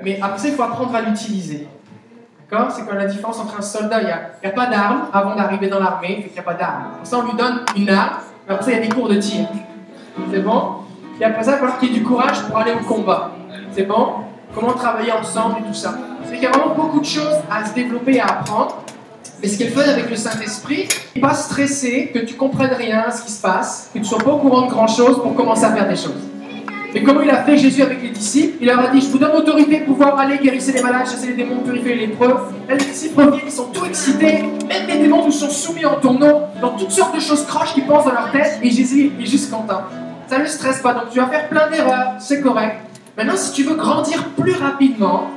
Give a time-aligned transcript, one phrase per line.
[0.00, 1.66] Mais après ça, il faut apprendre à l'utiliser.
[2.48, 2.70] D'accord?
[2.70, 5.80] C'est comme la différence entre un soldat, il n'y a, pas d'arme avant d'arriver dans
[5.80, 6.84] l'armée, il n'y a pas d'arme.
[6.98, 9.08] Pour ça, on lui donne une arme, mais après ça, il y a des cours
[9.08, 9.48] de tir.
[10.30, 10.74] C'est bon?
[11.20, 13.32] Et après ça, il va falloir qu'il y ait du courage pour aller au combat.
[13.72, 14.10] C'est bon?
[14.54, 15.98] Comment travailler ensemble et tout ça.
[16.24, 18.76] C'est qu'il y a vraiment beaucoup de choses à se développer et à apprendre.
[19.42, 20.88] Mais ce qu'elle fait avec le Saint-Esprit,
[21.20, 24.30] pas stressé que tu comprennes rien à ce qui se passe, que tu sois pas
[24.30, 26.27] au courant de grand-chose pour commencer à faire des choses.
[26.94, 29.18] Et comme il a fait Jésus avec les disciples, il leur a dit, je vous
[29.18, 32.34] donne l'autorité de pouvoir aller guérir les malades, chasser les démons, purifier les lépreux.
[32.68, 34.44] Les disciples reviennent, ils sont tout excités.
[34.66, 37.74] Même les démons nous sont soumis en ton nom, dans toutes sortes de choses croches
[37.74, 39.82] qui pensent dans leur tête, et Jésus est juste content.
[40.28, 42.76] Ça ne le stresse pas, donc tu vas faire plein d'erreurs, c'est correct.
[43.16, 45.30] Maintenant, si tu veux grandir plus rapidement,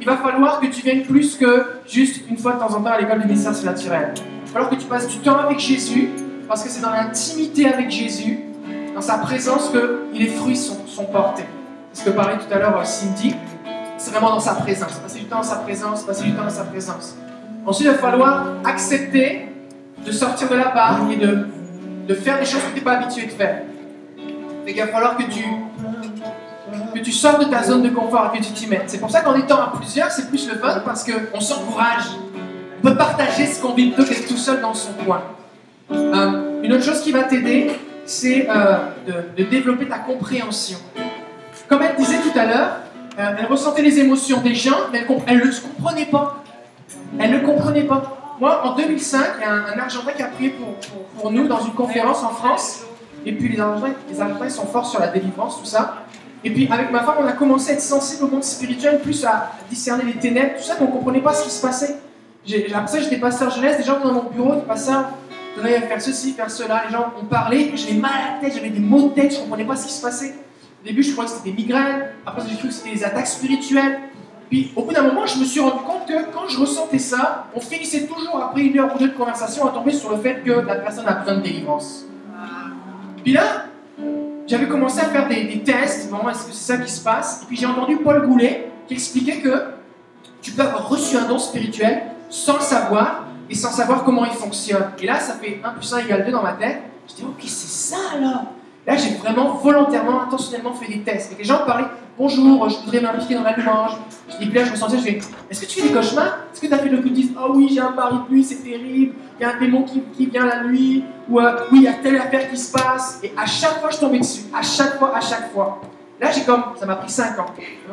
[0.00, 2.90] il va falloir que tu viennes plus que juste une fois de temps en temps
[2.90, 4.14] à l'école du ministère surnaturel.
[4.16, 6.08] Il va falloir que tu passes du temps avec Jésus,
[6.48, 8.38] parce que c'est dans l'intimité avec Jésus,
[8.98, 11.44] dans sa présence, que les fruits sont, portés.
[11.92, 13.32] C'est ce que parlait tout à l'heure euh, Cindy.
[13.96, 14.94] C'est vraiment dans sa présence.
[14.94, 17.14] Passer du temps dans sa présence, passer du temps dans sa présence.
[17.64, 19.52] Ensuite, il va falloir accepter
[20.04, 21.46] de sortir de la barre et de,
[22.08, 23.62] de faire des choses que tu n'es pas habitué de faire.
[24.66, 25.44] Il va falloir que tu,
[26.92, 28.84] que tu sors de ta zone de confort et que tu t'y mettes.
[28.88, 32.08] C'est pour ça qu'en étant à plusieurs, c'est plus le fun parce qu'on s'encourage.
[32.82, 35.22] On peut partager ce qu'on vit plutôt qu'être tout seul dans son coin.
[35.92, 37.70] Euh, une autre chose qui va t'aider,
[38.08, 38.78] c'est euh,
[39.36, 40.78] de, développer ta compréhension.
[41.68, 42.70] Comme elle disait tout à l'heure,
[43.18, 46.42] euh, elle ressentait les émotions des gens, mais elle ne le comprenait pas.
[47.18, 48.36] Elle ne comprenait pas.
[48.40, 50.74] Moi, en 2005, il y a un, Argentin qui a prié pour,
[51.18, 52.84] pour, nous dans une conférence en France.
[53.26, 56.04] Et puis les Argentins, les Argentins sont forts sur la délivrance, tout ça.
[56.44, 59.24] Et puis avec ma femme, on a commencé à être sensible au monde spirituel, plus
[59.26, 61.96] à discerner les ténèbres, tout ça, donc on ne comprenait pas ce qui se passait.
[62.74, 65.10] Après ça, j'étais pasteur jeunesse, des gens dans mon bureau, des pasteurs,
[65.58, 68.70] devraient faire ceci, faire cela, les gens ont parlé, j'avais mal à la tête, j'avais
[68.70, 70.34] des maux de tête, je ne comprenais pas ce qui se passait.
[70.82, 73.26] Au début, je croyais que c'était des migraines, après j'ai cru que c'était des attaques
[73.26, 74.00] spirituelles.
[74.48, 77.46] Puis au bout d'un moment, je me suis rendu compte que quand je ressentais ça,
[77.54, 80.42] on finissait toujours après une heure ou deux de conversation à tomber sur le fait
[80.42, 82.06] que la personne a besoin de délivrance.
[83.22, 83.66] Puis là,
[84.46, 87.42] j'avais commencé à faire des, des tests, bon, est-ce que c'est ça qui se passe?
[87.42, 89.64] Et puis j'ai entendu Paul Goulet qui expliquait que
[90.40, 94.32] tu peux avoir reçu un don spirituel sans le savoir et sans savoir comment il
[94.32, 94.90] fonctionne.
[95.00, 96.82] Et là, ça fait 1 plus 1 égale 2 dans ma tête.
[97.08, 98.44] Je dis, ok, c'est ça alors
[98.88, 101.32] Là, j'ai vraiment volontairement, intentionnellement fait des tests.
[101.32, 103.92] Et les gens parlaient, bonjour, je voudrais m'impliquer dans la louange.
[104.40, 105.18] Et puis là, je me sentais, je fais,
[105.50, 106.38] est-ce que tu fais des cauchemars?
[106.50, 108.34] Est-ce que tu as fait le coup de dire, oh oui, j'ai un mari de
[108.34, 111.52] nuit, c'est terrible, il y a un démon qui, qui vient la nuit, ou euh,
[111.70, 113.20] oui, il y a telle affaire qui se passe.
[113.22, 114.44] Et à chaque fois, je tombais dessus.
[114.58, 115.82] À chaque fois, à chaque fois.
[116.20, 117.46] Là, j'ai comme, ça m'a pris 5 ans.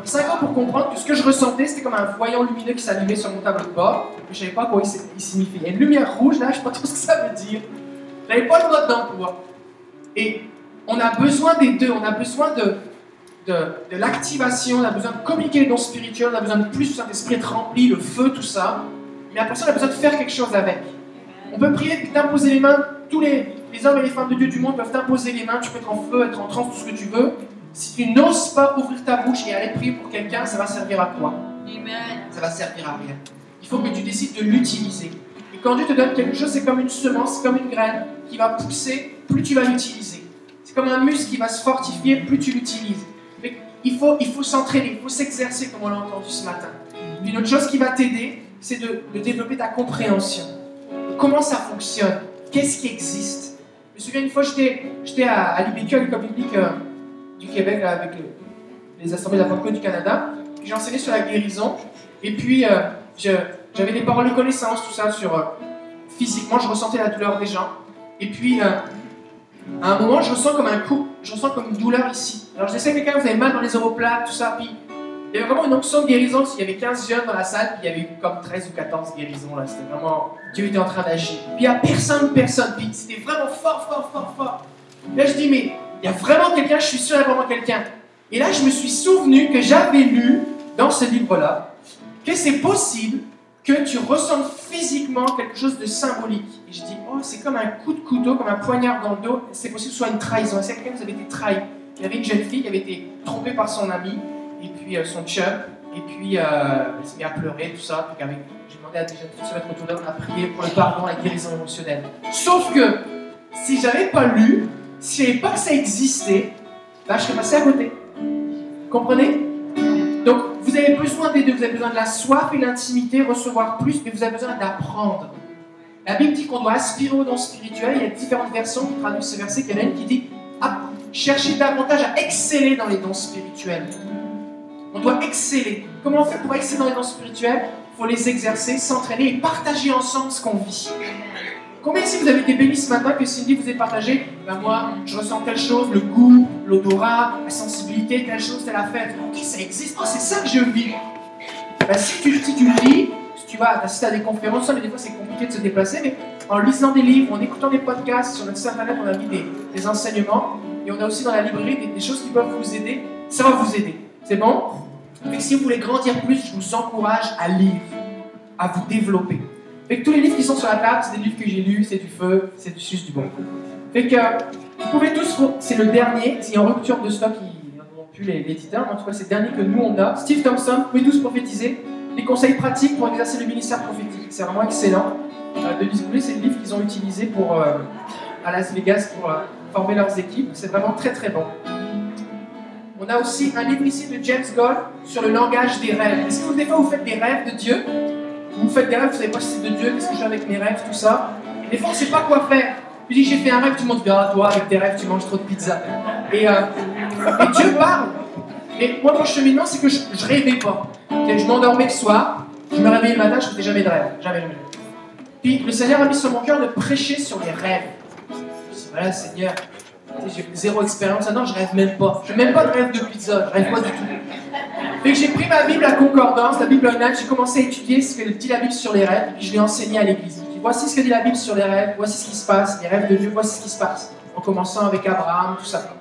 [0.04, 2.82] 5 ans pour comprendre que ce que je ressentais, c'était comme un voyant lumineux qui
[2.82, 4.14] s'allumait sur mon tableau de bord.
[4.18, 5.60] Mais je savais pas quoi il signifiait.
[5.62, 7.28] Il y a une lumière rouge, là, je ne sais pas trop ce que ça
[7.28, 7.62] veut dire.
[8.28, 9.44] Je n'avais pas le mode d'emploi.
[10.16, 10.42] Et
[10.88, 11.92] on a besoin des deux.
[11.92, 12.78] On a besoin de,
[13.46, 13.54] de,
[13.92, 16.88] de l'activation, on a besoin de communiquer les dons spirituels, on a besoin de plus
[16.88, 18.84] du Saint-Esprit être rempli, le feu, tout ça.
[19.30, 20.80] Mais la personne a besoin de faire quelque chose avec.
[21.54, 22.84] On peut prier, t'imposer les mains.
[23.08, 25.60] Tous les, les hommes et les femmes de Dieu du monde peuvent t'imposer les mains.
[25.62, 27.34] Tu peux être en feu, être en transe, tout ce que tu veux.
[27.76, 31.02] Si tu n'oses pas ouvrir ta bouche et aller prier pour quelqu'un, ça va servir
[31.02, 31.34] à quoi?
[31.68, 32.22] Amen.
[32.32, 33.18] Ça va servir à rien.
[33.62, 35.12] Il faut que tu décides de l'utiliser.
[35.54, 38.38] Et quand Dieu te donne quelque chose, c'est comme une semence, comme une graine qui
[38.38, 40.24] va pousser, plus tu vas l'utiliser.
[40.64, 43.06] C'est comme un muscle qui va se fortifier, plus tu l'utilises.
[43.44, 46.70] Mais il faut, il faut s'entraîner, il faut s'exercer, comme on l'a entendu ce matin.
[47.26, 50.46] Une autre chose qui va t'aider, c'est de, de, développer ta compréhension.
[51.18, 52.22] Comment ça fonctionne?
[52.54, 53.60] Qu'est-ce qui existe?
[53.96, 56.70] Je me souviens une fois, j'étais à, à l'IBQ, à l'école biblique euh,
[57.40, 58.26] du Québec, là, avec le,
[59.04, 60.30] les assemblées d'apôtres du Canada.
[60.64, 61.76] J'ai enseigné sur la guérison.
[62.24, 65.44] Et puis, euh, j'avais des paroles de connaissance, tout ça, sur euh,
[66.18, 67.70] physiquement, je ressentais la douleur des gens.
[68.20, 68.66] Et puis, euh,
[69.82, 72.50] à un moment, je ressens comme un coup, je ressens comme une douleur ici.
[72.58, 74.56] Alors, je sais que quelqu'un, vous avez mal dans les omoplates, tout ça.
[74.58, 74.70] Puis,
[75.34, 76.44] il y avait vraiment une onction de guérison.
[76.58, 78.76] Il y avait 15 jeunes dans la salle, puis il y avait comme 13 ou
[78.76, 79.56] 14 guérisons.
[79.56, 79.68] là.
[79.68, 80.34] C'était vraiment.
[80.54, 81.40] Dieu était en train d'agir.
[81.58, 82.74] Puis, il n'y a personne, personne.
[82.78, 84.66] Puis, c'était vraiment fort, fort, fort, fort.
[85.16, 85.74] Là, je dis, mais
[86.06, 87.84] il y a vraiment quelqu'un, je suis sûr, il y a vraiment quelqu'un.
[88.32, 90.42] Et là, je me suis souvenu que j'avais lu
[90.78, 91.74] dans ce livre-là
[92.24, 93.24] que c'est possible
[93.64, 96.46] que tu ressentes physiquement quelque chose de symbolique.
[96.70, 99.22] Et je dis, oh, c'est comme un coup de couteau, comme un poignard dans le
[99.24, 99.42] dos.
[99.52, 100.58] C'est possible que ce soit une trahison.
[100.62, 101.58] C'est quelqu'un qui avait été trahi.
[101.98, 104.20] Il y avait une jeune fille qui avait été trompée par son ami,
[104.62, 105.44] et puis euh, son chum,
[105.96, 106.44] et puis euh,
[107.00, 108.16] elle s'est mise à pleurer, tout ça.
[108.16, 108.28] Puis
[108.70, 110.64] j'ai demandé à des jeunes filles de se mettre autour d'elle, on a prié pour
[110.64, 112.04] le pardon, la guérison émotionnelle.
[112.32, 113.00] Sauf que,
[113.66, 114.68] si j'avais pas lu,
[115.06, 116.52] si je pas que ça existait,
[117.08, 117.92] là, je serais passé à côté.
[118.90, 119.40] Comprenez?
[120.26, 121.54] Donc, vous avez besoin des deux.
[121.54, 125.30] Vous avez besoin de la soif et l'intimité, recevoir plus, mais vous avez besoin d'apprendre.
[126.08, 127.98] La Bible dit qu'on doit aspirer au don spirituel.
[127.98, 129.66] Il y a différentes versions qui traduisent ce verset.
[129.70, 130.24] Il y en a une qui dit
[130.60, 130.80] ah,
[131.14, 133.88] cherchez davantage à exceller dans les dons spirituels.
[134.94, 135.88] On doit exceller.
[136.04, 137.70] Comment on fait pour exceller dans les dons spirituels?
[137.94, 140.90] Il faut les exercer, s'entraîner et partager ensemble ce qu'on vit.
[141.86, 144.90] Combien ici vous avez été bénis ce matin que Cindy vous ait partagé ben Moi,
[145.06, 149.14] je ressens telle chose, le goût, l'odorat, la sensibilité, telle chose, telle affaire.
[149.30, 149.96] Ok, ça existe.
[150.00, 150.96] Oh, c'est ça que je vis.
[151.88, 154.82] Ben, si, tu, si tu le vis, si tu vas assister à des conférences, mais
[154.82, 156.16] des fois c'est compliqué de se déplacer, mais
[156.50, 159.44] en lisant des livres, en écoutant des podcasts, sur notre site internet, on a mis
[159.76, 163.04] des, enseignements, et on a aussi dans la librairie des, choses qui peuvent vous aider.
[163.30, 163.94] Ça va vous aider.
[164.24, 164.64] C'est bon?
[165.32, 167.80] Et si vous voulez grandir plus, je vous encourage à lire,
[168.58, 169.40] à vous développer.
[169.88, 171.62] Fait que tous les livres qui sont sur la table, c'est des livres que j'ai
[171.62, 173.26] lus, c'est du feu, c'est du sus, du bon.
[173.94, 178.08] Fait que vous pouvez tous, c'est le dernier, a en rupture de stock, ils n'ont
[178.14, 180.16] plus l'éditeur, en tout cas c'est le dernier que nous on a.
[180.16, 181.84] Steve Thompson, vous pouvez tous prophétiser,
[182.16, 184.28] des conseils pratiques pour exercer le ministère prophétique.
[184.30, 185.18] C'est vraiment excellent
[185.58, 187.78] euh, de disponible, c'est le livre qu'ils ont utilisé pour, euh,
[188.44, 189.36] à Las Vegas pour euh,
[189.72, 190.50] former leurs équipes.
[190.54, 191.44] C'est vraiment très très bon.
[193.00, 196.26] On a aussi un livre ici de James Gold sur le langage des rêves.
[196.28, 197.76] Est-ce que vous, des fois vous faites des rêves de Dieu?
[198.58, 200.26] Vous faites des rêves, vous savez pas si c'est de Dieu, qu'est-ce que je fais
[200.26, 201.32] avec mes rêves, tout ça.
[201.70, 202.76] des fois, on sait pas quoi faire.
[203.08, 205.00] Tu dis, j'ai fait un rêve, tout le monde dit, ah, toi, avec tes rêves,
[205.00, 205.82] tu manges trop de pizza.
[206.32, 206.54] Et, euh,
[207.42, 208.08] et Dieu parle.
[208.80, 210.88] Mais moi, mon cheminement, c'est que je, je rêvais pas.
[211.12, 214.08] Je m'endormais le soir, je me réveillais le matin, je faisais jamais de rêve.
[214.22, 214.56] Jamais, jamais.
[215.42, 217.84] Puis le Seigneur a mis sur mon cœur de prêcher sur les rêves.
[218.30, 218.36] Je
[218.76, 219.54] dis, voilà, Seigneur,
[220.28, 221.26] j'ai zéro expérience.
[221.28, 222.24] Ah non, je rêve même pas.
[222.28, 224.06] Je même pas de rêve de pizza, je rêve pas du tout.
[225.06, 228.18] Et j'ai pris ma Bible à concordance, la Bible online, j'ai commencé à étudier ce
[228.18, 230.44] que dit la Bible sur les rêves, et je l'ai enseigné à l'église.
[230.62, 232.88] Voici ce que dit la Bible sur les rêves, voici ce qui se passe, les
[232.88, 234.12] rêves de Dieu, voici ce qui se passe.
[234.36, 235.96] En commençant avec Abraham, tout ça.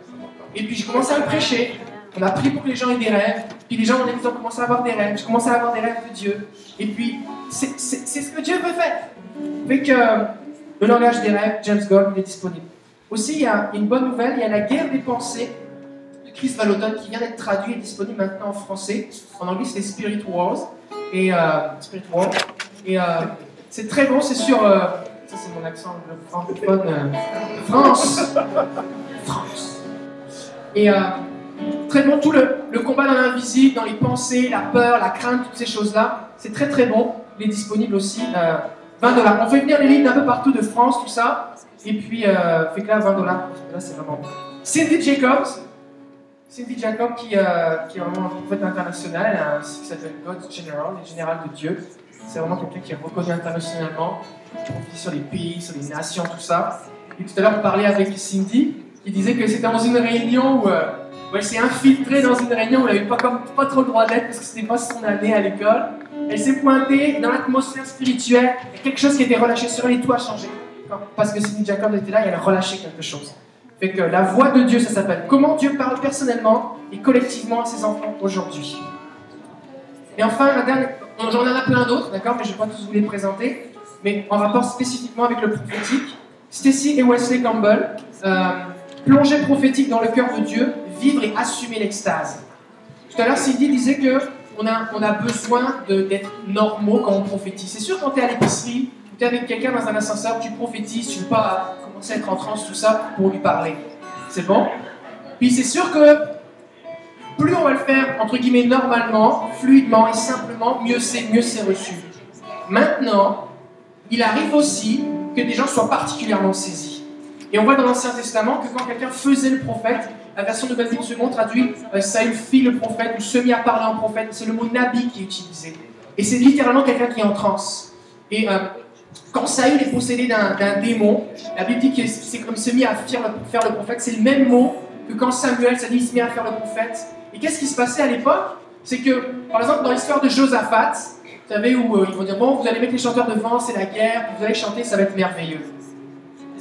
[0.54, 1.78] Et puis j'ai commencé à le prêcher.
[2.16, 3.44] On a prié pour que les gens aient des rêves.
[3.68, 5.18] Puis les gens ont commencé à avoir des rêves.
[5.18, 6.48] J'ai commencé à avoir des rêves de Dieu.
[6.78, 7.18] Et puis,
[7.50, 9.08] c'est ce que Dieu veut faire.
[9.68, 9.92] Fait que
[10.80, 12.66] le langage des rêves, James Gold, est disponible.
[13.14, 15.48] Aussi, il y a une bonne nouvelle, il y a la guerre des pensées
[16.34, 19.08] Chris Vallotton qui vient d'être traduit et disponible maintenant en français.
[19.38, 20.72] En anglais, c'est Spirit Wars.
[21.12, 21.36] Et, euh,
[21.78, 22.30] Spirit Wars.
[22.84, 23.02] Et euh,
[23.70, 24.66] c'est très bon, c'est sur.
[24.66, 24.80] Euh,
[25.28, 25.94] ça, c'est mon accent
[26.28, 27.12] francophone.
[27.68, 28.34] France
[29.24, 29.80] France
[30.74, 30.90] Et
[31.88, 35.44] très bon, tout le, le combat dans l'invisible, dans les pensées, la peur, la crainte,
[35.44, 36.30] toutes ces choses-là.
[36.36, 37.12] C'est très très bon.
[37.38, 38.24] Il est disponible aussi.
[39.00, 39.38] 20 dollars.
[39.40, 41.54] On fait venir les livres d'un peu partout de France, tout ça.
[41.86, 43.48] Et puis, fait que là, 20 dollars.
[43.72, 44.28] Là, c'est vraiment bon.
[44.62, 45.46] Cindy Jacobs,
[46.54, 50.94] Cindy Jacob, qui, euh, est vraiment un prophète international, un site qui s'appelle God General,
[51.00, 51.84] le général de Dieu.
[52.28, 54.20] C'est vraiment quelqu'un qui est reconnu internationalement,
[54.64, 56.82] qui prophétise sur les pays, sur les nations, tout ça.
[57.18, 60.62] Et tout à l'heure, on parlait avec Cindy, qui disait que c'était dans une réunion
[60.62, 60.92] où, euh,
[61.34, 64.26] elle s'est infiltrée dans une réunion où elle n'avait pas, pas trop le droit d'être
[64.26, 65.86] parce que c'était pas son année à l'école.
[66.30, 70.00] Elle s'est pointée dans l'atmosphère spirituelle, et quelque chose qui était relâché sur elle et
[70.00, 70.48] tout a changé.
[71.16, 73.34] Parce que Cindy Jacob était là, et elle a relâché quelque chose.
[73.80, 77.84] Fait la voix de Dieu, ça s'appelle comment Dieu parle personnellement et collectivement à ses
[77.84, 78.76] enfants aujourd'hui.
[80.16, 80.90] Et enfin, la dernière,
[81.30, 83.70] j'en ai plein d'autres, d'accord, mais je ne vais pas tous vous les présenter,
[84.04, 86.16] mais en rapport spécifiquement avec le prophétique,
[86.50, 88.50] Stacy et Wesley Campbell, euh,
[89.04, 92.44] plongée prophétique dans le cœur de Dieu, vivre et assumer l'extase.
[93.10, 94.20] Tout à l'heure, Cindy disait que
[94.56, 94.66] on
[95.02, 97.70] a besoin d'être normaux quand on prophétise.
[97.70, 100.50] C'est sûr, quand tu es à l'épicerie, tu es avec quelqu'un dans un ascenseur, tu
[100.52, 103.74] prophétises, tu ne pas commencer à être en transe, tout ça, pour lui parler.
[104.28, 104.66] C'est bon?
[105.38, 106.18] Puis c'est sûr que
[107.38, 111.62] plus on va le faire, entre guillemets, normalement, fluidement et simplement, mieux c'est, mieux c'est
[111.62, 111.94] reçu.
[112.68, 113.48] Maintenant,
[114.10, 115.04] il arrive aussi
[115.36, 117.04] que des gens soient particulièrement saisis.
[117.52, 120.74] Et on voit dans l'Ancien Testament que quand quelqu'un faisait le prophète, la version de
[120.74, 123.96] Basile II traduit euh, ça une fit le prophète ou se mit à parler en
[123.96, 124.28] prophète.
[124.32, 125.74] C'est le mot nabi qui est utilisé.
[126.18, 127.92] Et c'est littéralement quelqu'un qui est en transe.
[128.30, 128.58] Et euh,
[129.32, 131.24] quand Saül est possédé d'un démon,
[131.56, 133.22] la Bible dit que c'est comme se mit à faire
[133.68, 134.00] le, prophète.
[134.00, 134.76] C'est le même mot
[135.08, 137.06] que quand Samuel s'est dit se à faire le prophète.
[137.32, 138.58] Et qu'est-ce qui se passait à l'époque?
[138.84, 140.92] C'est que, par exemple, dans l'histoire de Josaphat,
[141.46, 143.76] vous savez, où euh, ils vont dire Bon, vous allez mettre les chanteurs devant, c'est
[143.76, 145.62] la guerre, vous allez chanter, ça va être merveilleux.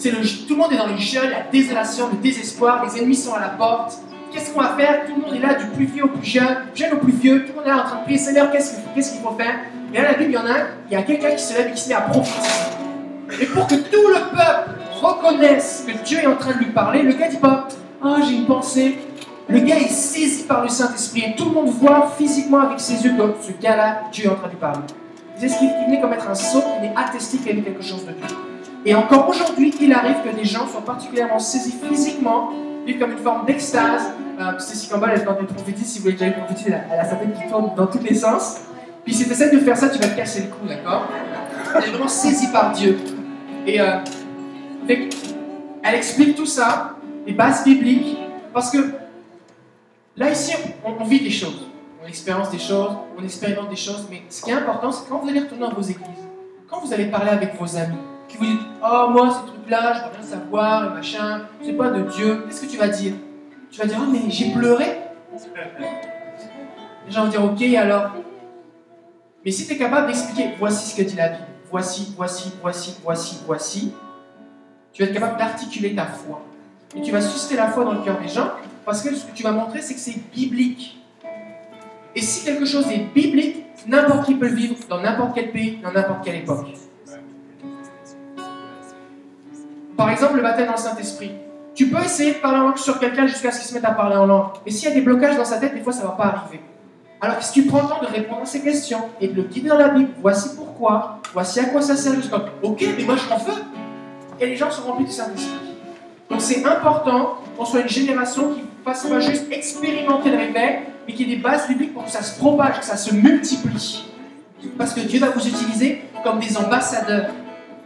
[0.03, 3.33] Le, tout le monde est dans les jeunes, la désolation, le désespoir, les ennemis sont
[3.33, 3.99] à la porte.
[4.31, 5.05] Qu'est-ce qu'on va faire?
[5.05, 7.45] Tout le monde est là, du plus vieux au plus jeune, jeune au plus vieux,
[7.45, 9.59] tout le monde est là en train de prier Seigneur, qu'est-ce qu'il faut faire?
[9.93, 11.53] Et là, la Bible, il y en a un, il y a quelqu'un qui se
[11.53, 12.73] lève et qui se met à prophétiser.
[13.41, 14.71] Et pour que tout le peuple
[15.01, 17.67] reconnaisse que Dieu est en train de lui parler, le gars dit pas
[18.03, 18.97] Ah, j'ai une pensée.
[19.47, 23.03] Le gars est saisi par le Saint-Esprit et tout le monde voit physiquement avec ses
[23.03, 24.79] yeux que ce gars-là, Dieu est en train de lui parler.
[25.37, 27.83] C'est ce qu'il venait comme être un saut, il est attesté qu'il y avait quelque
[27.83, 28.37] chose de Dieu.
[28.85, 32.51] Et encore aujourd'hui, il arrive que des gens soient particulièrement saisis physiquement,
[32.85, 34.11] vivent comme une forme d'extase.
[34.39, 36.99] Euh, Cécile Campbell, elle est dans des prophéties, si vous voulez déjà une prophétie, elle
[36.99, 38.61] a sa tête qui tourne dans tous les sens.
[39.03, 41.09] Puis si tu essaies de faire ça, tu vas te casser le cou, d'accord?
[41.75, 42.97] Elle est vraiment saisie par Dieu.
[43.65, 43.97] Et euh,
[44.87, 46.95] elle explique tout ça,
[47.25, 48.17] les bases bibliques,
[48.53, 48.77] parce que
[50.15, 50.53] là, ici,
[50.85, 51.67] on, vit des choses.
[52.03, 55.19] on expérience des choses, on expérimente des choses, mais ce qui est important, c'est quand
[55.19, 56.27] vous allez retourner dans vos églises,
[56.69, 59.99] quand vous allez parler avec vos amis, qui vous dites Oh, moi, ces trucs-là, je
[59.99, 63.13] veux rien savoir, et machin, c'est pas de Dieu, qu'est-ce que tu vas dire?
[63.71, 64.85] Tu vas dire Oh, mais j'ai pleuré
[67.05, 68.11] Les gens vont dire Ok, alors
[69.45, 72.95] Mais si tu es capable d'expliquer Voici ce que dit la Bible, voici, voici, voici,
[73.03, 73.93] voici, voici,
[74.93, 76.41] tu vas être capable d'articuler ta foi.
[76.95, 78.51] Et tu vas susciter la foi dans le cœur des gens,
[78.85, 80.99] parce que ce que tu vas montrer, c'est que c'est biblique.
[82.15, 85.79] Et si quelque chose est biblique, n'importe qui peut le vivre dans n'importe quel pays,
[85.81, 86.67] dans n'importe quelle époque.
[89.97, 91.31] Par exemple, le baptême dans le Saint-Esprit.
[91.75, 93.91] Tu peux essayer de parler en langue sur quelqu'un jusqu'à ce qu'il se mette à
[93.91, 94.51] parler en langue.
[94.63, 96.25] Mais s'il y a des blocages dans sa tête, des fois, ça ne va pas
[96.25, 96.61] arriver.
[97.23, 99.69] Alors si tu prends le temps de répondre à ces questions et de le guider
[99.69, 103.15] dans la Bible, voici pourquoi, voici à quoi ça sert, juste comme, ok, mais moi
[103.15, 103.53] je m'en feu.
[104.41, 105.77] Et les gens sont remplis du Saint-Esprit.
[106.29, 110.79] Donc c'est important qu'on soit une génération qui ne fasse pas juste expérimenter le réveil,
[111.07, 114.03] mais qui ait des bases bibliques pour que ça se propage, que ça se multiplie.
[114.77, 117.29] Parce que Dieu va vous utiliser comme des ambassadeurs.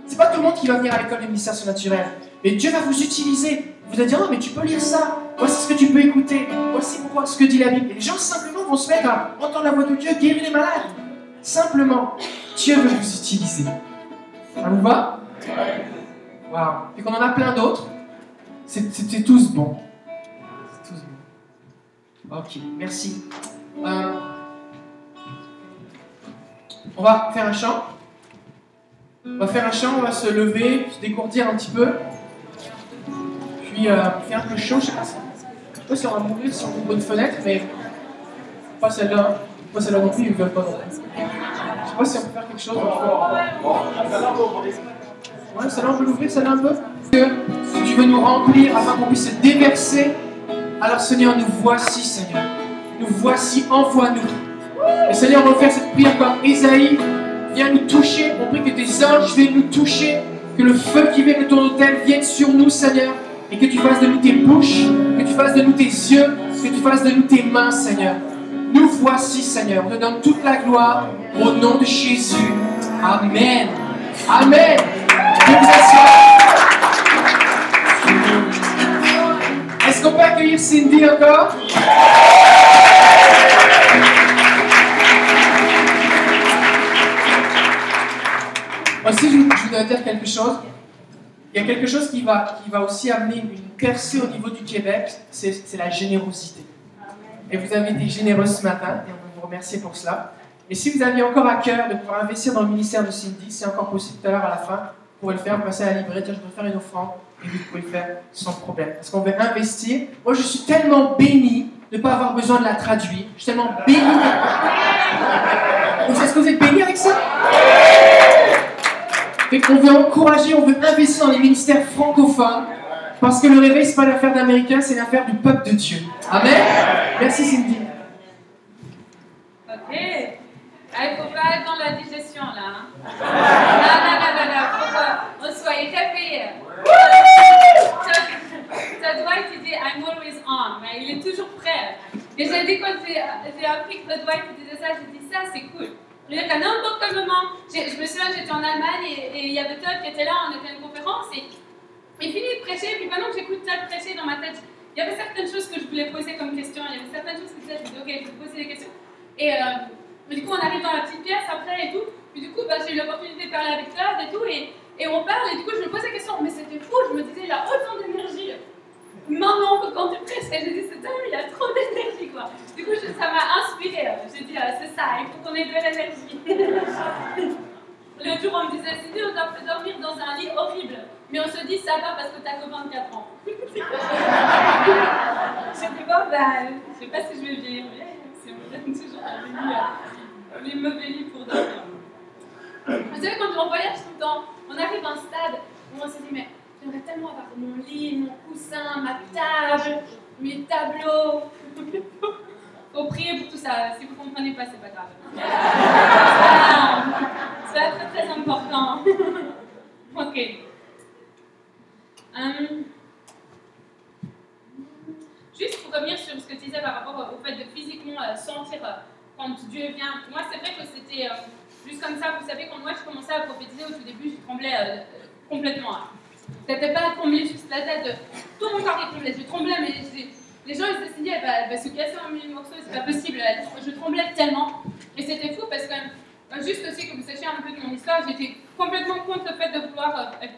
[0.07, 2.07] C'est pas tout le monde qui va venir à l'école des ministères surnaturels.
[2.43, 3.75] Mais Dieu va vous utiliser.
[3.89, 5.19] Vous allez dire, non, mais tu peux lire ça.
[5.37, 6.47] Voici ce que tu peux écouter.
[6.71, 7.91] Voici pourquoi ce que dit la Bible.
[7.91, 10.49] Et les gens simplement vont se mettre à entendre la voix de Dieu, guérir les
[10.49, 10.83] malades.
[11.41, 12.15] Simplement,
[12.57, 13.65] Dieu veut vous utiliser.
[14.55, 15.19] Ça vous va?
[16.51, 16.73] Waouh.
[16.97, 17.87] Et qu'on en a plein d'autres.
[18.65, 18.95] C'est tous.
[19.09, 19.77] C'est tous bons.
[22.29, 23.23] Ok, merci.
[23.85, 24.13] Euh,
[26.97, 27.85] on va faire un chant.
[29.25, 31.87] On va faire un chant, on va se lever, se décourdir un petit peu.
[33.77, 33.95] Puis euh,
[34.27, 36.85] faire peu chaud, je sais pas, je sais pas si on va mourir sur une
[36.85, 37.61] bonne fenêtre, mais
[38.81, 39.37] pas celle-là.
[39.71, 40.95] Pas celle-là non plus, ils veulent pas non plus.
[40.95, 42.75] Je sais pas si on peut faire quelque chose.
[45.55, 46.71] Ouais, celle-là on peut l'ouvrir, celle-là un peu.
[47.11, 47.25] Que
[47.85, 50.15] tu veux nous remplir afin qu'on puisse se déverser.
[50.81, 52.45] Alors Seigneur, nous voici, Seigneur.
[52.99, 55.11] Nous voici, envoie-nous.
[55.11, 56.97] Et Seigneur, on va faire cette prière comme Isaïe
[57.53, 58.31] viens nous toucher.
[58.41, 60.17] On prie que tes anges viennent nous toucher.
[60.57, 63.13] Que le feu qui vient de ton hôtel vienne sur nous, Seigneur.
[63.51, 64.87] Et que tu fasses de nous tes bouches,
[65.17, 68.15] que tu fasses de nous tes yeux, que tu fasses de nous tes mains, Seigneur.
[68.73, 69.85] Nous voici, Seigneur.
[69.87, 71.07] On te donne toute la gloire
[71.39, 72.35] au nom de Jésus.
[73.01, 73.69] Amen.
[74.29, 74.77] Amen.
[79.87, 81.55] Est-ce qu'on peut accueillir Cindy encore?
[89.07, 90.59] Aussi, je, voudrais dire quelque chose.
[91.57, 94.51] Il y a quelque chose qui va, qui va aussi amener une percée au niveau
[94.51, 96.63] du Québec, c'est la générosité.
[97.49, 100.33] Et vous avez été généreux ce matin, et on veut vous remercier pour cela.
[100.69, 103.49] Et si vous aviez encore à cœur de pouvoir investir dans le ministère de Cindy,
[103.49, 105.81] c'est encore possible tout à l'heure à la fin, vous pouvez le faire, vous passez
[105.81, 107.09] à la librairie, je dois faire une offrande,
[107.43, 108.89] et vous pouvez le faire sans problème.
[108.93, 110.01] Parce qu'on veut investir.
[110.23, 113.25] Moi, je suis tellement béni de ne pas avoir besoin de la traduire.
[113.35, 113.97] Je suis tellement béni.
[116.21, 117.17] Est-ce que vous êtes béni avec ça?
[119.69, 122.65] On veut encourager, on veut investir dans les ministères francophones.
[123.19, 125.97] Parce que le réveil, ce n'est pas l'affaire d'Américains, c'est l'affaire du peuple de Dieu.
[126.29, 126.53] Amen.
[127.19, 127.77] Merci Cindy.
[129.67, 129.91] Ok.
[130.99, 132.67] Il ne faut pas être dans la digestion là.
[132.67, 132.85] Hein.
[133.03, 133.25] Non,
[134.03, 134.67] non, non, non, non.
[135.39, 136.43] Qu'on soit réveillé.
[139.01, 140.81] Ça doit il dit I'm always on.
[140.81, 141.97] Mais il est toujours prêt.
[142.37, 143.19] Et j'ai dit quand j'ai
[143.65, 145.89] appris que Dwight disait ça, j'ai dit ça, c'est cool.
[146.29, 147.55] N'importe quel moment.
[147.73, 150.59] Je me souviens, j'étais en Allemagne et, il y avait Todd qui était là, on
[150.59, 151.43] était à une conférence et
[152.19, 152.95] il finit de prêcher.
[152.95, 154.59] Et puis pendant que j'écoute Todd prêcher dans ma tête,
[154.95, 156.83] il y avait certaines choses que je voulais poser comme question.
[156.89, 158.67] Il y avait certaines choses que je disais, je dis, ok, je vais poser des
[158.67, 158.91] questions.
[159.39, 159.87] Et euh,
[160.29, 162.03] du coup, on arrive dans la petite pièce après et tout.
[162.33, 164.43] Puis du coup, bah, j'ai eu l'opportunité de parler avec Todd et tout.
[164.43, 166.35] Et, et on parle et du coup, je me pose des questions.
[166.41, 168.51] Mais c'était fou, je me disais, il a autant d'énergie
[169.29, 172.49] Maman, quand tu prêches, j'ai dit, c'est il y a trop d'énergie, quoi.
[172.75, 174.07] Du coup, ça m'a inspiré.
[174.33, 176.39] J'ai dit, euh, c'est ça, il faut qu'on ait de l'énergie.
[178.19, 180.97] Le jour, on me disait, c'est on doit dormir dans un lit horrible.
[181.29, 183.27] Mais on se dit, ça va parce que t'as que 24 ans.
[183.45, 183.53] Dit,
[186.07, 186.53] bon, bah,
[186.93, 188.05] je sais pas si je vais vieillir, mais
[188.43, 188.53] c'est
[189.03, 191.83] toujours euh, les mauvais lits pour dormir.
[192.87, 195.59] Vous savez, quand on voyage tout le temps, on arrive à un stade
[195.93, 196.47] où on se dit, mais
[196.87, 200.03] J'aimerais tellement avoir mon lit, mon coussin, ma table,
[200.39, 201.43] mes tableaux.
[202.93, 203.93] Faut prier pour tout ça.
[203.99, 205.09] Si vous ne comprenez pas, c'est pas grave.
[207.73, 209.03] C'est très très important.
[210.15, 210.39] ok.
[212.33, 212.85] Um,
[215.59, 218.35] juste pour revenir sur ce que tu disais par rapport au fait de physiquement euh,
[218.35, 218.93] sentir euh,
[219.37, 220.21] quand Dieu vient.
[220.31, 221.35] Moi, c'est vrai que c'était euh,
[221.85, 222.37] juste comme ça.
[222.39, 225.05] Vous savez, quand moi je commençais à prophétiser au tout début, je tremblais
[225.49, 225.97] complètement.
[226.67, 228.17] C'était pas trembler juste la tête.
[228.59, 229.35] Tout mon corps qui tremblait.
[229.37, 229.93] Je tremblais, mais
[230.65, 233.05] les gens ils se sont dit, elle va, se casser en mille morceaux, c'est pas
[233.05, 233.41] possible.
[233.85, 234.83] Je tremblais tellement.
[235.17, 237.93] Et c'était fou parce que, euh, juste aussi que vous sachiez un peu de mon
[237.93, 240.53] histoire, j'étais complètement contre le fait de vouloir euh, être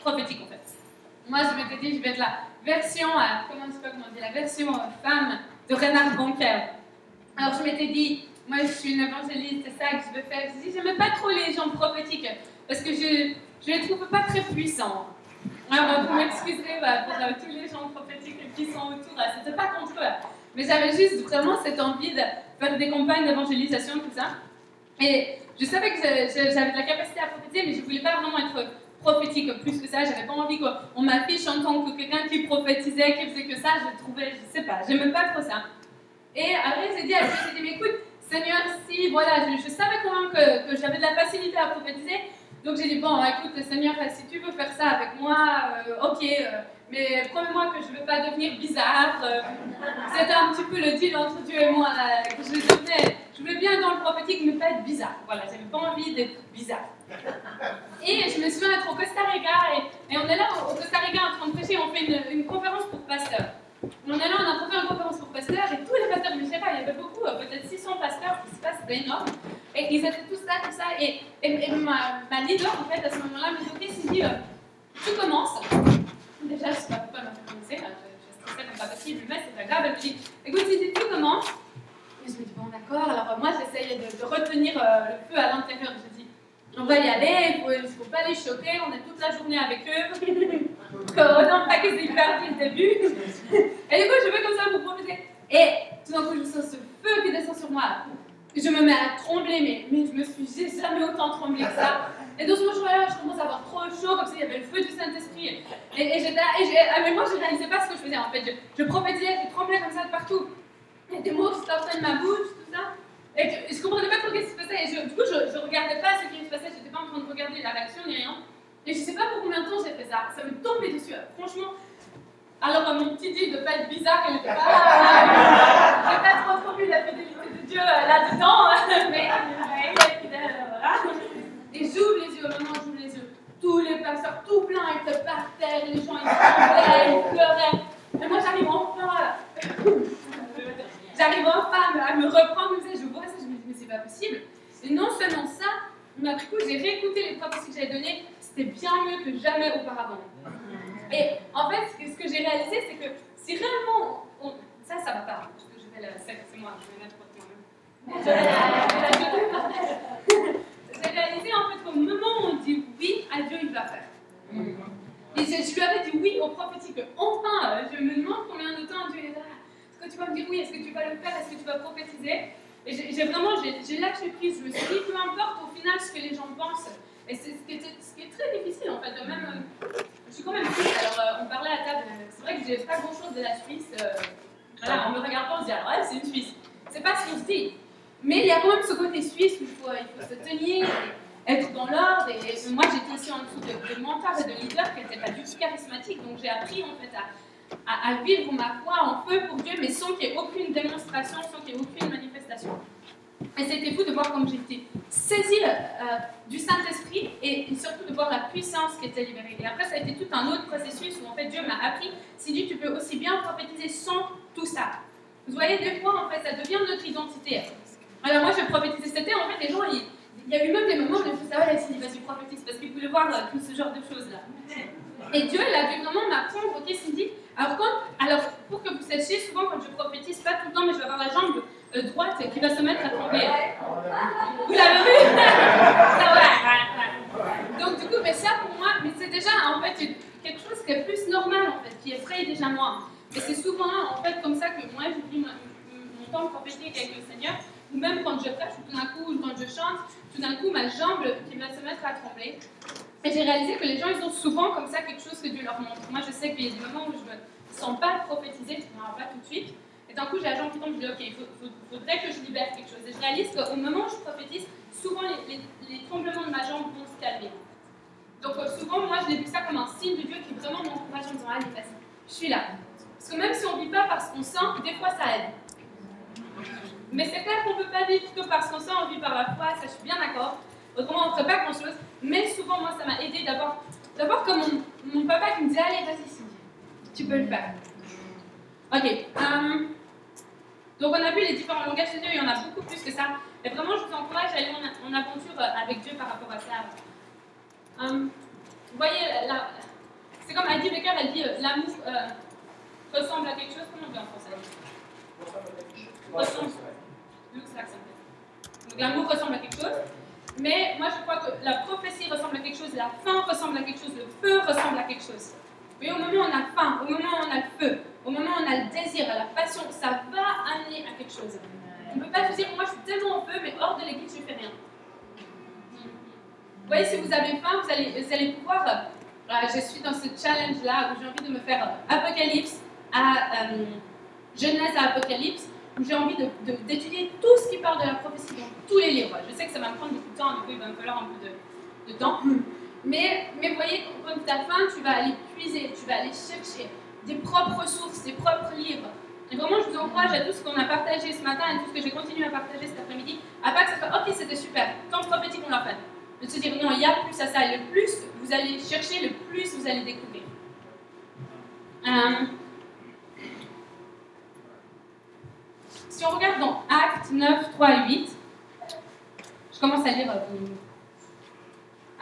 [0.00, 0.60] prophétique en fait.
[1.28, 4.20] Moi, je m'étais dit, je vais être la version, euh, comment pas comment on dit,
[4.20, 6.70] la version euh, femme de Renard Bancaire.
[7.36, 10.50] Alors je m'étais dit, moi je suis une évangéliste, c'est ça que je veux faire.
[10.50, 12.28] Je me dis, j'aimais pas trop les gens prophétiques
[12.68, 13.34] parce que je,
[13.64, 15.06] je les trouve pas très puissants.
[15.72, 19.56] Alors vous m'excuserez bah, pour euh, tous les gens prophétiques qui sont autour, euh, c'était
[19.56, 20.28] pas contre eux.
[20.54, 22.20] Mais j'avais juste vraiment cette envie de
[22.60, 24.34] faire des campagnes d'évangélisation, tout ça.
[25.00, 28.36] Et je savais que j'avais de la capacité à prophétiser, mais je voulais pas vraiment
[28.38, 28.68] être
[29.00, 30.04] prophétique plus que ça.
[30.04, 33.70] J'avais pas envie qu'on m'affiche en tant que quelqu'un qui prophétisait, qui faisait que ça.
[33.80, 35.64] Je trouvais, je sais pas, j'aimais pas trop ça.
[36.36, 40.20] Et après, j'ai dit à j'ai dit, mais écoute, Seigneur, si, voilà, je, savais quand
[40.20, 42.20] même que j'avais de la facilité à prophétiser.
[42.64, 45.36] Donc j'ai dit, bon, écoute, Seigneur, si tu veux faire ça avec moi,
[45.88, 49.20] euh, ok, euh, mais promets-moi que je ne vais pas devenir bizarre.
[49.24, 49.40] euh.
[50.16, 53.80] C'était un petit peu le deal entre Dieu et moi, là, que je voulais bien
[53.80, 55.16] dans le prophétique, mais pas être bizarre.
[55.26, 56.86] Voilà, j'avais pas envie d'être bizarre.
[58.06, 59.50] Et je me souviens être au Costa Rica,
[60.10, 62.84] et, on est là au, Costa Rica en train de prêcher, on fait une, conférence
[62.90, 63.54] pour pasteurs.
[64.06, 66.44] On est là, on a fait une conférence pour pasteurs, et tous les pasteurs, je
[66.44, 69.04] ne sais pas, il y avait beaucoup, euh, peut-être 600 pasteurs qui se passent, c'était
[69.04, 69.26] énorme.
[69.74, 71.20] Et ils étaient tous là, tout ça, et,
[71.82, 74.28] ma, ma leader, en fait, à ce moment-là, me dit, ok, Cindy, euh,
[75.04, 75.60] tu commences.
[76.42, 78.78] Déjà, je ne sais pas pourquoi elle m'a fait commencer, là, je, je stressais comme
[78.78, 81.48] pas possible, mais c'est pas grave, elle me dit, écoute, Cindy, tu commences.
[82.24, 85.34] Et je me dis, bon, d'accord, alors euh, moi, j'essaye de, de retenir euh, le
[85.34, 86.26] feu à l'intérieur, je dis,
[86.78, 89.30] on va y aller, il ne faut, faut pas les choquer, on est toute la
[89.36, 90.30] journée avec eux.
[91.16, 93.16] non, pas qu'ils aient perdu le début.
[93.90, 95.18] Et du coup, je vais comme ça pour profiter.
[95.50, 95.68] Et
[96.06, 97.82] tout d'un coup, je sens ce feu qui descend sur moi.
[98.56, 102.08] Je me mets à trembler, mais, mais je me suis jamais autant tremblé que ça.
[102.38, 104.64] Et dans ce moment-là, je commence à avoir trop chaud, comme s'il y avait le
[104.64, 105.62] feu du Saint-Esprit.
[105.96, 108.30] Et, et j'étais ah, mais moi, je ne réalisais pas ce que je faisais en
[108.30, 108.42] fait.
[108.44, 110.48] Je, je prophétisais, je tremblais comme ça de partout.
[111.10, 112.94] Il y a des mots qui sortaient de ma bouche, tout ça.
[113.36, 114.80] Et que, je comprenais pas trop ce qui se passait.
[114.84, 117.06] Et je- du coup, je, je regardais pas ce qui se passait, j'étais pas en
[117.12, 118.36] train de regarder la réaction ni rien.
[118.86, 120.28] Et je sais pas pour combien de temps j'ai fait ça.
[120.34, 121.14] Ça me tombait dessus.
[121.38, 121.72] Franchement.
[122.64, 124.54] Alors, mon petit dit de pas être bizarre, elle n'était pas.
[126.10, 128.70] J'ai pas trop vu la fidélité de Dieu euh, là-dedans,
[129.10, 129.30] mais
[129.68, 130.94] mais il est fidèle, euh, voilà.
[131.74, 133.32] Et j'ouvre les yeux, vraiment, j'ouvre les yeux.
[133.60, 138.24] Tous les pasteurs, tout plein, ils étaient par terre, les gens, ils tremblaient, ils pleuraient.
[138.24, 139.34] Et moi, j'arrive enfin.
[141.18, 143.98] J'arrive enfin à me, me reprendre, je vois ça, je me dis, mais c'est pas
[143.98, 144.40] possible.
[144.82, 145.66] Et non seulement ça,
[146.16, 149.72] mais après coup, j'ai réécouté les prophéties que j'avais données, c'était bien mieux que jamais
[149.72, 150.18] auparavant.
[151.12, 154.26] Et en fait, ce que, j'ai réalisé, c'est que si réellement.
[154.42, 156.18] on- ça, ça va pas, parce que je vais la.
[156.18, 158.18] C'est moi, je vais mettre contre moi-même.
[158.18, 160.58] Je vais la- je vais la.
[161.04, 164.04] J'ai réalisé en fait qu'au moment où on dit oui à Dieu, il va faire.
[164.54, 167.00] Et je, je lui avais dit oui au prophétique.
[167.16, 169.46] Enfin, je me demande combien de temps Dieu est là.
[169.90, 170.60] Est-ce que tu vas me dire oui?
[170.60, 171.32] Est-ce que tu vas le faire?
[171.40, 172.52] Est-ce que tu vas prophétiser?
[172.86, 174.58] Et j'ai vraiment, j'ai lâché prise.
[174.60, 176.90] Je me suis dit, peu importe au final ce que les gens pensent.
[177.32, 179.12] Et c'est ce, qui est très difficile en fait.
[179.26, 179.62] Même,
[180.28, 180.98] je suis quand même suisse.
[181.00, 182.04] Alors, euh, on parlait à table.
[182.28, 183.88] C'est vrai que j'ai pas grand chose de la Suisse.
[184.02, 184.12] euh,
[184.84, 186.52] voilà, en me regardant, on se dit, alors elle, c'est une Suisse.
[186.90, 187.72] C'est pas ce qu'on se dit.
[188.22, 190.34] Mais il y a quand même ce côté suisse où il faut, il faut se
[190.46, 190.86] tenir,
[191.46, 192.28] être dans l'ordre.
[192.28, 195.30] Et, moi, j'étais aussi en dessous de, de mentors et de leaders qui n'étaient pas
[195.30, 196.22] du tout charismatiques.
[196.22, 197.30] Donc, j'ai appris en fait à,
[197.90, 200.74] à, à vivre ma foi en feu pour Dieu, mais sans qu'il y ait aucune
[200.74, 202.78] démonstration, sans qu'il y ait aucune manifestation.
[203.58, 208.30] Et c'était fou de voir comme j'étais saisie euh, du Saint-Esprit et, surtout de voir
[208.30, 209.56] la puissance qui était libérée.
[209.60, 212.10] Et après, ça a été tout un autre processus où en fait Dieu m'a appris,
[212.38, 215.00] si Dieu, tu peux aussi bien prophétiser sans tout ça.
[215.46, 217.62] Vous voyez, des fois, en fait, ça devient notre identité.
[218.22, 220.96] Alors moi, je prophétisais, c'était en fait les gens, il y a eu même des
[220.96, 223.28] moments où je me suis dit, ah ouais, Cindy, vas-y, prophétise, parce qu'ils voulaient voir
[223.28, 224.38] euh, tout ce genre de choses-là.
[225.34, 229.02] Et Dieu, il a dû vraiment m'apprendre, ok, Cindy, alors, quand, alors pour que vous
[229.02, 231.62] sachiez, souvent quand je prophétise, pas tout le temps, mais je vais avoir la jambe
[232.00, 233.48] droite qui va se mettre à trembler.
[234.66, 235.16] Vous l'avez vu?
[237.80, 240.92] Donc du coup, mais ça pour moi, mais c'est déjà en fait quelque chose qui
[240.92, 243.08] est plus normal en fait, qui effraie déjà moi.
[243.34, 245.48] Et c'est souvent en fait comme ça que moi je vis mon,
[246.30, 247.54] temps prophétique avec le Seigneur,
[247.92, 250.00] ou même quand je prêche, ou tout d'un coup, ou quand je chante,
[250.34, 252.58] tout d'un coup ma jambe qui va se mettre à trembler.
[253.24, 255.62] Et j'ai réalisé que les gens, ils ont souvent comme ça quelque chose que Dieu
[255.62, 256.10] leur montre.
[256.10, 257.38] Moi, je sais qu'il y a des moments où je me
[257.70, 259.74] sens pas prophétiser, je ne pas tout de suite.
[260.12, 261.34] Et d'un coup, j'ai la jambe qui tombe, je dis, ok, il
[261.90, 263.00] faudrait que je libère quelque chose.
[263.08, 267.06] Et je réalise qu'au moment où je prophétise, souvent les, tremblements de ma jambe vont
[267.06, 267.50] se calmer.
[268.42, 270.82] Donc euh, souvent, moi, je l'ai vu ça comme un signe de Dieu qui vraiment
[270.82, 271.96] m'encourage en disant, allez, vas-y,
[272.28, 272.60] je suis là.
[273.18, 275.50] Parce que même si on ne vit pas parce qu'on sent, des fois, ça aide.
[277.10, 279.34] Mais c'est clair qu'on ne peut pas vivre que parce qu'on sent, on vit par
[279.34, 280.58] la foi, ça je suis bien d'accord.
[280.94, 281.96] Autrement, on ne ferait pas grand-chose.
[282.22, 283.82] Mais souvent, moi, ça m'a aidé d'avoir,
[284.18, 284.60] d'avoir comme
[285.06, 287.72] mon, papa qui me disait, allez, vas-y, tu peux le faire.
[288.92, 289.04] Ok.
[289.06, 289.86] euh,
[291.02, 293.02] donc on a vu les différents langages de Dieu, il y en a beaucoup plus
[293.02, 293.24] que ça.
[293.64, 296.50] Et vraiment, je vous encourage à aller en, en aventure euh, avec Dieu par rapport
[296.50, 296.78] à ça.
[298.02, 298.08] Euh,
[298.92, 299.68] vous voyez, la-
[300.46, 303.86] c'est comme Heidi Becker, elle dit euh, l'amour euh, ressemble à quelque chose.
[303.92, 304.56] Comment on dit en français?
[306.32, 306.72] Ressemble.
[308.90, 309.96] Donc l'amour ressemble à quelque chose.
[310.60, 313.82] Mais moi, je crois que la prophétie ressemble à quelque chose, la faim ressemble à
[313.82, 315.52] quelque chose, le feu ressemble à quelque chose.
[316.00, 318.30] Mais au moment où on a faim, au moment où on a le feu, au
[318.30, 321.58] moment où on a le désir, la passion, ça va amener à quelque chose.
[322.12, 324.04] On ne peut pas se dire, moi je suis tellement en feu, mais hors de
[324.04, 324.70] l'église, je ne fais rien.
[326.82, 328.84] Vous voyez, si vous avez faim, vous allez, pouvoir.
[328.86, 332.80] euh, je suis dans ce challenge-là où j'ai envie de me faire euh, Apocalypse
[333.12, 333.84] à euh,
[334.56, 336.36] Genèse à Apocalypse, où j'ai envie
[336.86, 339.38] d'étudier tout ce qui parle de la prophétie dans tous les livres.
[339.48, 340.94] Je sais que ça va me prendre beaucoup de temps, du coup il va me
[340.94, 342.40] falloir un peu de, temps.
[343.04, 346.88] Mais, mais voyez, quand tu as faim, tu vas aller puiser, tu vas aller chercher
[347.26, 349.08] des propres sources, des propres livres.
[349.50, 351.90] Et vraiment, je vous encourage à tout ce qu'on a partagé ce matin et tout
[351.90, 354.56] ce que j'ai continué à partager cet après-midi, à pas que ça soit ok, c'était
[354.56, 355.96] super, tant prophétique on l'a fait.
[356.44, 358.10] De se dire non, il y a plus à ça, et le plus
[358.42, 360.42] vous allez chercher, le plus vous allez découvrir.
[362.06, 362.46] Euh,
[366.08, 368.36] si on regarde dans Actes 9, 3 et 8,
[369.72, 370.32] je commence à lire.
[370.32, 370.66] euh,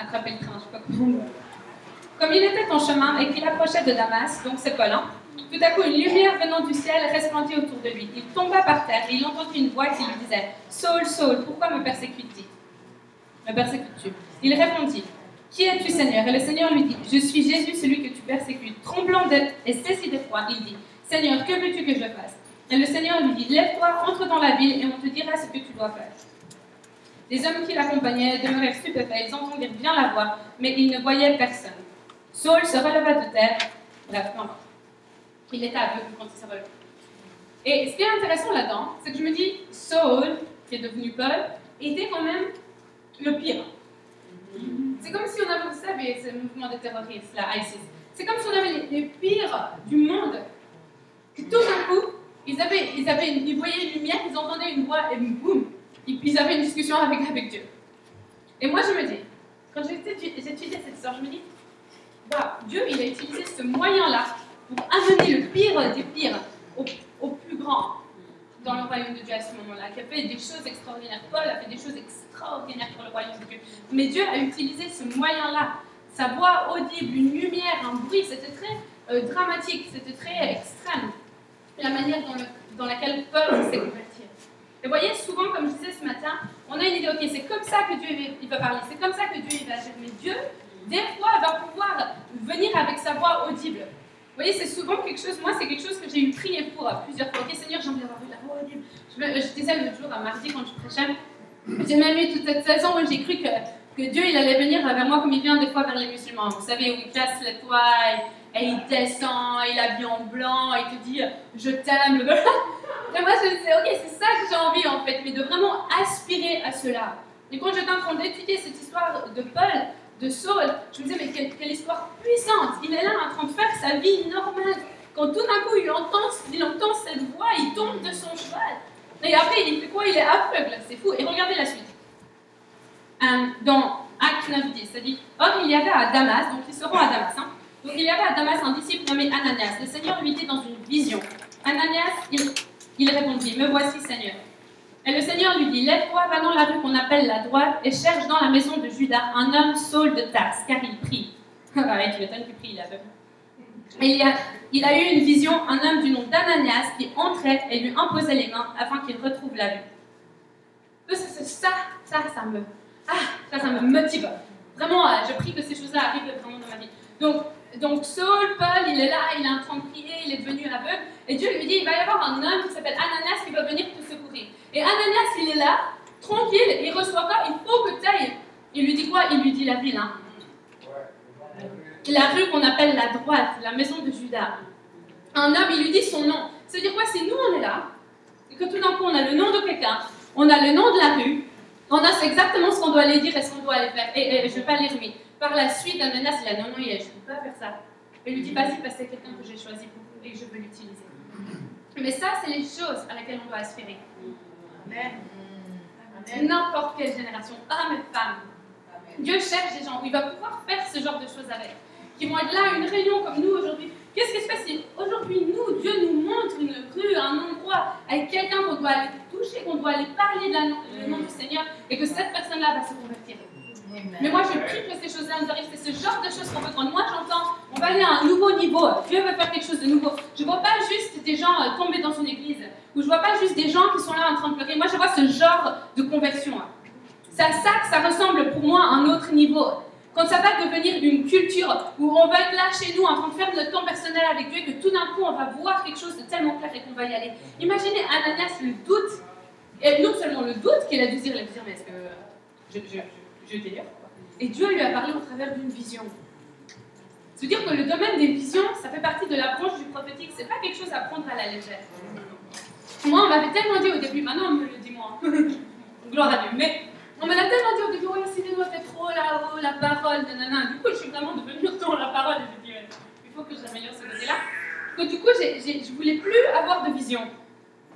[0.01, 1.25] attraper le train, je sais pas comment.
[2.21, 5.05] Comme il était en chemin et qu'il approchait de Damas, donc c'est Paul, hein,
[5.51, 8.11] tout à coup une lumière venant du ciel resplendit autour de lui.
[8.15, 11.71] Il tomba par terre et il entendit une voix qui lui disait Saul, Saul, pourquoi
[11.71, 12.43] me persécutes-tu?
[13.49, 14.11] Me persécutes-tu?
[14.43, 15.03] Il répondit
[15.51, 16.29] Qui es-tu, Seigneur?
[16.29, 18.83] Et le Seigneur lui dit Je suis Jésus, celui que tu persécutes.
[18.83, 20.77] Tremblant d'être et saisi d'effroi, il dit
[21.09, 22.37] Seigneur, que veux-tu que je fasse?
[22.71, 25.47] Et le Seigneur lui dit Lève-toi, entre dans la ville et on te dira ce
[25.47, 26.13] que tu dois faire.
[27.31, 29.27] Les hommes qui l'accompagnaient demeurèrent stupéfaits.
[29.27, 31.73] Ils entendirent bien la voix, mais ils ne voyaient personne.
[32.41, 33.59] Saul se releva de terre.
[34.09, 34.61] Peu importe.
[35.53, 36.65] Il était aveugle quand il s'est relevé.
[37.67, 41.13] Et ce qui est intéressant là-dedans, c'est que je me dis, Saul, qui est devenu
[41.13, 42.45] Paul, était quand même
[43.21, 43.65] le pire.
[45.03, 47.77] C'est comme si on avait, vous savez, ce mouvement de terroristes, la ISIS.
[48.15, 50.39] C'est comme si on avait les, les pires du monde.
[51.37, 52.07] Que tout d'un coup,
[52.47, 55.67] ils, avaient, ils, avaient ils voyaient une lumière, ils entendaient une voix, et boum,
[56.07, 57.65] ils, avaient une discussion avec, avec Dieu.
[58.63, 59.21] Et moi, je me dis,
[59.75, 61.43] quand j'étudiais cette histoire, je me dis,
[62.33, 64.25] waouh, Dieu, il a utilisé ce moyen-là
[64.69, 66.39] pour amener le pire des pires
[66.77, 67.97] au, plus grand
[68.65, 71.21] dans le royaume de Dieu à ce moment-là, qui a fait des choses extraordinaires.
[71.31, 73.59] Paul a fait des choses extraordinaires pour le royaume de Dieu.
[73.93, 75.75] Mais Dieu a utilisé ce moyen-là.
[76.15, 78.77] Sa voix audible, une lumière, un bruit, c'était très
[79.11, 81.11] euh, dramatique, c'était très extrême.
[81.79, 84.23] La manière dans, le- dans laquelle Paul s'est converti.
[84.83, 86.39] Et vous voyez, souvent, comme je disais ce matin,
[86.69, 89.13] on a une idée, ok, c'est comme ça que Dieu il va parler, c'est comme
[89.13, 89.93] ça que Dieu il va agir.
[90.01, 90.35] Mais Dieu,
[90.91, 93.81] des fois, va pouvoir venir avec sa voix audible.
[93.81, 96.91] Vous voyez, c'est souvent quelque chose, moi, c'est quelque chose que j'ai eu prié pour
[97.07, 97.45] plusieurs fois.
[97.47, 98.83] Ok, Seigneur, j'ai envie d'avoir la voix audible.
[99.17, 101.15] Je, je disais l'autre jour, à mardi, quand je prêchais,
[101.87, 103.49] j'ai même eu toute cette saison où j'ai cru que,
[103.97, 106.49] que Dieu, il allait venir vers moi comme il vient des fois vers les musulmans.
[106.49, 107.81] Vous savez, où il casse les toits
[108.55, 111.23] et, il descend, il est habillé en blanc, il te dit,
[111.55, 112.21] je t'aime.
[113.17, 115.43] Et moi, je me disais, ok, c'est ça que j'ai envie en fait, mais de
[115.43, 117.17] vraiment aspirer à cela.
[117.53, 119.87] Et quand j'étais en train d'étudier cette histoire de Paul,
[120.21, 123.53] de Saul, je me disais, mais quelle, histoire puissante Il est là en train de
[123.53, 124.77] faire sa vie normale.
[125.15, 128.77] Quand tout d'un coup, il entend, il entend cette voix, il tombe de son cheval.
[129.23, 131.13] Et après, il fait quoi Il est aveugle, c'est fou.
[131.19, 131.85] Et regardez la suite.
[133.23, 136.75] Euh, dans Acte 9, 10, ça dit Or, il y avait à Damas, donc ils
[136.75, 137.49] seront à Damas, hein.
[137.85, 139.79] donc il y avait à Damas un disciple nommé Ananias.
[139.81, 141.21] Le Seigneur lui dit dans une vision
[141.65, 142.29] Ananias,
[142.99, 144.35] il répondit Me voici, Seigneur.
[145.11, 147.91] Et le Seigneur lui dit Lève-toi, va dans la rue qu'on appelle la droite et
[147.91, 151.35] cherche dans la maison de Judas un homme Saul de Tarse, car il prie.
[151.77, 153.03] Ah ouais, tu m'étonnes qu'il prie, il est aveugle.
[154.01, 154.21] Et
[154.73, 157.95] il, a, a eu une vision, un homme du nom d'Ananias qui entrait et lui
[157.97, 159.81] imposait les mains afin qu'il retrouve la vue.
[161.09, 161.69] Ça, ça,
[162.05, 162.63] ça, ça me,
[163.09, 163.13] ah,
[163.51, 164.29] ça, ça me motive.
[164.77, 166.91] Vraiment, euh, je prie que ces choses-là arrivent vraiment dans ma vie.
[167.21, 170.39] Donc, donc Saul, Paul, il est là, il est en train de prier, il est
[170.39, 173.45] devenu aveugle, et Dieu lui dit, il va y avoir un homme qui s'appelle Ananias
[173.47, 174.47] qui va venir te secourir.
[174.75, 175.79] Et Ananias, il est là,
[176.21, 178.33] tranquille, il reçoit pas, il faut que tu ailles.
[178.75, 179.23] Il lui dit quoi?
[179.31, 180.13] Il lui dit la ville, hein.
[182.09, 184.59] La rue qu'on appelle la droite, la maison de Judas.
[185.35, 186.49] Un homme, il lui dit son nom.
[186.67, 187.05] Ça veut dire quoi?
[187.05, 187.89] Si nous, on est là,
[188.51, 189.99] et que tout d'un coup, on a le nom de quelqu'un,
[190.35, 191.45] on a le nom de la rue,
[191.91, 194.11] on a exactement ce qu'on doit aller dire et ce qu'on doit aller faire.
[194.15, 196.75] Et, je ne vais pas lire, mais par la suite, Ananas, il a non, non,
[196.77, 197.81] je ne peux pas faire ça.
[198.27, 200.39] Il lui dit, vas-y, parce que c'est quelqu'un que j'ai choisi pour vous et que
[200.39, 201.07] je veux l'utiliser.
[201.97, 203.97] Mais ça, c'est les choses à laquelle on doit aspirer.
[206.43, 208.43] N'importe quelle génération, hommes et femmes.
[209.19, 211.75] Dieu cherche des gens où il va pouvoir faire ce genre de choses avec.
[212.19, 214.85] Qui vont être là à une réunion comme nous aujourd'hui, Qu'est-ce qui se passe si
[214.99, 219.65] aujourd'hui, nous, Dieu nous montre une rue, un endroit, avec quelqu'un qu'on doit aller toucher,
[219.65, 220.61] qu'on doit aller parler de la,
[221.01, 223.37] le nom du Seigneur, et que cette personne-là va se convertir?
[224.21, 225.67] Mais moi, je prie que ces choses-là nous arrivent.
[225.73, 226.73] C'est ce genre de choses qu'on veut.
[226.75, 228.89] Quand moi, j'entends, on va aller à un nouveau niveau.
[229.09, 230.11] Dieu veut faire quelque chose de nouveau.
[230.37, 232.65] Je ne vois pas juste des gens euh, tomber dans une église.
[232.95, 234.77] Ou je ne vois pas juste des gens qui sont là en train de pleurer.
[234.77, 236.61] Moi, je vois ce genre de conversion.
[237.31, 239.67] C'est ça que ça ressemble pour moi à un autre niveau.
[240.15, 243.29] Quand ça va devenir une culture où on va être là chez nous en train
[243.29, 245.85] de faire notre temps personnel avec Dieu et que tout d'un coup on va voir
[245.85, 247.31] quelque chose de tellement clair et qu'on va y aller.
[247.61, 249.23] Imaginez Ananias le doute,
[249.81, 251.93] et non seulement le doute qu'il a dû dire, dire, mais est-ce que
[252.75, 253.20] je, je, je,
[253.51, 253.85] je délire
[254.39, 256.03] Et Dieu lui a parlé au travers d'une vision.
[257.35, 260.49] C'est-à-dire que le domaine des visions, ça fait partie de la branche du prophétique, c'est
[260.49, 261.81] pas quelque chose à prendre à la légère.
[263.07, 265.19] Moi, on m'avait tellement dit au début, maintenant on me le dit moi,
[266.13, 266.83] gloire à Dieu, mais
[267.21, 270.27] on me l'a tellement dit au début, ouais, c'est toi, t'es trop là-haut, la parole,
[270.27, 270.73] nanana.
[270.73, 272.89] Du coup, je suis vraiment devenue dans la parole et je dis, ouais,
[273.25, 274.35] il faut que j'améliore ce côté-là.
[274.97, 277.23] Que du coup, j'ai, j'ai, je voulais plus avoir de vision,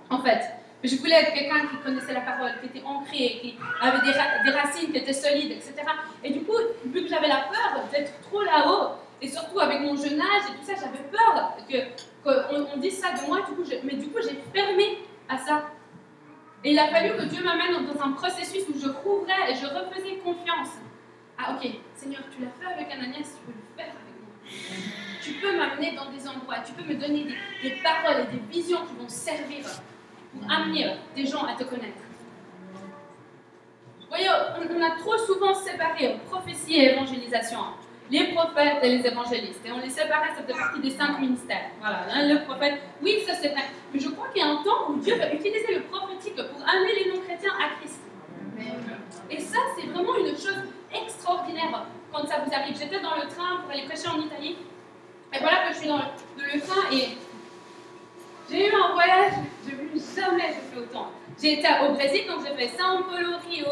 [0.08, 0.40] en fait.
[0.85, 4.42] Je voulais être quelqu'un qui connaissait la parole, qui était ancré, qui avait des, ra-
[4.44, 5.73] des racines qui étaient solides, etc.
[6.23, 8.90] Et du coup, vu que j'avais la peur d'être trop là-haut,
[9.23, 11.79] et surtout avec mon jeune âge et tout ça, j'avais peur que,
[12.23, 15.70] qu'on on dise ça de moi, du coup, mais du coup, j'ai fermé à ça.
[16.62, 19.66] Et il a fallu que Dieu m'amène dans un processus où je rouvrais et je
[19.66, 20.68] refaisais confiance.
[21.38, 24.35] Ah ok, Seigneur, tu l'as fait avec Ananias, tu peux le faire avec moi.
[25.23, 27.27] Tu peux m'amener dans des endroits, tu peux me donner
[27.62, 29.64] des paroles et des visions qui vont servir
[30.35, 32.05] pour amener des gens à te connaître.
[34.09, 37.59] Voyez, on, a trop souvent séparé prophétie et évangélisation.
[38.11, 39.66] Les prophètes et les évangélistes.
[39.66, 41.70] Et on les séparait, ça faisait partie des cinq ministères.
[41.81, 43.64] Voilà, hein, le prophète, oui, ça c'est vrai.
[43.92, 46.68] Mais je crois qu'il y a un temps où Dieu va utiliser le prophétique pour
[46.68, 48.03] amener les non-chrétiens à Christ.
[49.31, 50.62] Et ça, c'est vraiment une chose
[50.94, 52.77] extraordinaire quand ça vous arrive.
[52.79, 54.59] J'étais dans le train pour aller prêcher en Italie.
[55.33, 57.18] Et voilà que je suis dans le, dans le train et
[58.50, 59.33] j'ai eu un voyage,
[59.66, 61.11] je n'ai jamais fait autant.
[61.40, 63.66] J'ai été au Brésil, donc j'ai fait São Paulo, Rio,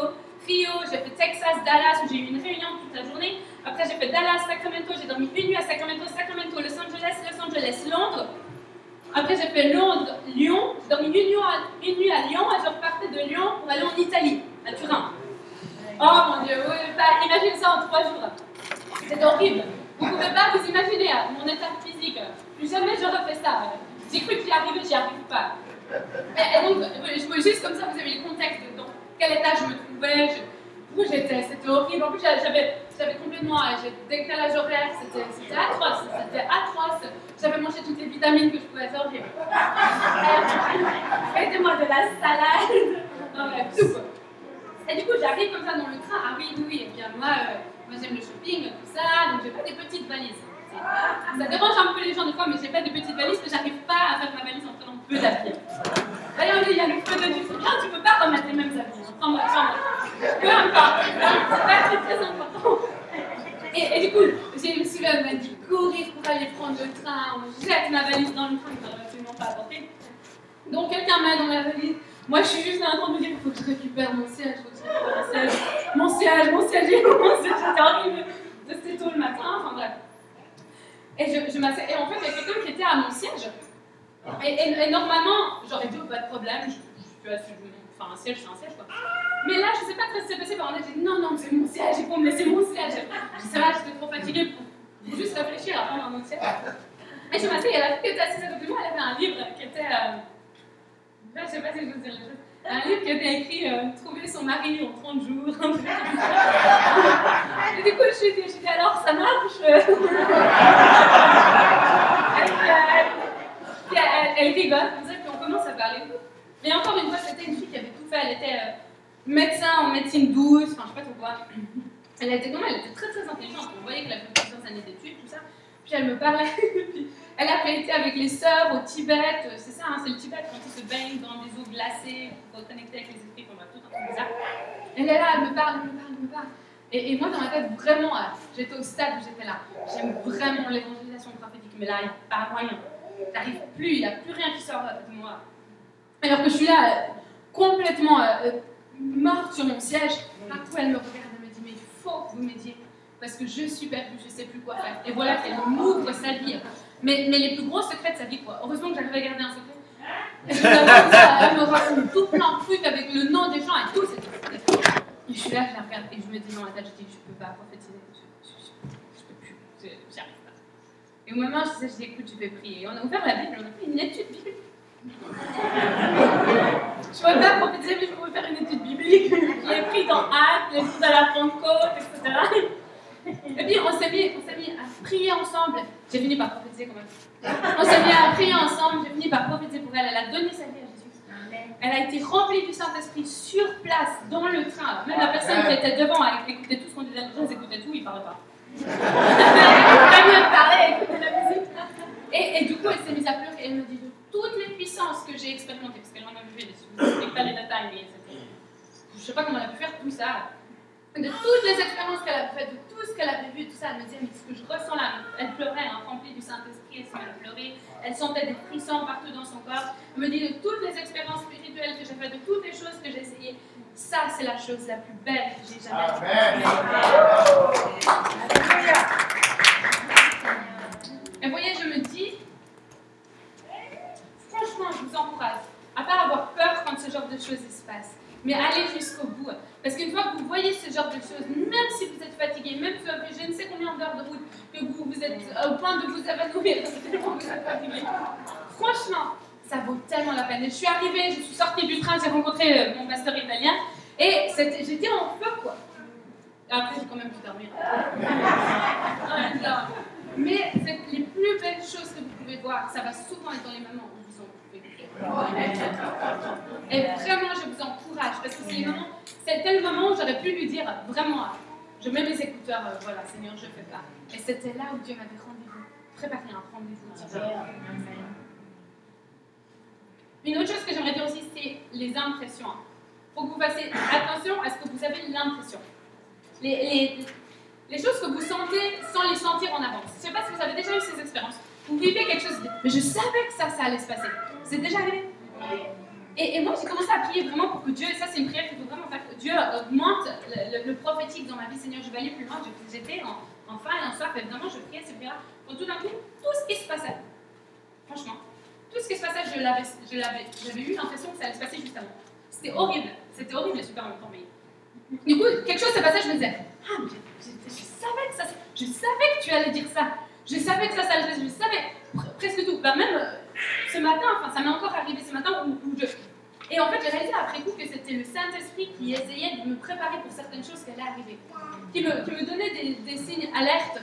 [0.47, 3.39] Rio, j'ai fait Texas, Dallas, où j'ai eu une réunion toute la journée.
[3.65, 7.41] Après, j'ai fait Dallas, Sacramento, j'ai dormi une nuit à Sacramento, Sacramento, Los Angeles, Los
[7.41, 8.27] Angeles, Londres.
[9.15, 10.73] Après, j'ai fait Londres, Lyon.
[10.83, 13.71] J'ai dormi une nuit, à, une nuit à Lyon et je repartais de Lyon pour
[13.71, 15.11] aller en Italie, à Turin.
[16.01, 16.57] Oh mon Dieu,
[16.97, 18.27] bah, imagine ça en trois jours.
[19.07, 19.63] C'est horrible.
[19.99, 22.19] Vous ne pouvez pas vous imaginer mon état physique.
[22.57, 23.73] Plus jamais je refais ça.
[24.13, 25.55] J'ai cru que j'y arrivais, j'y arrive pas.
[25.91, 26.77] Et, donc,
[27.27, 28.85] veux juste comme ça, vous avez le contexte dans
[29.19, 32.03] quel état je me trouvais, je- j'étais, c'était horrible.
[32.03, 32.77] En plus, j'avais,
[33.15, 37.01] complètement euh, décalage horaire, c'était, c'était atroce, c'était atroce.
[37.41, 39.11] J'avais mangé toutes les vitamines que je pouvais avoir.
[39.11, 39.23] j'ai-
[41.33, 43.03] Mettez-moi de la salade,
[43.35, 43.97] non, mais tout.
[44.89, 46.21] Et du coup, j'arrive comme ça dans le train.
[46.23, 46.87] Ah oui, oui, oui.
[46.87, 47.57] Et bien, moi, euh,
[47.89, 49.31] moi j'aime le shopping, tout ça.
[49.31, 50.41] Donc, j'ai pas des petites valises.
[51.37, 53.49] Ça dérange un peu les gens des fois, mais j'ai pas des petites valises que
[53.49, 55.59] j'arrive pas à faire ma valise en prenant peu d'habits.
[56.37, 57.43] D'ailleurs, il y a le feu de Dieu.
[57.47, 59.13] C'est tu peux pas remettre les mêmes habits.
[59.19, 59.75] Prends-moi, prends-moi.
[60.41, 61.05] Peu importe.
[61.05, 62.79] C'est pas très, très important.
[63.75, 64.23] Et, du coup,
[64.61, 67.37] j'ai une sueur, elle m'a dit courir pour aller prendre le train.
[67.37, 69.89] On jette ma valise dans le train que j'aurais absolument pas apporté.
[70.71, 71.95] Donc quelqu'un met dans la valise.
[72.27, 74.13] Moi, je suis juste là en train de me dire, il faut que je récupère
[74.13, 75.59] mon siège, faut que je récupère mon siège.
[75.95, 77.55] Mon siège, mon siège, mon siège.
[77.57, 78.25] J'étais horrible.
[78.67, 79.91] C'était tôt le matin, enfin bref.
[81.25, 81.85] Et je, je m'assieds.
[81.89, 83.49] Et en fait, il y a quelqu'un qui était à mon siège.
[84.43, 87.51] Et, et- et normalement, j'aurais dit, oh, pas de problème, je, je suis assis.
[87.99, 88.85] Enfin, un siège, c'est un siège, quoi.
[89.47, 90.55] Mais là, je sais pas ce qui s'est passé.
[90.57, 92.93] Par j'ai dit, non, non, c'est mon siège, il faut me laisser mon siège.
[93.37, 96.39] Je sais pas, j'étais trop fatiguée pour, juste réfléchir à prendre un autre siège.
[97.33, 99.09] Et je m'assieds, et la fille qui était assise à côté de moi, elle avait
[99.11, 99.79] un livre qui était.
[99.79, 100.17] euh,
[101.35, 102.37] Là, je sais pas si je veux dire les choses.
[102.69, 105.47] Un livre qui était écrit euh, Trouver son mari en 30 jours.
[107.77, 109.59] et du coup, je suis dit, alors ça marche?
[113.95, 115.99] Euh, elle, rigole comme ça, puis on commence à parler.
[116.63, 118.17] Et encore une fois, c'était une fille qui avait tout fait.
[118.23, 118.71] Elle était euh,
[119.27, 121.37] médecin en médecine douce, enfin, je sais pas trop quoi.
[122.19, 123.69] Elle était, non, elle était très très intelligente.
[123.79, 125.37] On voyait qu'elle avait plusieurs années d'études, tout ça.
[125.85, 126.45] Puis elle me parlait.
[127.37, 129.45] elle a été avec les sœurs au Tibet.
[129.45, 132.29] euh, C'est ça, hein, c'est le Tibet quand ils se baignent dans des eaux glacées
[132.51, 133.47] pour reconnecter avec les esprits.
[133.55, 134.23] Bref, tout un truc comme ça.
[134.95, 136.45] Elle est là, elle me parle, elle me parle, elle me parle.
[136.91, 138.19] Et, moi, dans ma tête, vraiment, euh,
[138.55, 139.57] j'étais au stade où j'étais là.
[139.91, 142.77] J'aime vraiment l'évangélisation prophétique, mais là, il n'y a pas moyen.
[143.33, 145.39] J'arrive plus, il n'y a plus rien qui sort de moi.
[146.21, 147.11] Alors que je suis là, euh,
[147.51, 148.51] complètement euh, euh,
[148.99, 150.11] morte sur mon siège.
[150.49, 152.77] Coup, elle me regarde, elle me dit Mais il faut que vous m'aidiez.
[153.19, 155.01] Parce que je suis perdue, je ne sais plus quoi faire.
[155.05, 156.59] Et voilà qu'elle m'ouvre sa vie.
[157.03, 158.59] Mais, les plus gros secrets de sa vie, quoi.
[158.63, 159.73] Heureusement que j'arrive à garder un secret.
[160.47, 164.03] Et elle me raconte tout plein de trucs avec le nom des gens et tout.
[165.29, 167.09] Et je suis là, je la regarde et je me dis la tête, je dis
[167.11, 167.99] Je peux pas prophétiser.
[168.43, 169.55] Je, je, peux plus.
[169.81, 170.51] J'y arrive pas.
[171.27, 172.83] Et au moment où je dis, écoute, je vais prier.
[172.83, 174.63] Et on a ouvert la Bible, on a fait une étude biblique.
[175.03, 175.13] je ne
[177.21, 179.29] pouvais pas prophétiser, mais je pouvais faire une étude biblique.
[179.29, 182.35] Je l'ai pris dans Actes, les de la Pentecôte, etc.
[183.25, 185.79] Et puis on s'est mis, on s'est mis à prier ensemble.
[186.11, 187.55] J'ai fini par prophétiser quand même.
[187.79, 190.07] On s'est mis à prier ensemble, j'ai fini par prophétiser pour elle.
[190.09, 191.03] Elle a donné sa vie à Jésus.
[191.81, 195.05] Elle a été remplie du Saint-Esprit sur place, dans le train.
[195.05, 197.19] Même la personne qui était devant, elle écoutait tout ce qu'on disait.
[197.19, 198.39] Les gens écoutaient tout, ils ne parlaient pas.
[198.79, 201.69] Elle mieux de parler, écouter la musique.
[202.31, 203.61] Et, et, du coup, elle s'est mise à pleurer.
[203.63, 206.65] Elle me dit de toutes les puissances que j'ai expérimentées, parce qu'elle en a vu,
[206.97, 208.07] je ne pas les détails, mais
[209.13, 210.49] je ne sais pas comment elle a pu faire tout ça
[211.21, 213.89] de toutes les expériences qu'elle a faites, de tout ce qu'elle avait vu, tout ça,
[213.91, 216.97] elle me disait, mais ce que je ressens là, elle pleurait, hein, remplie du Saint-Esprit,
[216.97, 219.93] elle s'est mise à pleurer, elle sentait des frissons partout dans son corps.
[220.15, 222.99] Elle me dit, de toutes les expériences spirituelles que j'ai faites, de toutes les choses
[223.03, 223.59] que j'ai essayées,
[223.93, 226.55] ça, c'est la chose la plus belle que j'ai jamais faite.
[231.43, 232.33] Et vous voyez, je me dis,
[234.49, 235.61] franchement, je vous encourage,
[235.95, 239.49] à pas avoir peur quand ce genre de choses se passe mais allez jusqu'au bout.
[239.83, 242.77] Parce qu'une fois que vous voyez ce genre de choses, même si vous êtes fatigué,
[242.79, 244.39] même si vous avez je ne sais combien d'heures de route,
[244.73, 248.01] que vous, êtes au point de vous évanouir vous êtes fatigué,
[248.77, 249.33] franchement,
[249.67, 250.63] ça vaut tellement la peine.
[250.63, 253.73] Et je suis arrivée, je suis sortie du train, j'ai rencontré euh, mon pasteur italien,
[254.19, 255.75] et j'étais en feu, quoi.
[256.69, 257.69] Après, j'ai quand même pu dormir.
[260.35, 260.71] Mais
[261.11, 264.09] les plus belles choses que vous pouvez voir, ça va souvent être dans les moments
[266.91, 270.85] et vraiment, je vous encourage parce que c'était le moment où j'aurais pu lui dire
[271.07, 271.47] vraiment,
[272.03, 274.01] je mets mes écouteurs, euh, voilà, Seigneur, je fais pas.
[274.33, 277.13] Et c'était là où Dieu m'avait rendez-vous, préparé un rendez-vous.
[280.45, 282.67] Une autre chose que j'aimerais dire aussi, c'est les impressions.
[282.67, 285.79] Il faut que vous fassiez attention à ce que vous avez l'impression.
[286.61, 287.25] Les,
[287.91, 290.11] choses que vous sentez sans les sentir en avance.
[290.11, 291.55] Je ne sais pas si vous avez déjà eu ces expériences.
[291.87, 294.27] Vous vivez quelque chose, mais je savais que ça, ça allait se passer.
[294.73, 295.29] C'est déjà arrivé.
[296.35, 298.67] Et, moi, j'ai commencé à prier vraiment pour que Dieu, et ça c'est une prière
[298.67, 301.77] qu'il faut vraiment faire, que Dieu augmente le, prophétique dans ma vie.
[301.77, 302.57] Seigneur, je vais aller plus loin.
[302.91, 303.37] J'étais en,
[303.71, 305.37] en faim et en soif, vraiment, je priais prières.
[305.67, 307.17] Quand tout d'un coup, tout ce qui se passait,
[308.07, 308.33] franchement,
[308.91, 311.77] tout ce qui se passait, je l'avais, j'avais eu l'impression que ça allait se passer
[311.77, 312.07] juste avant.
[312.49, 313.09] C'était horrible.
[313.31, 314.41] C'était horrible les super longtemps, mais.
[315.27, 317.09] Du coup, quelque chose s'est passé, je me disais, ah, mais
[317.39, 318.43] je, savais que ça,
[318.75, 320.07] je savais que tu allais dire ça.
[320.47, 321.93] Je savais que ça, ça je savais
[322.39, 322.81] presque tout.
[322.81, 323.42] Bah, même euh,
[323.91, 326.05] ce matin, enfin, ça m'est encore arrivé ce matin où, je.
[326.71, 329.75] Et en fait, j'ai réalisé après coup que c'était le Saint-Esprit qui essayait de me
[329.75, 331.37] préparer pour certaines choses qui allaient arriver,
[331.93, 333.99] qui me, qui me donnait des, des signes alertes.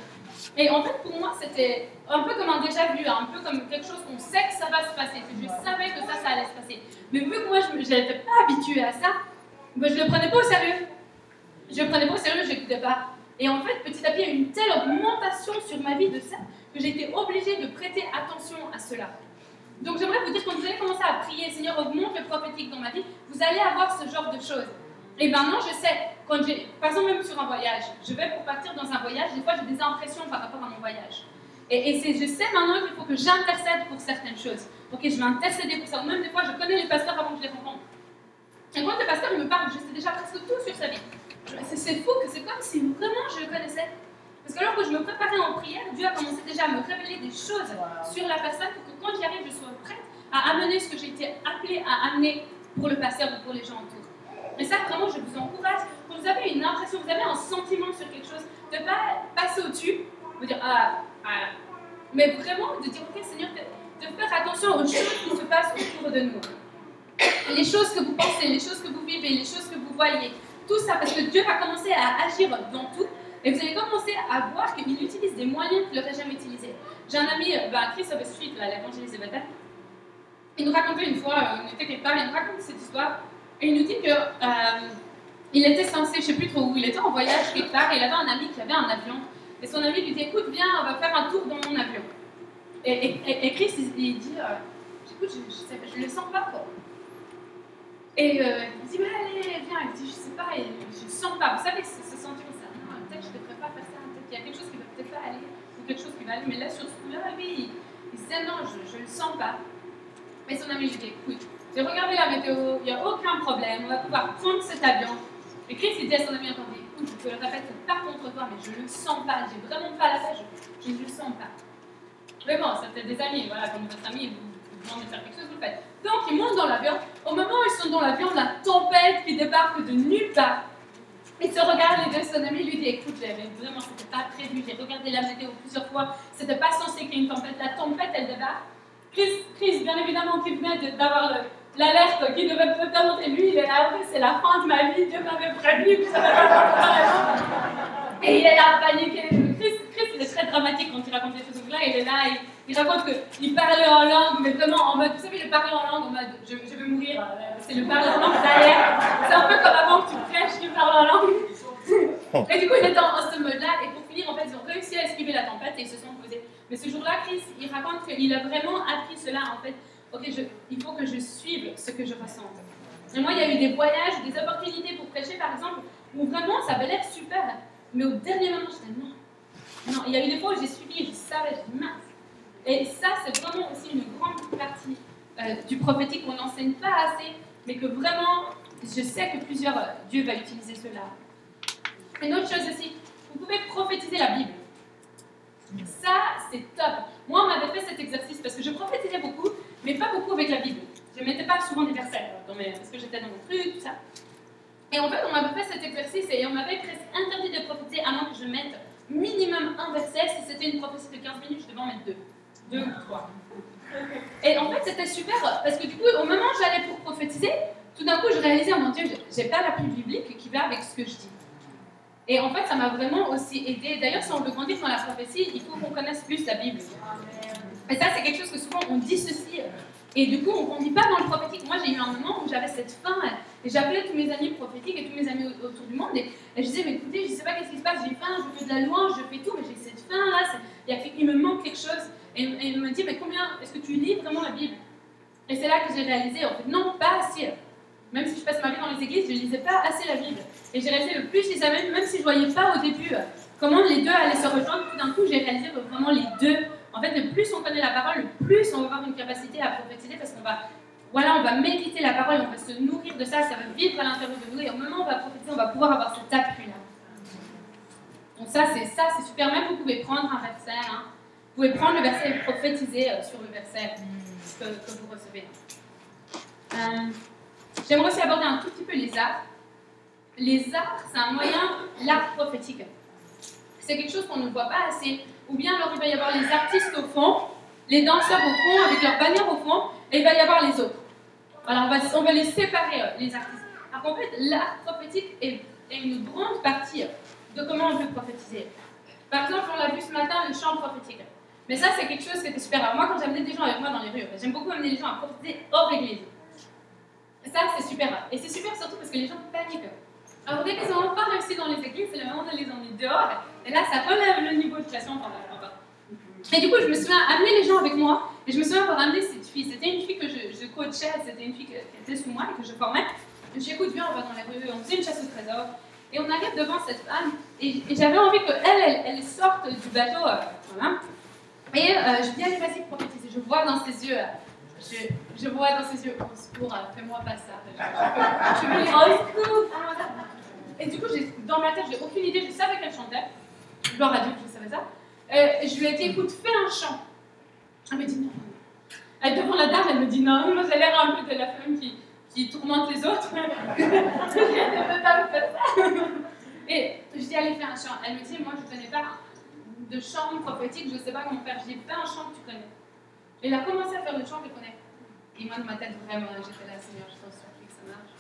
[0.56, 3.86] Et en fait, pour moi, c'était un peu comme un déjà-vu, un peu comme quelque
[3.86, 6.46] chose qu'on sait que ça va se passer, que je savais que ça, ça allait
[6.46, 6.82] se passer.
[7.12, 9.12] Mais vu que moi, je n'étais pas habituée à ça,
[9.76, 10.86] je ne le prenais pas au sérieux.
[11.70, 13.10] Je ne le prenais pas au sérieux, je n'écoutais pas.
[13.38, 15.96] Et en fait, petit à petit, il y a eu une telle augmentation sur ma
[15.96, 16.36] vie de ça
[16.74, 19.10] que été obligée de prêter attention à cela.
[19.80, 22.78] Donc j'aimerais vous dire, quand vous allez commencer à prier, Seigneur, augmente le prophétique dans
[22.78, 24.68] ma vie, vous allez avoir ce genre de choses.
[25.18, 28.44] Et maintenant, je sais, quand j'ai, par exemple, même sur un voyage, je vais pour
[28.44, 31.24] partir dans un voyage, des fois j'ai des impressions par rapport à mon voyage.
[31.70, 34.66] Et, et je sais maintenant qu'il faut que j'intercède pour certaines choses.
[34.92, 36.02] Ok, je vais intercéder pour ça.
[36.02, 37.78] Même des fois, je connais les pasteurs avant que je les rencontre.
[38.74, 40.98] Et quand le pasteur me parle, je sais déjà presque tout sur sa vie.
[41.74, 43.88] C'est fou que c'est comme si vraiment je le connaissais.
[44.50, 46.80] Parce que alors que je me préparais en prière, Dieu a commencé déjà à me
[46.82, 47.70] révéler des choses
[48.12, 50.98] sur la personne pour que quand j'y arrive, je sois prête à amener ce que
[50.98, 54.02] j'ai été appelée à amener pour le pasteur ou pour les gens autour.
[54.58, 55.82] Et ça, vraiment, je vous encourage.
[56.08, 59.22] Quand vous avez une impression, vous avez un sentiment sur quelque chose, de ne pas
[59.36, 60.00] passer au-dessus,
[60.40, 61.54] de dire ah, ah,
[62.12, 65.74] mais vraiment de dire ok, Seigneur, de, de faire attention aux choses qui se passent
[65.78, 66.40] autour de nous.
[67.54, 70.32] Les choses que vous pensez, les choses que vous vivez, les choses que vous voyez,
[70.66, 73.06] tout ça, parce que Dieu va commencer à agir dans tout.
[73.44, 76.74] Et vous allez commencer à voir qu'il utilise des moyens qu'il n'aurait jamais utilisés.
[77.08, 79.42] J'ai un ami, bah, Chris Overstreet, l'évangéliste de Bethel,
[80.58, 83.20] il nous racontait une fois, euh, on était quelque part, il nous raconte cette histoire,
[83.60, 84.88] et il nous dit que euh,
[85.52, 87.90] il était censé, je ne sais plus trop où, il était en voyage quelque part,
[87.92, 89.14] et il avait un ami qui avait un avion,
[89.62, 92.02] et son ami lui dit, écoute, viens, on va faire un tour dans mon avion.
[92.84, 94.56] Et, Chris, il, dit, euh,
[95.10, 96.66] écoute, je ne le sens pas, quoi.
[98.16, 99.80] Et euh, il dit, mais allez, viens.
[99.94, 101.56] Il dit, je sais pas, je ne sens pas.
[101.56, 102.49] Vous savez, ce sentiment,
[103.20, 104.00] je ne devrais pas faire ça.
[104.28, 106.24] Qu'il y a quelque chose qui ne va peut-être pas aller, ou quelque chose qui
[106.24, 106.46] va aller.
[106.48, 109.58] Mais là, sur ce coup-là, lui, il, disait, non, je ne le sens pas.
[110.48, 113.84] Mais son ami lui dit, écoute, j'ai regardé la météo, il n'y a aucun problème,
[113.84, 115.14] on va pouvoir prendre cet avion.
[115.68, 118.32] Et Chris, il dit à son ami, attendez, écoute, je te le répète pas contre
[118.32, 119.46] toi, mais je ne le sens pas.
[119.46, 120.42] J'ai vraiment pas la tête,
[120.82, 121.50] je, ne le sens pas.
[122.46, 125.36] Mais bon, c'était des amis, voilà, comme votre ami, vous, vous demandez de faire quelque
[125.36, 125.82] chose, vous le faites.
[126.02, 126.94] Donc, ils montent dans l'avion.
[127.24, 130.64] Au moment où ils sont dans l'avion, la tempête qui débarque de nulle part.
[131.42, 134.62] Ils se regardent de son ami lui dit Écoute, vraiment, c'était pas prévu.
[134.66, 136.16] J'ai regardé la météo plusieurs fois.
[136.34, 137.56] C'était pas censé qu'il y ait une tempête.
[137.58, 138.64] La tempête, elle débarque.
[139.12, 141.32] Chris, Chris bien évidemment, qui venait d'avoir
[141.76, 145.06] l'alerte, qui devait peut-être montrer lui, il est là, c'est la fin de ma vie,
[145.06, 146.04] Dieu m'avait prévenu
[148.22, 149.28] Et il est là, paniqué.
[149.58, 151.78] Chris, Chris, il est très dramatique quand il raconte ces choses-là.
[151.86, 152.38] Il est là, il,
[152.70, 155.90] il raconte qu'il parlait en langue, mais vraiment en mode, vous savez, il parlait en
[155.90, 157.26] langue en mode, je, je vais mourir,
[157.58, 159.00] c'est le parler en langue derrière.
[159.26, 161.30] C'est un peu comme avant que tu prêches, tu parles en langue.
[162.48, 164.62] Et du coup, il était en, ce mode-là, et pour finir, en fait, ils ont
[164.64, 166.44] réussi à esquiver la tempête et ils se sont posés.
[166.70, 169.74] Mais ce jour-là, Chris, il raconte qu'il a vraiment appris cela, en fait.
[170.12, 170.28] Ok,
[170.70, 172.46] il faut que je suive ce que je ressens.
[173.16, 175.80] Et moi, il y a eu des voyages, des opportunités pour prêcher, par exemple,
[176.16, 177.42] où vraiment ça avait l'air super,
[177.92, 179.10] mais au dernier moment, je disais non.
[179.88, 182.09] Non, il y a eu des fois où j'ai suivi, je savais, mince.
[182.66, 184.96] Et ça, c'est vraiment aussi une grande partie
[185.40, 187.32] euh, du prophétique qu'on n'enseigne pas assez,
[187.66, 188.50] mais que vraiment,
[188.82, 191.02] je sais que plusieurs, euh, Dieu va utiliser cela.
[192.22, 192.92] Une autre chose aussi,
[193.32, 194.50] vous pouvez prophétiser la Bible.
[195.86, 197.04] Ça, c'est top.
[197.28, 199.50] Moi, on m'avait fait cet exercice parce que je prophétisais beaucoup,
[199.84, 200.80] mais pas beaucoup avec la Bible.
[201.16, 202.30] Je ne mettais pas souvent des versets
[202.68, 203.94] parce que j'étais dans mon truc, tout ça.
[204.92, 208.02] Et en fait, on m'avait fait cet exercice et on m'avait presque interdit de prophétiser
[208.02, 208.74] à moins que je mette
[209.08, 210.28] minimum un verset.
[210.28, 212.16] Si c'était une prophétie de 15 minutes, je devais en mettre deux.
[212.70, 213.30] Deux ou trois.
[214.42, 217.52] Et en fait, c'était super parce que du coup, au moment où j'allais pour prophétiser,
[217.96, 219.04] tout d'un coup, je réalisais, oh mon Dieu,
[219.34, 221.28] j'ai pas la Bible biblique qui va avec ce que je dis.
[222.28, 223.98] Et en fait, ça m'a vraiment aussi aidé.
[224.00, 226.78] D'ailleurs, si on veut grandir dans la prophétie, il faut qu'on connaisse plus la Bible.
[227.90, 229.62] Et ça, c'est quelque chose que souvent on dissocie.
[230.14, 231.66] Et du coup, on ne dit pas dans le prophétique.
[231.66, 233.16] Moi, j'ai eu un moment où j'avais cette faim.
[233.64, 236.10] Et j'appelais tous mes amis prophétiques et tous mes amis autour du monde.
[236.14, 237.98] Et, je disais, mais écoutez, je ne sais pas qu'est-ce qui se passe.
[238.04, 240.96] J'ai faim, je fais de la louange, je fais tout, mais j'ai cette faim là.
[241.18, 242.10] Il me manque quelque chose.
[242.40, 244.74] Et, il me dit, mais combien est-ce que tu lis vraiment la Bible?
[245.48, 247.50] Et c'est là que j'ai réalisé, en fait, non, pas assez.
[248.12, 250.16] Même si je passe ma vie dans les églises, je ne lisais pas assez la
[250.16, 250.40] Bible.
[250.74, 253.14] Et j'ai réalisé le plus je lisais, même, si je ne voyais pas au début
[253.58, 256.56] comment les deux allaient se rejoindre, tout d'un coup, j'ai réalisé vraiment les deux
[256.92, 259.60] en fait, le plus on connaît la parole, le plus on va avoir une capacité
[259.62, 260.58] à prophétiser parce qu'on va,
[261.12, 264.00] voilà, on va méditer la parole, on va se nourrir de ça, ça va vivre
[264.00, 266.14] à l'intérieur de nous et au moment où on va prophétiser, on va pouvoir avoir
[266.14, 266.74] cet appui-là.
[268.38, 269.52] Donc ça, c'est ça, c'est super.
[269.52, 271.04] Même vous pouvez prendre un verset, hein.
[271.60, 273.94] Pouvez prendre le verset et prophétiser euh, sur le verset
[274.58, 275.44] que, vous recevez.
[276.72, 277.12] Euh,
[277.86, 279.42] j'aimerais aussi aborder un tout petit peu les arts.
[280.38, 281.60] Les arts, c'est un moyen,
[282.06, 282.80] l'art prophétique.
[283.78, 286.34] C'est quelque chose qu'on ne voit pas assez ou bien alors il va y avoir
[286.34, 287.48] les artistes au fond,
[287.90, 290.80] les danseurs au fond, avec leur bannière au fond, et il va y avoir les
[290.80, 290.96] autres.
[291.66, 293.64] Alors on va, les séparer, euh, les artistes.
[293.92, 297.04] Alors en fait, l'art prophétique est, une grande partie
[297.54, 298.68] de comment on peut prophétiser.
[299.28, 301.20] Par exemple, on l'a vu ce matin, le chant prophétique.
[301.70, 302.82] Mais ça, c'est quelque chose qui était super.
[302.82, 304.96] Alors moi, quand j'amenais des gens avec moi dans les rues, j'aime beaucoup amener les
[304.96, 306.18] gens à prophétiser hors église.
[307.46, 308.26] Ça, c'est super.
[308.32, 309.88] Et c'est super surtout parce que les gens paniquent.
[310.48, 312.90] Alors dès qu'ils ont enfin réussi dans les églises, c'est le moment de les emmener
[312.98, 313.30] dehors.
[313.64, 315.30] Et là, ça relève le niveau de pression encore.
[316.52, 318.32] Et du coup, je me souviens amener les gens avec moi.
[318.48, 319.70] Et je me souviens avoir amené cette fille.
[319.70, 322.66] C'était une fille que je, coachais, c'était une fille qui était sous moi et que
[322.66, 323.04] je formais.
[323.54, 325.66] Je dis, écoute, viens, on va dans les rues, on faisait une chasse au trésor.
[326.12, 327.30] Et on arrive devant cette femme.
[327.60, 330.26] Et, j'avais envie qu'elle, elle, elle, sorte du bateau.
[330.26, 330.40] Euh,
[330.74, 330.98] voilà.
[331.74, 333.28] Et euh, je dis, allez, vas-y, prophétiser.
[333.32, 334.18] Je vois dans ses yeux.
[334.80, 337.60] Je, je, vois dans ses yeux, au secours, fais-moi pas ça.
[337.66, 339.70] Je, je me dis, au secours,
[340.80, 341.06] et du coup,
[341.46, 343.24] dans ma tête, j'ai aucune idée, je savais qu'elle chantait.
[343.96, 344.84] Gloire à Dieu que je savais ça.
[345.32, 346.98] Euh, je lui ai dit, écoute, fais un chant.
[347.92, 348.30] Elle me dit non.
[349.20, 350.54] Elle, devant la dame, elle me dit non.
[350.54, 351.96] Moi, j'ai l'air un peu de la femme qui,
[352.34, 353.30] qui tourmente les autres.
[353.76, 355.82] je ne pas faire ça.
[356.66, 357.98] Et je dis, allez, fais un chant.
[358.06, 359.02] Elle me dit, moi, je ne connais pas
[359.90, 361.58] de chant prophétique, je ne sais pas comment faire.
[361.60, 362.68] Je dis, fais un chant que tu connais.
[363.42, 364.76] Et elle a commencé à faire le chant qu'elle connaît.
[365.38, 368.14] Et moi, dans ma tête, vraiment, j'étais là, Seigneur, je t'en supplie que ça marche.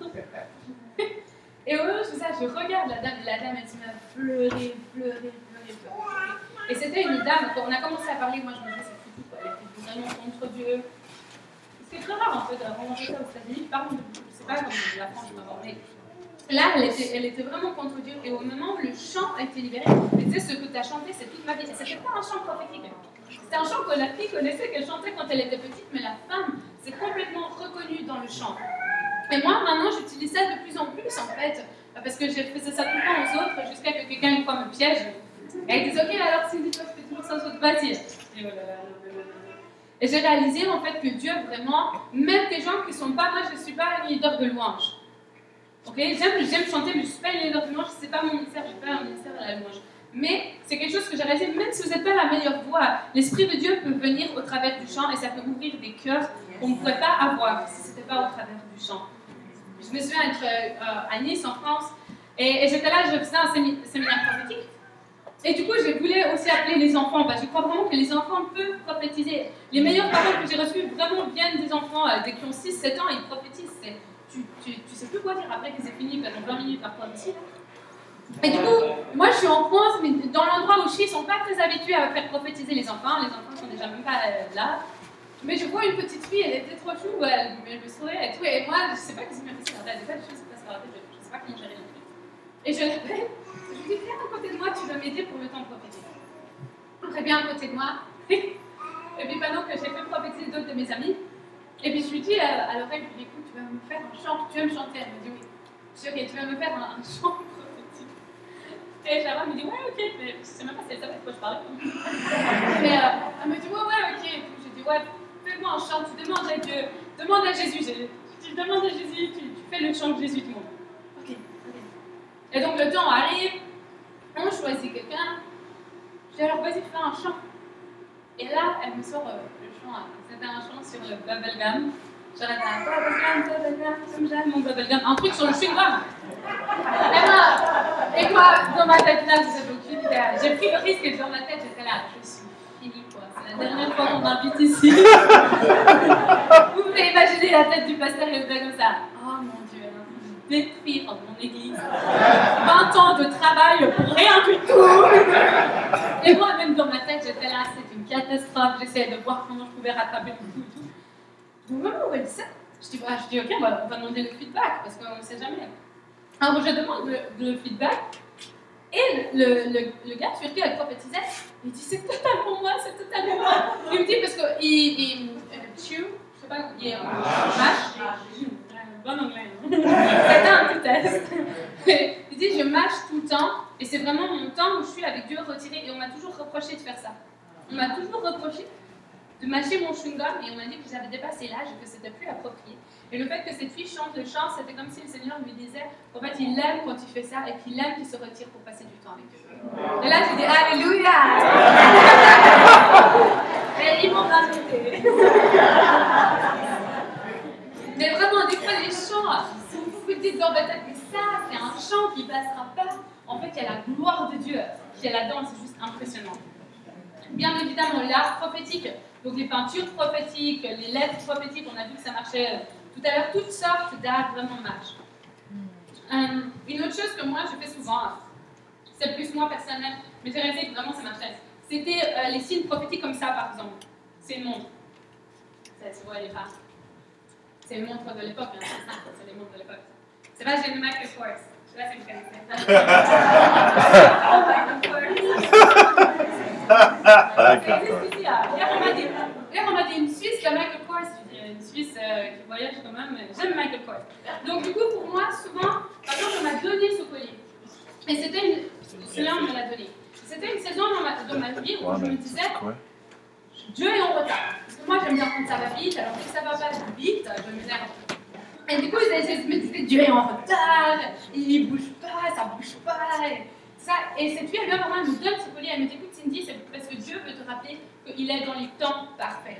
[1.66, 3.76] Et au moment où je ça, je regarde la dame, et la dame, elle se
[3.76, 6.70] met à pleurer, pleurer, pleurer, pleurer.
[6.70, 8.98] Et c'était une dame, quand on a commencé à parler, moi je me disais, c'est
[9.04, 9.38] foutu, quoi.
[9.44, 10.82] Elle était vraiment contre Dieu.
[11.90, 13.68] C'est très rare en fait, d'avoir ça aux États-Unis.
[13.70, 15.76] Par contre, je sais pas comment la France m'a mais
[16.50, 18.14] là, elle était, vraiment contre Dieu.
[18.24, 20.82] Et au moment où le chant a été libéré, elle disait, ce que tu as
[20.82, 21.64] chanté, c'est toute ma vie.
[21.64, 22.90] Et c'était pas un chant prophétique.
[23.28, 26.16] C'était un chant que la fille connaissait, qu'elle chantait quand elle était petite, mais la
[26.28, 28.56] femme s'est complètement reconnue dans le chant.
[29.32, 32.58] Et moi, maintenant, j'utilise ça de plus en plus, en fait, parce que j'ai fait
[32.58, 35.06] ça tout le temps aux autres, jusqu'à que quelqu'un, une fois, me piège.
[35.68, 37.96] Et elle dit, ok, alors Cindy, toi, tu fais toujours ça sur te bâtir.
[40.00, 43.30] Et j'ai réalisé, en fait, que Dieu, vraiment, même des gens qui ne sont pas,
[43.30, 44.99] moi, je ne suis pas un leader de louange.
[45.86, 48.34] Ok, j'aime chanter, mais je suis pas une leader de louange, ce n'est pas mon
[48.34, 49.80] ministère, suis pas un ministère de la louange.
[50.12, 52.98] Mais c'est quelque chose que j'ai réalisé, même si vous n'êtes pas la meilleure voix,
[53.14, 56.28] l'Esprit de Dieu peut venir au travers du chant et ça peut ouvrir des cœurs
[56.60, 59.02] qu'on ne pourrait pas avoir si ce n'était pas au travers du chant.
[59.80, 61.86] Je me souviens être euh, à Nice, en France,
[62.38, 64.68] Et, j'étais là, je faisais un sémi- séminaire prophétique.
[65.44, 67.96] Et du coup, je voulais aussi appeler les enfants, parce que je crois vraiment que
[67.96, 69.46] les enfants peuvent prophétiser.
[69.72, 73.00] Les meilleures paroles que j'ai reçues vraiment viennent des enfants, euh, dès qu'ils ont 6-7
[73.00, 73.70] ans, ils prophétisent.
[74.30, 76.80] C'est- Tu, tu, tu sais plus quoi dire après que c'est fini, pendant 20 minutes
[76.80, 77.34] par ici.
[78.42, 78.80] Et du coup,
[79.16, 81.60] moi je suis en France, mais dans l'endroit où je suis, ils sont pas très
[81.60, 83.18] habitués à faire prophétiser les enfants.
[83.20, 84.78] Les enfants sont déjà même pas euh, là.
[85.42, 88.36] Mais je vois une petite fille, elle était trop chou, elle, elle me souriait et
[88.36, 88.44] tout.
[88.44, 90.06] Et moi, je sais pas m'est passé dans la tête.
[90.06, 92.06] Des choses dans la tête, je, je sais pas comment gérer trucs.
[92.66, 93.26] Et je l'appelle,
[93.72, 95.64] je lui dis Viens à côté de moi, tu vas m'aider pour le temps de
[95.66, 96.06] prophétiser.
[97.10, 98.06] Très bien à côté de moi.
[98.30, 101.16] et puis pendant que j'ai fait prophétiser d'autres de mes amis,
[101.82, 104.00] et puis je lui dis à l'oreille, je lui dis Écoute, tu vas me faire
[104.00, 105.00] un chant, tu vas me chanter.
[105.00, 105.46] Elle me dit Oui.
[105.96, 108.14] Je dis Ok, tu vas me faire un, un chant prophétique.
[109.06, 111.24] Et Sharon me dit Ouais, ok, mais je sais même pas si elle savait de
[111.24, 111.60] quoi je parlais.
[112.82, 114.26] Mais euh, elle me dit Ouais, ouais, ok.
[114.62, 115.00] Je dis Ouais,
[115.44, 116.84] fais-moi un chant, tu demandes à Dieu,
[117.18, 117.80] demande à Jésus.
[117.82, 120.64] Je, tu demandes à Jésus, tu, tu fais le chant de Jésus, tout le monde.
[121.18, 121.74] Ok, ok.
[122.52, 123.60] Et donc le temps arrive,
[124.36, 125.40] on choisit quelqu'un.
[126.32, 127.36] Je dis alors vas-y, fais un chant.
[128.38, 129.38] Et là, elle me sort euh,
[130.30, 131.90] C'était un chant sur le bubblegum.
[132.38, 135.00] J'arrête à bubblegum, bubblegum, comme j'aime mon bubblegum.
[135.04, 135.94] Un truc sur le chewing-gum.
[137.10, 137.42] Et moi,
[138.16, 138.44] et moi,
[138.78, 140.22] dans ma tête là, avez aucune idée.
[140.42, 142.42] J'ai pris le risque et dans ma tête, j'étais là, je suis
[142.80, 143.22] finie quoi.
[143.34, 144.90] C'est la dernière fois qu'on m'invite ici.
[146.76, 148.90] vous pouvez imaginer la tête du pasteur gars comme ça.
[149.26, 149.90] Oh mon Dieu,
[150.48, 151.74] détruire mon église.
[151.74, 156.24] 20 ans de travail pour rien du tout.
[156.24, 158.74] Et moi, même dans ma tête, j'étais là, c'est catastrophe.
[158.80, 161.72] J'essayais de voir comment je pouvais rattraper le coup et tout.
[161.74, 162.42] Donc, maman, va dire ça.
[162.82, 165.16] Je dis, bah, je dis, ok, on va, on va demander le feedback parce qu'on
[165.16, 165.68] ne sait jamais.
[166.40, 168.20] Alors, je demande le, le feedback.
[168.92, 171.18] Et le, le, le gars sur qui elle prophétisait,
[171.64, 173.52] il dit c'est totalement moi, c'est totalement moi.
[173.92, 174.68] Il me dit parce qu'il
[175.00, 178.00] il, euh, chew, je sais pas, il est mâche.
[178.00, 178.46] Euh,
[179.04, 179.46] Bon anglais.
[179.46, 179.68] hein.
[179.70, 181.32] C'était un petit test.
[182.32, 185.04] Il dit je mâche tout le temps et c'est vraiment mon temps où je suis
[185.04, 187.10] avec Dieu retiré et on m'a toujours reproché de faire ça.
[187.72, 188.66] On m'a toujours reproché
[189.40, 192.10] de mâcher mon chewing-gum et on m'a dit que j'avais dépassé l'âge et que c'était
[192.10, 192.76] plus approprié.
[193.12, 195.52] Et le fait que cette fille chante le chant, c'était comme si le Seigneur lui
[195.52, 198.48] disait qu'en fait il aime quand il fait ça et qu'il aime qu'il se retire
[198.48, 199.38] pour passer du temps avec Dieu.
[200.02, 201.10] Et là j'ai dit Alléluia
[203.80, 205.02] Et ils m'ont rajouté.
[207.96, 211.56] Mais vraiment, des fois les chants, vous vous dites dans votre tête, mais ça c'est
[211.56, 212.96] un chant qui passera pas.
[213.26, 214.60] En fait, il y a la gloire de Dieu
[214.98, 216.32] qui est là-dedans, c'est juste impressionnant.
[217.32, 218.88] Bien évidemment, l'art prophétique,
[219.24, 222.58] donc les peintures prophétiques, les lettres prophétiques, on a vu que ça marchait euh,
[222.94, 224.96] tout à l'heure, toutes sortes d'art vraiment marchent.
[226.12, 228.14] Euh, une autre chose que moi je fais souvent,
[228.98, 229.92] c'est plus moi personnel,
[230.24, 231.38] mais j'ai réalisé que vraiment ça marchait.
[231.68, 233.86] C'était euh, les signes prophétiques comme ça par exemple.
[234.20, 234.66] C'est une montre.
[235.80, 236.48] Ça se voit, elle est pas.
[237.64, 239.84] C'est une montre de l'époque, hein, c'est ça, c'est les montres de l'époque.
[240.34, 241.26] C'est pas j'ai une Michael Kors.
[241.66, 242.40] Je sais pas si vous connaissez.
[244.32, 246.46] oh, Michael Kors.
[246.70, 248.42] Ici, là.
[249.66, 250.98] On m'a dit, une Suisse, la Michael Kors.
[251.32, 254.04] Une Suisse euh, qui voyage quand même, j'aime Michael Kors.
[254.46, 255.68] Donc, du coup, pour moi, souvent,
[256.04, 257.34] par exemple, on m'a donné ce collier.
[258.08, 258.58] Et c'était une.
[259.08, 259.90] Celui-là, on me l'a donné.
[260.14, 262.42] C'était une saison dans ma, vie où je me disais,
[263.74, 264.54] Dieu est en retard.
[264.64, 266.70] Parce que moi, j'aime bien quand ça va vite, alors dès que ça va pas
[266.96, 267.88] vite, je m'énerve.
[268.68, 271.00] Et du coup, je me disais, Dieu est en retard,
[271.34, 273.28] il bouge pas, ça bouge pas.
[273.28, 273.42] Et,
[273.76, 275.98] ça, et cette fille, elle vient vraiment, elle me donne ce collier, elle me dit,
[276.22, 277.78] Cindy, c'est parce que Dieu veut te rappeler
[278.16, 279.56] qu'il est dans les temps parfaits.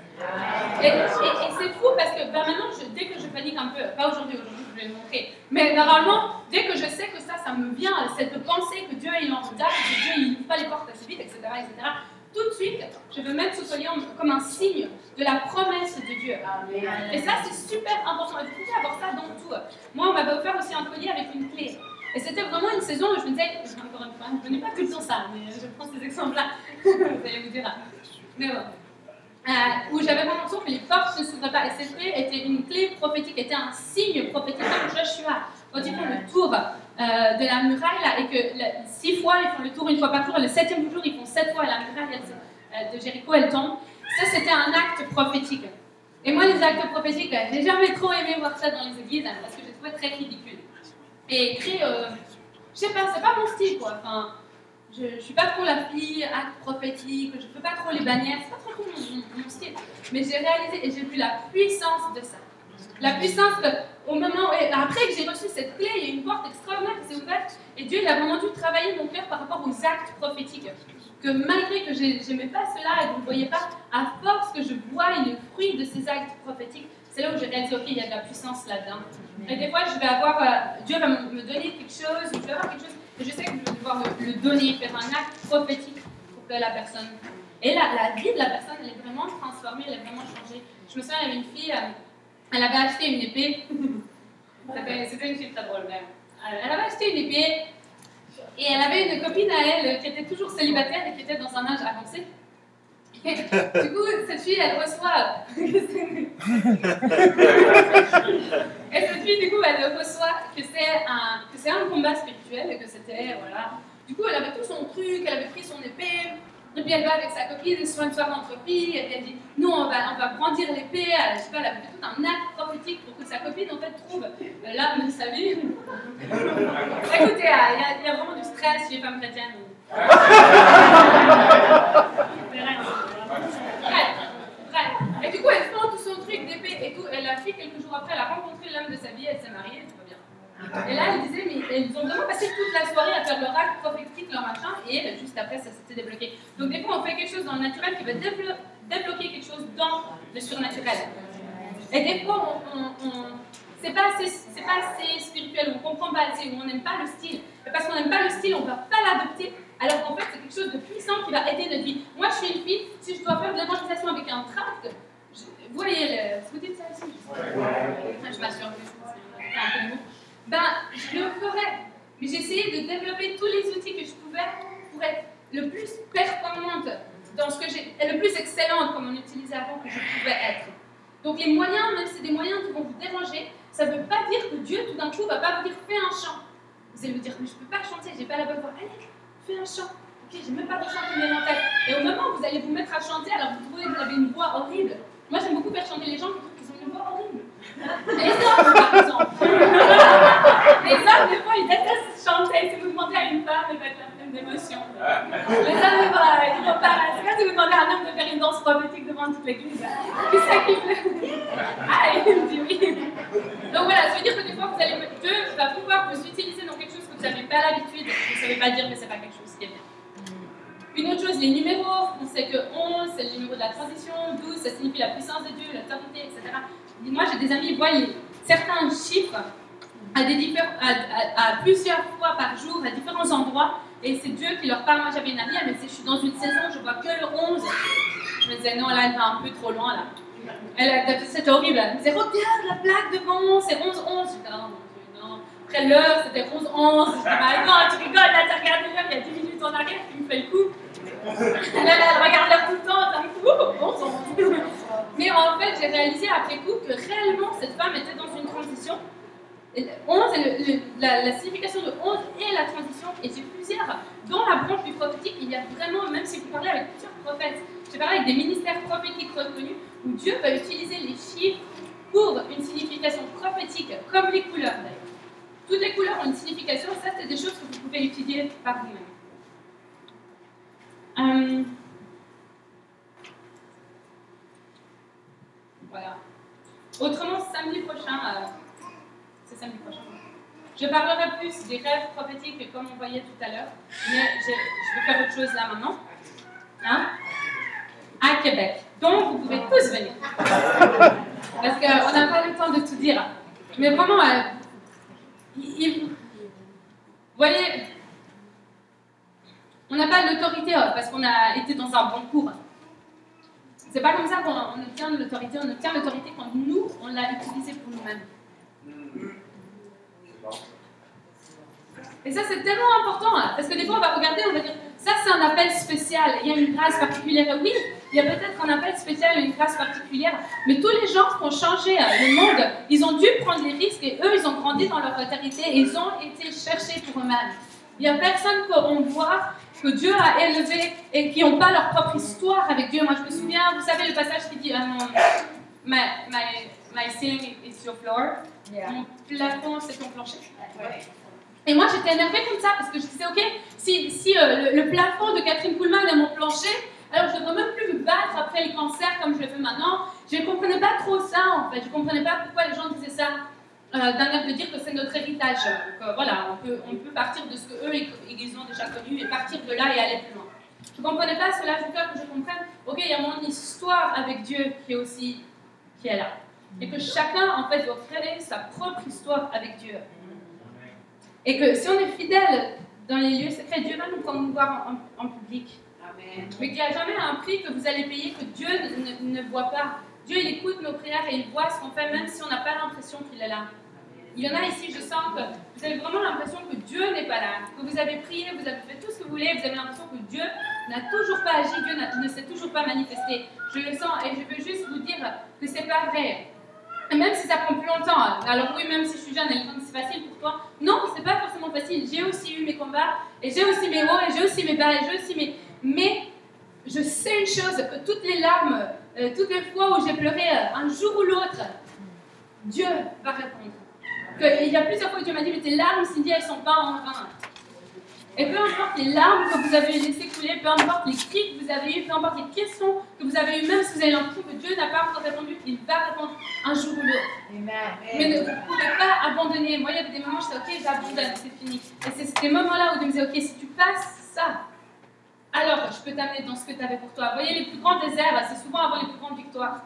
[0.82, 3.68] Et, et- et c'est fou parce que ben, maintenant, je- dès que je panique un
[3.68, 7.20] peu, pas aujourd'hui, aujourd'hui je vais le montrer, mais normalement, dès que je sais que
[7.20, 10.46] ça, ça me vient, cette pensée que Dieu est en retard, que Dieu il n'ouvre
[10.48, 11.88] pas les portes assez vite, etc., etc.,
[12.32, 12.80] tout de suite,
[13.16, 14.88] je veux mettre ce collier comme un signe
[15.18, 16.36] de la promesse de Dieu.
[17.12, 18.38] Et ça, c'est super important.
[18.38, 19.52] Et vous pouvez avoir ça dans tout.
[19.94, 21.76] Moi, on m'avait offert aussi un collier avec une clé.
[22.14, 23.42] Et c'était vraiment une saison où je me disais,
[23.78, 26.50] encore une fois, je n'ai pas tout le temps ça, mais je prends ces exemples-là.
[26.84, 27.76] vous allez vous dire.
[28.38, 28.62] Mais bon.
[29.48, 29.52] Euh,
[29.92, 31.66] où j'avais vraiment l'impression que les portes ne s'ouvraient pas.
[31.66, 35.48] Et cette clé était une clé prophétique, était un signe prophétique comme Joshua.
[35.72, 38.56] Quand ils font le tour euh, de la muraille, là, et que
[38.86, 41.16] six fois ils font le tour une fois par jour, et le septième jour ils
[41.16, 43.78] font sept fois, la muraille euh, de Jéricho elle tombe.
[44.18, 45.64] Ça, c'était un acte prophétique.
[46.24, 49.36] Et moi, les actes prophétiques, j'ai jamais trop aimé voir ça dans les églises, hein,
[49.40, 50.58] parce que j'ai trouvé très ridicule.
[51.30, 52.06] Et écrit, euh,
[52.74, 54.00] je sais pas, c'est pas mon style, quoi.
[54.02, 54.34] Enfin,
[54.92, 58.38] je, je suis pas trop la fille acte prophétique, je peux pas trop les bannières,
[58.44, 59.74] c'est pas trop mon, style.
[60.12, 62.36] Mais j'ai réalisé et j'ai vu la puissance de ça.
[63.00, 66.14] La puissance que, au moment, et après que j'ai reçu cette clé, il y a
[66.14, 69.26] une porte extraordinaire qui s'est ouverte et Dieu il a vraiment dû travailler mon cœur
[69.26, 70.66] par rapport aux actes prophétiques.
[71.22, 74.52] Que malgré que j'ai- j'aimais pas cela et que vous ne voyez pas, à force
[74.52, 77.82] que je vois le fruit de ces actes prophétiques, c'est là où j'ai réalisé, ok,
[77.86, 79.00] il y a de la puissance là-dedans.
[79.48, 82.46] Et des fois, je vais avoir, euh, Dieu va me donner quelque chose, ou je
[82.46, 85.08] vais avoir quelque chose, et je sais que je vais devoir le, donner, faire un
[85.08, 86.00] acte prophétique
[86.32, 87.08] pour que la personne.
[87.62, 90.62] Et la, la vie de la personne, elle est vraiment transformée, elle est vraiment changée.
[90.88, 93.64] Je me souviens, il y avait une fille, euh, elle avait acheté une épée.
[95.10, 96.04] C'était une fille très drôle, même.
[96.48, 97.66] Elle avait acheté une épée,
[98.58, 101.54] et elle avait une copine à elle qui était toujours célibataire et qui était dans
[101.56, 102.26] un âge avancé.
[103.24, 105.44] du coup, cette fille, elle reçoit.
[108.92, 112.70] et cette fille, du coup, elle reçoit que c'est un, que c'est un combat spirituel
[112.72, 113.36] et que c'était.
[113.40, 113.72] Voilà.
[114.08, 116.32] Du coup, elle avait tout son truc, elle avait pris son épée.
[116.76, 119.24] Et puis elle va avec sa copine sur une soirée entre filles, et puis elle
[119.24, 121.08] dit Nous, on va, on va brandir l'épée.
[121.10, 123.68] Elle, je sais pas, elle a fait tout un acte prophétique pour que sa copine,
[123.72, 125.50] en fait, trouve l'âme de sa vie.
[126.22, 129.54] Écoutez, il y, a vraiment du stress chez les femmes chrétiennes.
[135.22, 137.06] Et du coup, elle prend tout son truc d'épée et tout.
[137.12, 139.50] Elle a fait quelques jours après, elle a rencontré l'homme de sa vie, elle s'est
[139.50, 140.16] mariée, tout va bien.
[140.88, 143.50] Et là, elle disait, mais ils ont vraiment passé toute la soirée à faire leur
[143.50, 146.38] acte prophétique, leur machin, et juste après, ça s'était débloqué.
[146.58, 149.66] Donc, des fois, on fait quelque chose dans le naturel qui va débloquer quelque chose
[149.76, 150.98] dans le surnaturel.
[151.92, 153.24] Et des fois, on, on,
[153.82, 154.26] c'est pas, assez,
[154.62, 157.40] pas assez spirituel, on comprend pas assez, on n'aime pas le style.
[157.66, 160.38] Et parce qu'on n'aime pas le style, on va pas l'adopter alors qu'en fait, c'est
[160.40, 162.02] quelque chose de puissant qui va aider notre vie.
[162.16, 164.94] Moi, je suis une fille, si je dois faire de l'évangélisation avec un tract,
[165.70, 169.96] vous voyez, le, vous dites ça aussi Je, je m'assure que c'est un peu
[170.48, 170.62] Ben,
[170.92, 171.78] je le ferais.
[172.20, 174.50] Mais j'ai essayé de développer tous les outils que je pouvais
[174.92, 176.88] pour être le plus performante
[177.36, 180.32] dans ce que j'ai, et le plus excellente comme on utilisait avant que je pouvais
[180.32, 180.66] être.
[181.22, 184.04] Donc les moyens, même si c'est des moyens qui vont vous déranger, ça ne veut
[184.04, 186.40] pas dire que Dieu tout d'un coup va pas vous dire fais un chant.
[186.94, 188.72] Vous allez me dire mais je ne peux pas chanter, j'ai pas la bonne voix.
[188.76, 188.90] Allez,
[189.50, 189.90] fais un chant.
[189.90, 191.58] Ok, j'ai même pas de chant qui me en tête.
[191.88, 194.02] Et au moment où vous allez vous mettre à chanter, alors vous trouvez que vous
[194.02, 194.96] avez une voix horrible.
[195.30, 197.42] Moi, j'aime beaucoup faire chanter les gens qui trouvent qu'ils ont une voix horrible.
[198.06, 199.26] Les hommes, par exemple.
[200.86, 202.70] les hommes, des fois, ils détestent chanter.
[202.70, 204.78] Si vous demandez à une femme, elle va être la même d'émotion.
[204.98, 206.94] Les hommes, ils vont pas.
[207.14, 209.44] C'est comme si vous demandez à un homme de faire une danse prophétique devant toute
[209.44, 209.82] l'église.
[209.82, 210.98] Qui c'est qui veut
[211.90, 212.78] Ah, il me dit oui.
[213.74, 216.66] Donc voilà, ça veut dire que des fois, vous allez, Dieu va pouvoir vous utiliser
[216.66, 218.06] dans quelque chose vous n'avez pas l'habitude.
[218.06, 219.84] Vous ne savez pas dire que ce n'est pas quelque chose qui est bien.
[220.96, 224.12] Une autre chose, les numéros, on sait que 11, c'est le numéro de la transition,
[224.42, 226.56] 12, ça signifie la puissance de Dieu, l'autorité, etc.
[227.04, 227.92] Moi, j'ai des amis, voient
[228.44, 229.38] certains chiffres
[230.14, 235.02] à, plusieurs fois par jour, à différents endroits, et c'est Dieu qui leur parle.
[235.02, 237.06] Moi, j'avais une amie, elle me disait, je suis dans une saison, je vois que
[237.06, 237.62] le 11.
[238.42, 240.04] Je me disais, non, là, elle va un peu trop loin, là.
[241.26, 241.78] C'était horrible.
[241.78, 244.79] Elle me disait, regarde la plaque devant, c'est 11-11.
[245.70, 245.76] Je.
[245.76, 246.50] Après l'heure, c'était 11-11.
[246.50, 249.62] Je disais, bah, non, tu rigoles, là, tu regardes l'heure, il y a 10 minutes
[249.62, 250.70] en arrière, tu me fais le coup.
[251.24, 253.50] Là, elle regarde l'heure tout le temps, d'un coup,
[255.18, 258.98] Mais en fait, j'ai réalisé après coup que réellement, cette femme était dans une transition.
[260.08, 260.32] 11,
[260.98, 264.00] la, signification de 11 et la transition, et c'est plusieurs.
[264.28, 267.12] Dans la branche du prophétique, il y a vraiment, même si vous parlez avec plusieurs
[267.24, 267.62] prophètes,
[267.92, 271.60] j'ai parlé avec des ministères prophétiques reconnus, où Dieu va utiliser les chiffres
[272.10, 274.99] pour une signification prophétique, comme les couleurs d'ailleurs.
[275.70, 278.78] Toutes les couleurs ont une signification, ça c'est des choses que vous pouvez étudier par
[278.78, 278.96] vous-même.
[281.16, 281.64] Euh,
[285.88, 286.16] voilà.
[286.98, 288.46] Autrement, samedi prochain, euh,
[289.44, 290.00] c'est samedi prochain.
[290.76, 293.68] Je parlerai plus des rêves prophétiques comme on voyait tout à l'heure,
[294.10, 296.00] mais je, vais faire autre chose là maintenant.
[296.84, 297.10] Hein?
[298.20, 298.82] À Québec.
[299.00, 300.14] Donc, vous pouvez tous venir.
[300.36, 303.24] Parce qu'on n'a pas le temps de tout dire.
[303.78, 304.42] Mais vraiment, euh,
[305.56, 306.10] vous
[307.36, 307.86] voyez,
[309.90, 312.52] on n'a pas l'autorité euh, parce qu'on a été dans un bon cours.
[313.76, 315.58] C'est pas comme ça qu'on obtient l'autorité.
[315.60, 318.20] On obtient l'autorité quand nous, on l'a utilisée pour nous-mêmes.
[322.24, 324.60] Et ça, c'est tellement important, hein, parce que des fois, on va regarder, on va
[324.60, 324.74] dire,
[325.04, 327.58] ça, c'est un appel spécial, il y a une grâce particulière.
[327.62, 327.72] Oui,
[328.12, 331.42] il y a peut-être un appel spécial, une grâce particulière, mais tous les gens qui
[331.42, 334.60] ont changé euh, le monde, ils ont dû prendre des risques, et eux, ils ont
[334.60, 337.52] grandi dans leur autorité, et ils ont été cherchés pour eux-mêmes.
[337.98, 339.40] Il n'y a personne qu'on voit
[339.82, 343.02] que Dieu a élevé et qui n'ont pas leur propre histoire avec Dieu.
[343.02, 344.96] Moi, je me souviens, vous savez le passage qui dit um,
[345.84, 345.98] my,
[346.30, 348.36] my, my ceiling is your floor.
[348.90, 350.38] Mon plafond, c'est ton plancher?
[351.66, 353.40] Et moi, j'étais énervée comme ça parce que je disais, OK,
[353.76, 356.74] si, si euh, le, plafond de Catherine Kuhlman est mon plancher,
[357.12, 359.58] alors je ne devrais même plus me battre après les cancers comme je le fais
[359.58, 360.06] maintenant.
[360.30, 361.80] Je ne comprenais pas trop ça, en fait.
[361.80, 363.28] Je ne comprenais pas pourquoi les gens disaient ça.
[363.92, 365.64] Euh, d'un air de dire que c'est notre héritage.
[365.64, 369.20] Donc euh, voilà, on peut, on peut partir de ce qu'eux, ils ont déjà connu
[369.20, 370.46] et partir de là et aller plus loin.
[370.96, 374.14] Je ne comprenais pas cela, veux que je comprenne, ok, il y a mon histoire
[374.16, 375.42] avec Dieu qui est aussi,
[376.00, 376.28] qui est là.
[376.80, 379.96] Et que chacun, en fait, doit créer sa propre histoire avec Dieu.
[381.46, 382.74] Et que si on est fidèle
[383.08, 384.86] dans les lieux secrets, Dieu va nous promouvoir
[385.18, 385.78] en, en, public.
[386.58, 389.42] Mais qu'il n'y a jamais un prix que vous allez payer que Dieu ne, ne,
[389.48, 389.98] voit pas.
[390.26, 392.58] Dieu, il écoute nos prières et il voit ce qu'on fait, même si on n'a
[392.58, 393.64] pas l'impression qu'il est là.
[394.36, 395.42] Il y en a ici, je sens que
[395.76, 398.80] vous avez vraiment l'impression que Dieu n'est pas là, que vous avez prié, vous avez
[398.86, 400.44] fait tout ce que vous voulez, vous avez l'impression que Dieu
[400.88, 403.46] n'a toujours pas agi, Dieu ne s'est toujours pas manifesté.
[403.74, 405.16] Je le sens et je veux juste vous dire
[405.60, 406.46] que c'est pas vrai.
[407.16, 409.80] Même si ça prend plus longtemps, alors oui, même si je suis jeune et que
[409.84, 412.08] c'est facile pour toi, non, c'est pas forcément facile.
[412.10, 414.94] J'ai aussi eu mes combats, et j'ai aussi mes hauts, et j'ai aussi mes bas,
[414.94, 415.56] et j'ai aussi mes.
[415.82, 416.22] Mais
[416.86, 418.86] je sais une chose, toutes les larmes,
[419.18, 421.62] euh, toutes les fois où j'ai pleuré, euh, un jour ou l'autre,
[422.64, 422.86] Dieu
[423.24, 423.72] va répondre.
[424.40, 426.60] Il y a plusieurs fois que Dieu m'a dit, mais tes larmes, Cindy, elles sont
[426.60, 427.28] pas en vain.
[428.40, 431.62] Et peu importe les larmes que vous avez laissées couler, peu importe les cris que
[431.62, 434.12] vous avez eus, peu importe les questions que vous avez eues, même si vous avez
[434.12, 436.32] l'impression que Dieu n'a pas encore répondu, il va répondre
[436.64, 437.30] un jour ou l'autre.
[437.52, 439.76] Mais ne, vous ne pouvez pas abandonner.
[439.76, 441.76] Moi, il y avait des moments où je disais, ok, j'abandonne, c'est fini.
[441.76, 444.64] Et c'est ces moments-là où Dieu me disait, ok, si tu passes ça,
[445.52, 447.34] alors je peux t'amener dans ce que tu avais pour toi.
[447.34, 449.82] Vous voyez, les plus grands déserts, c'est souvent avant les plus grandes victoires.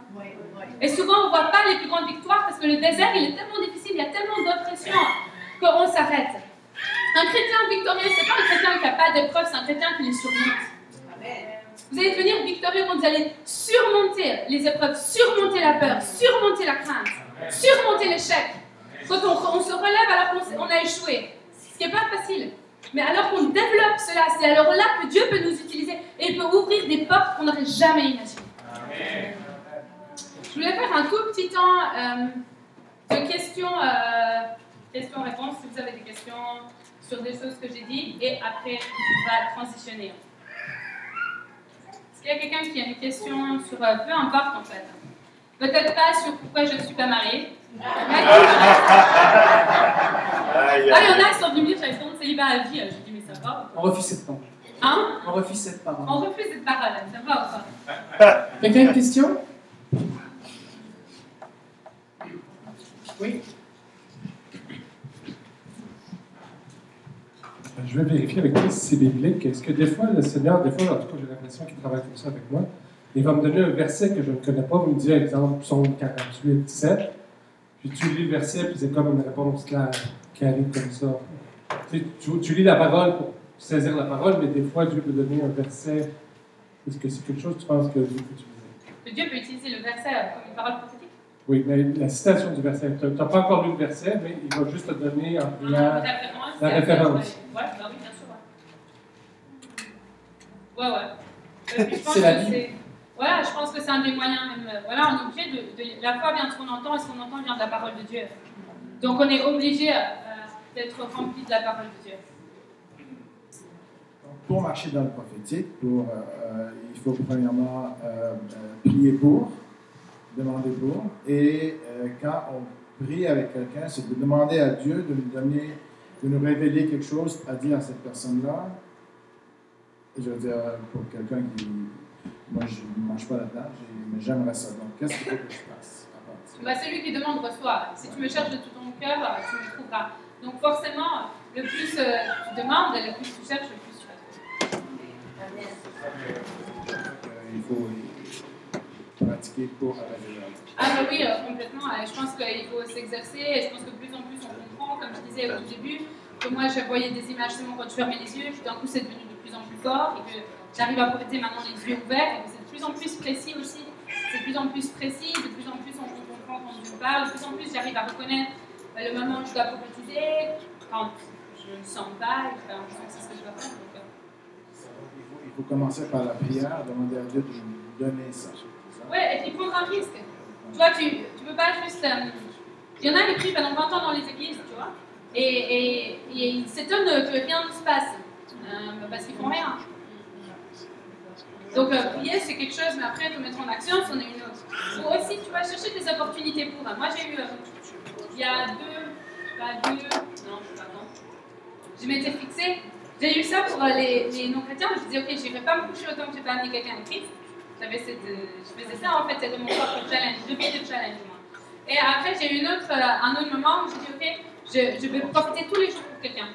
[0.81, 3.33] Et souvent, on ne voit pas les plus grandes victoires parce que le désert, il
[3.33, 4.95] est tellement difficile, il y a tellement d'oppression
[5.59, 6.44] qu'on s'arrête.
[7.17, 10.03] Un chrétien victorieux, c'est pas un chrétien qui n'a pas d'épreuve, c'est un chrétien qui
[10.05, 10.75] les surmonte.
[11.93, 16.75] Vous allez devenir victorieux quand vous allez surmonter les épreuves, surmonter la peur, surmonter la
[16.77, 17.07] crainte,
[17.51, 18.55] surmonter l'échec.
[19.07, 22.51] Quand on, se relève alors qu'on a échoué, ce qui n'est pas facile.
[22.93, 26.39] Mais alors qu'on développe cela, c'est alors là que Dieu peut nous utiliser et il
[26.39, 28.43] peut ouvrir des portes qu'on n'aurait jamais imaginées.
[30.43, 31.61] Je voulais faire un tout petit temps
[31.97, 32.27] euh,
[33.11, 33.27] de euh,
[34.93, 36.33] questions-réponses, si vous avez des questions
[37.09, 40.13] sur des choses que j'ai dit, et après, on va transitionner.
[41.91, 44.85] Est-ce qu'il y a quelqu'un qui a une question sur, euh, peu importe en fait,
[45.59, 47.53] peut-être pas sur pourquoi je ne suis pas mariée.
[47.83, 47.87] Ah,
[50.79, 52.81] il y en a qui sont venus me dire j'avais de célibat à vie.
[52.81, 53.71] Je dis, mais ça va.
[53.77, 54.43] On refuse cette parole.
[54.81, 55.21] Hein?
[55.27, 56.07] On refuse cette parole.
[56.09, 58.49] On refuse cette parole, ça va ou pas?
[58.61, 59.39] Quelqu'un a une question?
[63.21, 63.43] Oui
[67.87, 69.45] Je vais vérifier avec toi si c'est biblique.
[69.47, 72.03] Est-ce que des fois, le Seigneur, des fois, en tout cas, j'ai l'impression qu'il travaille
[72.03, 72.63] comme ça avec moi,
[73.17, 75.61] il va me donner un verset que je ne connais pas, vous me dire, exemple,
[75.61, 77.13] Psaume 48, 7,
[77.81, 79.91] puis tu lis le verset, puis c'est comme une réponse claire
[80.35, 81.19] qui arrive comme ça.
[81.91, 82.05] Tu,
[82.41, 85.49] tu, lis la parole pour saisir la parole, mais des fois, Dieu peut donner un
[85.49, 86.11] verset.
[86.89, 89.15] Est-ce que c'est quelque chose que tu penses que Dieu peut utiliser?
[89.15, 91.09] Dieu peut utiliser le verset comme une parole prophétique?
[91.47, 94.59] Oui, mais la citation du verset, tu n'as pas encore lu le verset, mais il
[94.59, 96.03] va juste te donner en prière
[96.61, 97.37] la référence.
[97.37, 98.29] Oui, bah oui, bien sûr.
[100.77, 101.11] Ouais, ouais.
[101.79, 102.75] Euh, c'est la Bible.
[103.17, 104.67] Voilà, je pense que c'est un des moyens même.
[104.67, 107.07] Euh, voilà, on est obligé de, La foi vient de ce qu'on entend et ce
[107.07, 108.23] qu'on entend vient de la parole de Dieu.
[109.01, 110.01] Donc on est obligé euh,
[110.75, 112.19] d'être rempli de la parole de Dieu.
[114.49, 116.07] Pour marcher dans le prophétique, pour,
[116.95, 117.97] il faut premièrement
[118.83, 119.51] prier pour
[120.37, 121.05] demander pour.
[121.27, 125.75] Et euh, quand on prie avec quelqu'un, c'est de demander à Dieu de nous donner,
[126.25, 128.71] de nous révéler quelque chose à dire à cette personne-là.
[130.17, 130.57] Et je veux dire,
[130.91, 131.69] pour quelqu'un qui.
[132.51, 133.69] Moi, je ne mange pas là-dedans,
[134.11, 134.71] mais j'aimerais ça.
[134.71, 136.09] Donc, qu'est-ce qu'il faut que je fasse
[136.63, 137.89] bah, Celui qui demande reçoit.
[137.95, 140.11] Si tu me cherches de tout ton cœur, tu me trouveras.
[140.43, 142.05] Donc, forcément, le plus euh,
[142.49, 144.17] tu demandes, le plus tu cherches, le plus tu vas
[144.71, 145.67] trouver.
[147.55, 147.89] Il faut
[149.63, 149.97] pour
[150.79, 151.83] Ah bah oui, euh, complètement.
[152.05, 154.97] je pense qu'il faut s'exercer et je pense que de plus en plus on comprend,
[154.99, 156.01] comme je disais au début,
[156.41, 159.01] que moi je voyais des images seulement quand je fermais les yeux, d'un coup c'est
[159.01, 160.39] devenu de plus en plus fort et que
[160.77, 163.55] j'arrive à profiter maintenant les yeux ouverts et que c'est de plus en plus précis
[163.59, 163.85] aussi.
[164.33, 167.27] C'est de plus en plus précis, de plus en plus on comprend quand je parle,
[167.27, 168.53] de plus en plus j'arrive à reconnaître
[168.99, 170.59] euh, le moment où je dois prophétiser,
[170.91, 171.11] quand
[171.57, 173.71] je ne sens pas et que je sens ce que je dois faire.
[173.95, 175.47] Euh.
[175.47, 178.51] il faut commencer par la prière, demander à Dieu de nous donner ça.
[179.15, 180.19] Ouais, et puis prendre un risque.
[180.73, 182.05] Tu vois, tu ne peux pas juste.
[182.05, 182.31] Euh,
[183.01, 184.91] il y en a qui prient pendant 20 ans dans les églises, tu vois,
[185.35, 188.15] et, et, et ils s'étonnent que rien ne se passe,
[188.67, 189.77] euh, parce qu'ils font rien.
[191.75, 194.43] Donc, euh, prier, c'est quelque chose, mais après, faut mettre en action, c'en est une
[194.43, 194.65] autre.
[194.99, 196.83] Ou aussi, tu vas chercher des opportunités pour.
[196.83, 197.39] Moi, j'ai eu,
[198.33, 199.13] il y a deux,
[199.59, 200.03] pas deux,
[200.49, 201.07] non, pas non.
[202.01, 202.83] Je m'étais fixée,
[203.21, 206.27] j'ai eu ça pour les, non-chrétiens, je disais, ok, je n'irai pas me coucher autant
[206.27, 207.29] que je n'ai pas amené quelqu'un à Christ.
[207.85, 211.21] J'avais je faisais ça en fait, c'était mon propre challenge, depuis le challenge.
[211.29, 211.37] Moi.
[211.87, 214.41] Et après, j'ai eu une autre, euh, un autre moment où j'ai dit, ok,
[214.73, 216.49] je, je, vais profiter tous les jours pour quelqu'un.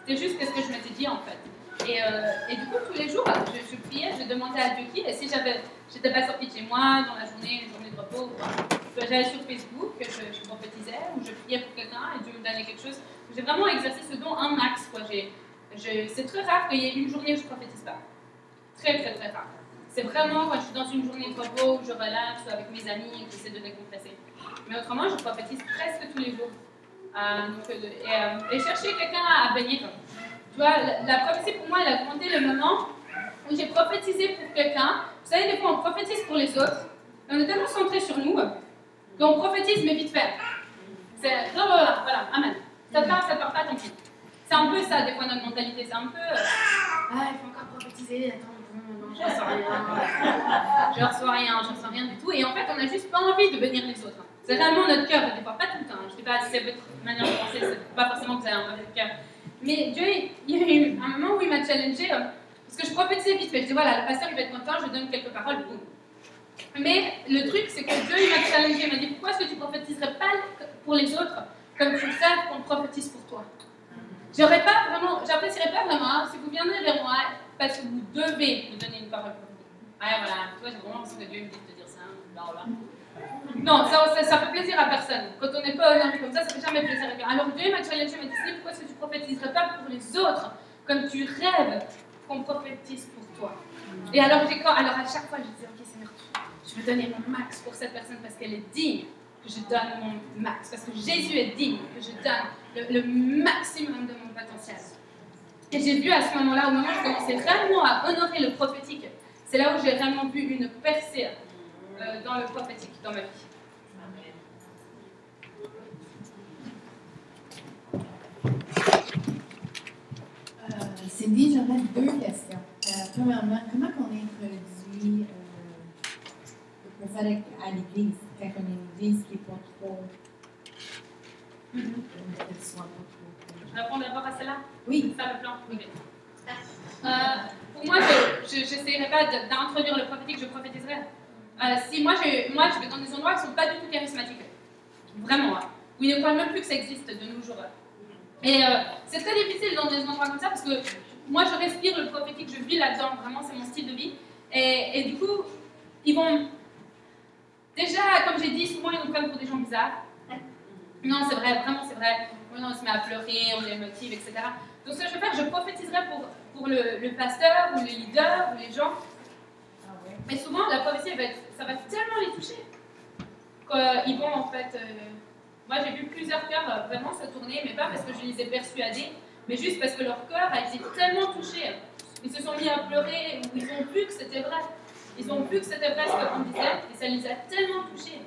[0.00, 1.38] C'était juste ce que je m'étais dit en fait.
[1.88, 5.00] Et, euh, et, du coup, tous les jours, je, priais, je demandais à Dieu qui,
[5.02, 5.62] et si j'avais,
[5.92, 8.32] j'étais pas sortie de chez moi dans la journée, une journée de repos,
[8.98, 12.82] j'allais sur Facebook, je, prophétisais, ou je priais pour quelqu'un et Dieu me donnait quelque
[12.82, 12.98] chose.
[13.36, 14.88] J'ai vraiment exercé ce don un max.
[14.90, 15.02] Quoi.
[15.76, 17.98] C'est très rare qu'il y ait une journée où je prophétise pas.
[18.78, 19.46] Très, très, très rare.
[19.96, 22.86] C'est vraiment quand je suis dans une journée de repos, où je relaxe, avec mes
[22.86, 24.14] amis, et que j'essaie de décompresser.
[24.68, 26.50] Mais autrement, je prophétise presque tous les jours.
[27.16, 29.88] Euh, euh, et, euh, et chercher quelqu'un à, bénir.
[30.52, 30.76] Tu vois,
[31.06, 32.88] la, prophétie pour moi, elle a augmenté le moment
[33.50, 35.00] où j'ai prophétisé pour quelqu'un.
[35.24, 36.88] Vous savez, des fois, on prophétise pour les autres.
[37.30, 38.38] on est tellement centré sur nous
[39.18, 40.34] qu'on prophétise, mais vite fait.
[41.22, 42.54] C'est, voilà, voilà, amen.
[42.92, 43.90] Ça te parle, ça te parle pas, tant pis.
[44.46, 45.86] C'est un peu ça, des fois, notre mentalité.
[45.86, 46.18] C'est un peu.
[46.18, 46.36] euh,
[47.12, 48.55] ah, il faut encore prophétiser, attends,
[49.18, 50.92] je reçois rien.
[50.96, 52.32] Je reçois rien, je reçois rien du tout.
[52.32, 54.24] Et en fait, on n'a juste pas envie de bénir les autres.
[54.42, 56.00] C'est réellement notre cœur, des fois, pas tout le temps.
[56.06, 58.46] Je ne sais pas si c'est votre manière de penser, c'est pas forcément que vous
[58.46, 59.08] avez un mauvais cœur.
[59.62, 60.04] Mais Dieu,
[60.46, 62.20] il y a eu un moment où il m'a challengé, euh,
[62.66, 63.50] parce que je prophétisais vite.
[63.52, 65.80] Je dis voilà, le pasteur, il va être content, je donne quelques paroles, boum.
[66.78, 69.50] Mais le truc, c'est que Dieu, il m'a challengé, il m'a dit pourquoi est-ce que
[69.50, 70.30] tu prophétiserais pas
[70.84, 71.42] pour les autres
[71.78, 73.44] comme tu rêves qu'on prophétise pour toi?
[74.36, 77.16] J'aurais pas vraiment, j'apprécierais pas vraiment hein, si vous viendrez vers moi
[77.58, 79.66] parce que vous devez me donner une parole prophétique.
[80.00, 82.00] Ouais, voilà, toi, j'ai vraiment l'impression que Dieu me dit de te dire ça,
[82.32, 82.64] bla.
[83.56, 85.32] Non, ça, ça, ça fait plaisir à personne.
[85.40, 87.28] Quand on n'est pas honoré comme ça, ça fait jamais plaisir à quelqu'un.
[87.28, 90.52] Alors Dieu m'a challengé, m'a dit pourquoi est-ce que tu prophétiserais pas pour les autres
[90.86, 91.82] comme tu rêves
[92.28, 93.56] qu'on prophétise pour toi?
[94.12, 96.10] Et alors, quand, alors à chaque fois, je disais, ok Seigneur,
[96.66, 99.06] je veux donner mon max pour cette personne parce qu'elle est digne
[99.42, 100.68] que je donne mon max.
[100.70, 102.46] Parce que Jésus est digne que je donne
[102.76, 104.76] le, le maximum de mon potentiel.
[105.72, 108.54] Et j'ai vu à ce moment-là, au moment où je commençais réellement à honorer le
[108.54, 109.06] prophétique,
[109.46, 111.28] c'est là où j'ai vraiment vu une percée
[112.00, 113.26] euh, dans le prophétique dans ma vie.
[120.70, 122.58] Euh, Cindy, j'aurais deux questions.
[122.88, 125.26] Euh, premièrement, comment on introduit
[127.00, 128.14] le prophète à l'Église?
[128.38, 129.98] Quand on est une Église qui n'est pas trop.
[131.74, 131.82] Mhm.
[132.40, 133.15] euh,
[133.76, 134.56] réponds d'abord à celle-là?
[134.86, 135.88] Oui, C'est ça le plan Ok.
[137.04, 137.08] Euh,
[137.74, 137.96] pour moi,
[138.46, 140.94] je n'essayerai pas d'introduire le prophétique, je prophétiserai.
[140.94, 143.78] Euh, si moi je, moi, je vais dans des endroits qui ne sont pas du
[143.80, 144.40] tout charismatiques,
[145.18, 145.68] vraiment, hein,
[145.98, 147.56] où ils ne croient même plus que ça existe de nos jours.
[148.42, 148.66] Et euh,
[149.06, 150.70] c'est très difficile dans des endroits comme ça parce que
[151.28, 154.12] moi, je respire le prophétique, je vis là-dedans, vraiment, c'est mon style de vie.
[154.52, 155.44] Et, et du coup,
[156.04, 156.48] ils vont.
[157.76, 160.04] Déjà, comme j'ai dit, souvent ils nous prennent pour des gens bizarres.
[161.02, 162.30] Non, c'est vrai, vraiment, c'est vrai.
[162.58, 164.32] On se met à pleurer, on les motive, etc.
[164.84, 168.50] Donc, ce que je vais faire, je prophétiserai pour, pour le, pasteur ou le leader
[168.54, 168.92] ou les gens.
[170.28, 172.64] Mais souvent, la prophétie, va être- ça va tellement les toucher
[174.04, 174.70] qu'ils vont en fait.
[174.74, 174.78] euh,
[175.68, 178.40] moi, j'ai vu plusieurs cœurs euh, vraiment se tourner, mais pas parce que je les
[178.40, 179.12] ai persuadés,
[179.48, 181.74] mais juste parce que leur cœur a été tellement touché.
[182.24, 184.60] Ils se sont mis à pleurer, ils ont vu que c'était vrai.
[185.18, 186.60] Ils ont vu que c'était vrai ce qu'on disait,
[186.92, 188.20] et ça les a tellement touchés,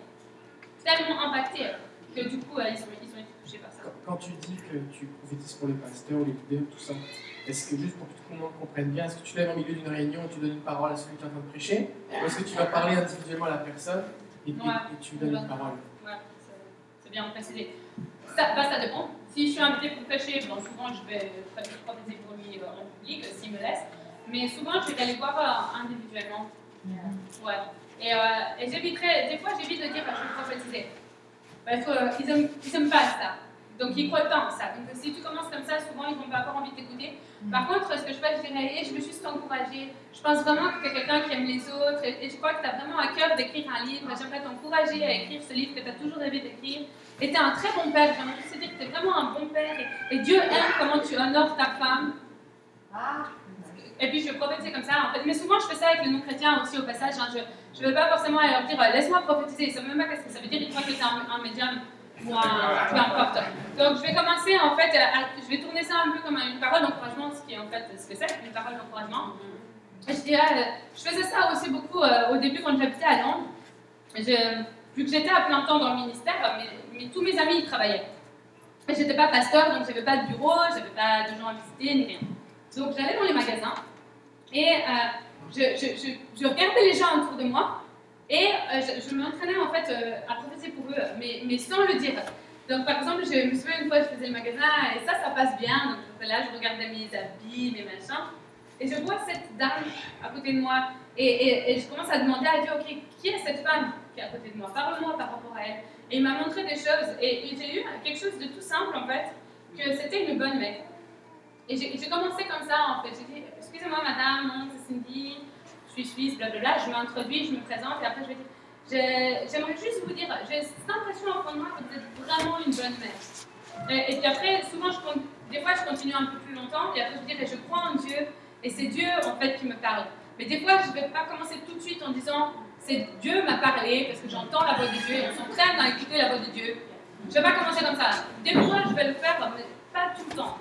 [0.83, 1.67] tellement impactés,
[2.15, 2.87] que du coup, euh, ils, ont,
[4.05, 6.93] Quand, tu dis que tu prophétises pour les pasteurs, les leaders, tout ça,
[7.47, 9.59] est-ce que juste pour que tout le monde comprenne bien, est-ce que tu lèves au
[9.59, 11.49] milieu d'une réunion et tu donnes une parole à celui qui est en train de
[11.49, 14.03] prêcher Ou est-ce que tu vas parler individuellement à la personne
[14.47, 14.53] et, et
[15.01, 15.73] tu lui donnes une parole?
[16.05, 16.13] Ouais,
[17.03, 17.75] c'est- bien précisé.
[18.35, 19.09] Ça, bah, ça dépend.
[19.33, 21.31] Si je suis invitée pour prêcher, bon, souvent je vais
[21.85, 23.79] prophétiser pour lui euh, en public, euh, s'il me laisse.
[24.31, 26.49] Mais souvent, je vais aller voir euh, individuellement.
[27.43, 27.53] Ouais.
[28.01, 28.17] Et, euh,
[28.59, 30.85] et j'éviterai, des fois, j'évite de dire que je vais prophétiser.
[31.65, 33.35] Parce qu'ils n'aiment ils aiment pas ça.
[33.79, 34.65] Donc, ils croient pas en ça.
[34.75, 37.17] Donc, si tu commences comme ça, souvent, ils n'ont pas encore envie de t'écouter.
[37.49, 39.93] Par contre, ce que je dirais, Hey, je veux juste t'encourager.
[40.13, 42.61] Je pense vraiment que tu es quelqu'un qui aime les autres et, je crois que
[42.63, 44.07] tu as vraiment à cœur d'écrire un livre.
[44.19, 46.81] J'aimerais t'encourager à écrire ce livre que tu as toujours rêvé d'écrire.
[47.21, 48.13] Et tu es un très bon père.
[48.17, 50.71] J'aimerais juste te dire que tu es vraiment un bon père et, et Dieu aime
[50.77, 52.13] comment tu honores ta femme.
[54.01, 55.21] Et puis je prophétise comme ça en fait.
[55.25, 57.13] Mais souvent je fais ça avec les non-chrétiens aussi au passage.
[57.19, 57.27] hein.
[57.73, 59.63] Je ne vais pas forcément leur dire euh, laisse-moi prophétiser.
[59.65, 60.61] Ils ne savent même pas ce que ça veut dire.
[60.61, 61.79] Ils croient que c'est un, un médium
[62.27, 62.89] un.
[62.89, 63.37] peu importe.
[63.77, 66.59] Donc je vais commencer en fait, à- je vais tourner ça un peu comme une
[66.59, 69.33] parole d'encouragement, ce qui est en fait ce que c'est, une parole d'encouragement.
[70.07, 73.47] Et je dirais, je faisais ça aussi beaucoup euh, au début quand j'habitais à Londres.
[74.15, 74.63] Je-
[74.95, 77.65] vu que j'étais à plein temps dans le ministère, mais, mais tous mes amis y
[77.65, 78.05] travaillaient.
[78.87, 81.95] Et j'étais pas pasteur, donc j'avais pas de bureau, j'avais pas de gens à visiter,
[81.95, 82.19] ni rien.
[82.75, 83.73] Donc j'allais dans les magasins
[84.51, 84.79] et euh,
[85.51, 87.83] je, je, je, je regardais les gens autour de moi
[88.29, 91.97] et euh, je, je m'entraînais en fait euh, à prophétiser pour eux, mais, sans le
[91.97, 92.21] dire.
[92.69, 95.31] Donc par exemple, je me souviens une fois, je faisais le magasin et ça, ça
[95.31, 95.97] passe bien.
[95.97, 98.29] Donc là, je regardais mes habits, mes machins.
[98.79, 99.83] Et je vois cette dame
[100.23, 103.65] à côté de moi et, je commence à demander à Dieu, ok, qui est cette
[103.65, 104.71] femme qui est à côté de moi?
[104.73, 105.83] Parle-moi par rapport à elle.
[106.11, 108.95] Et il m'a montré des choses et, et j'ai eu quelque chose de tout simple
[108.95, 109.33] en fait,
[109.77, 110.83] que c'était une bonne mec.
[111.67, 113.09] Et j'ai commencé comme ça en fait.
[113.09, 115.39] J'ai dit, excusez-moi madame, nom c'est Cindy,
[116.03, 116.77] suis suisse, blablabla.
[116.85, 118.45] Je m'introduis, je me présente et après je vais dire,
[119.51, 122.57] j'aimerais juste vous dire, j'ai cette impression en fond de moi que vous êtes vraiment
[122.59, 123.39] une bonne mère.
[123.89, 124.97] Et, puis après, souvent, je,
[125.51, 127.95] des fois, je continue un peu plus longtemps, et après, je dirais, je crois en
[127.95, 128.17] Dieu,
[128.63, 130.05] et c'est Dieu, en fait, qui me parle.
[130.37, 133.43] Mais des fois, je ne vais pas commencer tout de suite en disant, c'est Dieu
[133.43, 136.29] m'a parlé, parce que j'entends la voix de Dieu, et on s'entraîne à écouter la
[136.29, 136.77] voix de Dieu.
[137.23, 138.09] Je ne vais pas commencer comme ça.
[138.43, 140.57] Des fois, je vais le faire, mais pas tout le temps.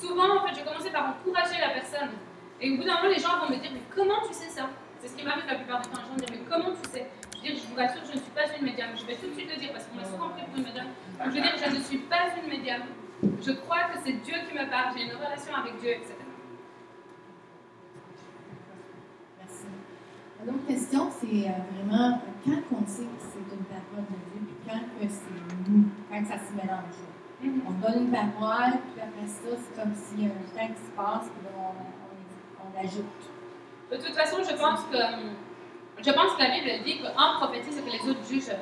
[0.00, 2.10] Souvent, en fait, je vais commencer par encourager la personne.
[2.60, 4.68] Et au bout d'un moment, les gens vont me dire, mais comment tu sais ça?
[5.00, 6.00] C'est ce qui m'arrive la plupart du temps.
[6.00, 7.06] Les gens me disent, mais comment tu sais?
[7.32, 8.88] Je veux dire, je vous rassure, je ne suis pas une médium.
[8.96, 10.86] Je vais tout de suite le dire parce qu'on m'a souvent pris pour une médium.
[11.20, 12.82] Je veux dire, je ne suis pas une médium.
[13.22, 14.96] Je crois que c'est Dieu qui me parle.
[14.96, 16.16] J'ai une relation avec Dieu, etc.
[19.38, 19.68] Merci.
[20.40, 24.40] La autre question, c'est euh, vraiment quand on sait que c'est une parole de Dieu,
[24.48, 26.96] puis quand c'est nous, quand ça se mélange?
[27.42, 27.68] Mm-hmm.
[27.68, 31.28] On donne une parole, puis après ça, c'est comme si un temps qui se passe,
[31.28, 31.95] puis on,
[32.82, 34.98] de toute façon, je pense que,
[36.04, 38.56] je pense que la Bible dit qu'un prophétise, c'est que les autres jugent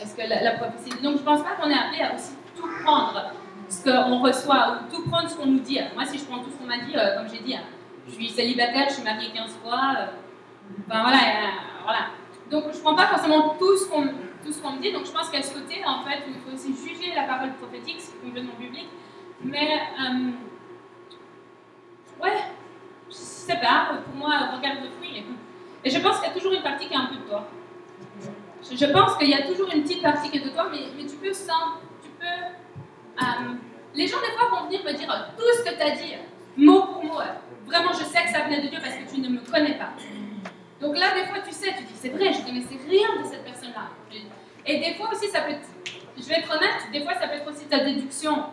[0.00, 0.90] est-ce que la, prophétie.
[1.02, 3.32] Donc, je ne pense pas qu'on est appelé à aussi tout prendre
[3.68, 5.80] ce qu'on reçoit ou tout prendre ce qu'on nous dit.
[5.94, 7.64] Moi, si je prends tout ce qu'on m'a dit, euh, comme j'ai dit, hein,
[8.06, 10.08] je suis célibataire, je suis mariée 15 fois,
[10.86, 11.50] enfin voilà, euh,
[11.82, 11.98] voilà.
[12.50, 14.04] Donc, je ne prends pas forcément tout ce qu'on
[14.62, 14.92] qu'on me dit.
[14.92, 17.96] Donc, je pense qu'à ce côté, en fait, il faut aussi juger la parole prophétique,
[17.98, 18.88] c'est complètement public.
[19.42, 19.82] Mais,
[22.22, 22.38] ouais,
[23.48, 25.24] sais pas, pour moi, regarde le fruit.
[25.84, 27.48] Et je pense qu'il y a toujours une partie qui est un peu de toi.
[28.70, 31.16] Je pense qu'il y a toujours une petite partie qui est de toi, mais, tu
[31.16, 32.26] peux sans, tu peux.
[32.26, 33.54] Euh,
[33.94, 36.14] les gens des fois vont venir me dire tout ce que tu as dit,
[36.56, 37.20] mot pour mot.
[37.66, 39.92] Vraiment, je sais que ça venait de Dieu parce que tu ne me connais pas.
[40.80, 43.26] Donc là, des fois, tu sais, tu dis c'est vrai, je ne connaissais rien de
[43.26, 43.88] cette personne-là.
[44.66, 45.68] Et des fois aussi, ça peut être,
[46.16, 48.44] je vais être honnête, des fois, ça peut être aussi ta déduction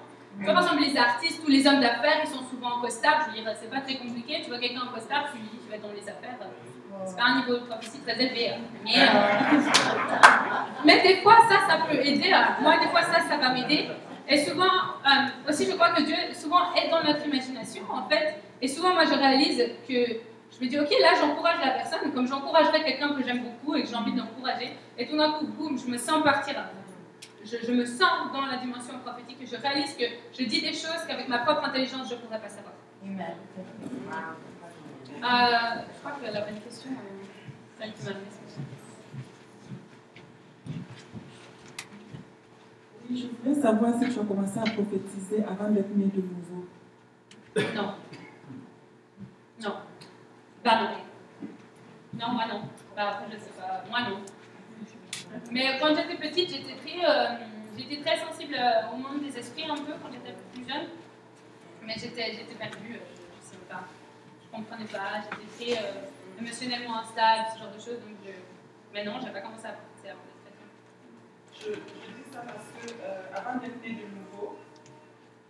[0.43, 3.21] par exemple, les artistes ou les hommes d'affaires, ils sont souvent en costard.
[3.21, 4.41] Je veux dire, c'est pas très compliqué.
[4.43, 6.38] Tu vois quelqu'un en costard, tu lui dis, tu vas dans les affaires.
[7.05, 8.49] C'est pas un niveau de prophétie très élevé.
[8.49, 8.59] Hein.
[8.83, 9.05] Mais, euh,
[10.86, 12.33] mais, des fois, ça, ça peut aider.
[12.61, 13.89] Moi, des fois, ça, ça va m'aider.
[14.27, 18.41] Et souvent, euh, aussi, je crois que Dieu souvent aide dans notre imagination, en fait.
[18.61, 22.27] Et souvent, moi, je réalise que je me dis, ok, là, j'encourage la personne, comme
[22.27, 24.71] j'encouragerais quelqu'un que j'aime beaucoup et que j'ai envie d'encourager.
[24.97, 26.55] Et tout d'un coup, boum, je me sens partir
[27.45, 30.05] je, me sens dans la dimension prophétique et je réalise que
[30.37, 32.73] je dis des choses qu'avec ma propre intelligence, je ne pourrais pas savoir.
[33.03, 33.35] Amen.
[35.09, 37.25] Euh, je crois que la bonne question, euh,
[37.79, 38.11] celle qui m'a
[43.07, 46.65] Oui, je voudrais savoir si tu as commencé à prophétiser avant d'être né de nouveau.
[47.75, 47.93] Non.
[49.63, 49.75] Non.
[50.63, 50.89] Bah non.
[52.19, 52.61] Non, moi non.
[52.95, 53.83] Bah après, je sais pas.
[53.89, 54.17] Moi non.
[55.51, 59.76] Mais quand j'étais petite, j'étais très, euh, très sensible euh, au monde des esprits un
[59.76, 60.88] peu quand j'étais plus jeune.
[61.84, 63.84] Mais j'étais, perdue, euh, je ne sais pas.
[64.41, 65.93] Je ne comprenais pas, j'étais très
[66.39, 67.99] émotionnellement instable, ce genre de choses.
[68.01, 68.34] Donc
[68.93, 70.55] Mais non, je n'avais pas commencé à pratiquer avant d'être
[71.57, 72.91] je, je dis ça parce que
[73.34, 74.59] avant d'être née de nouveau,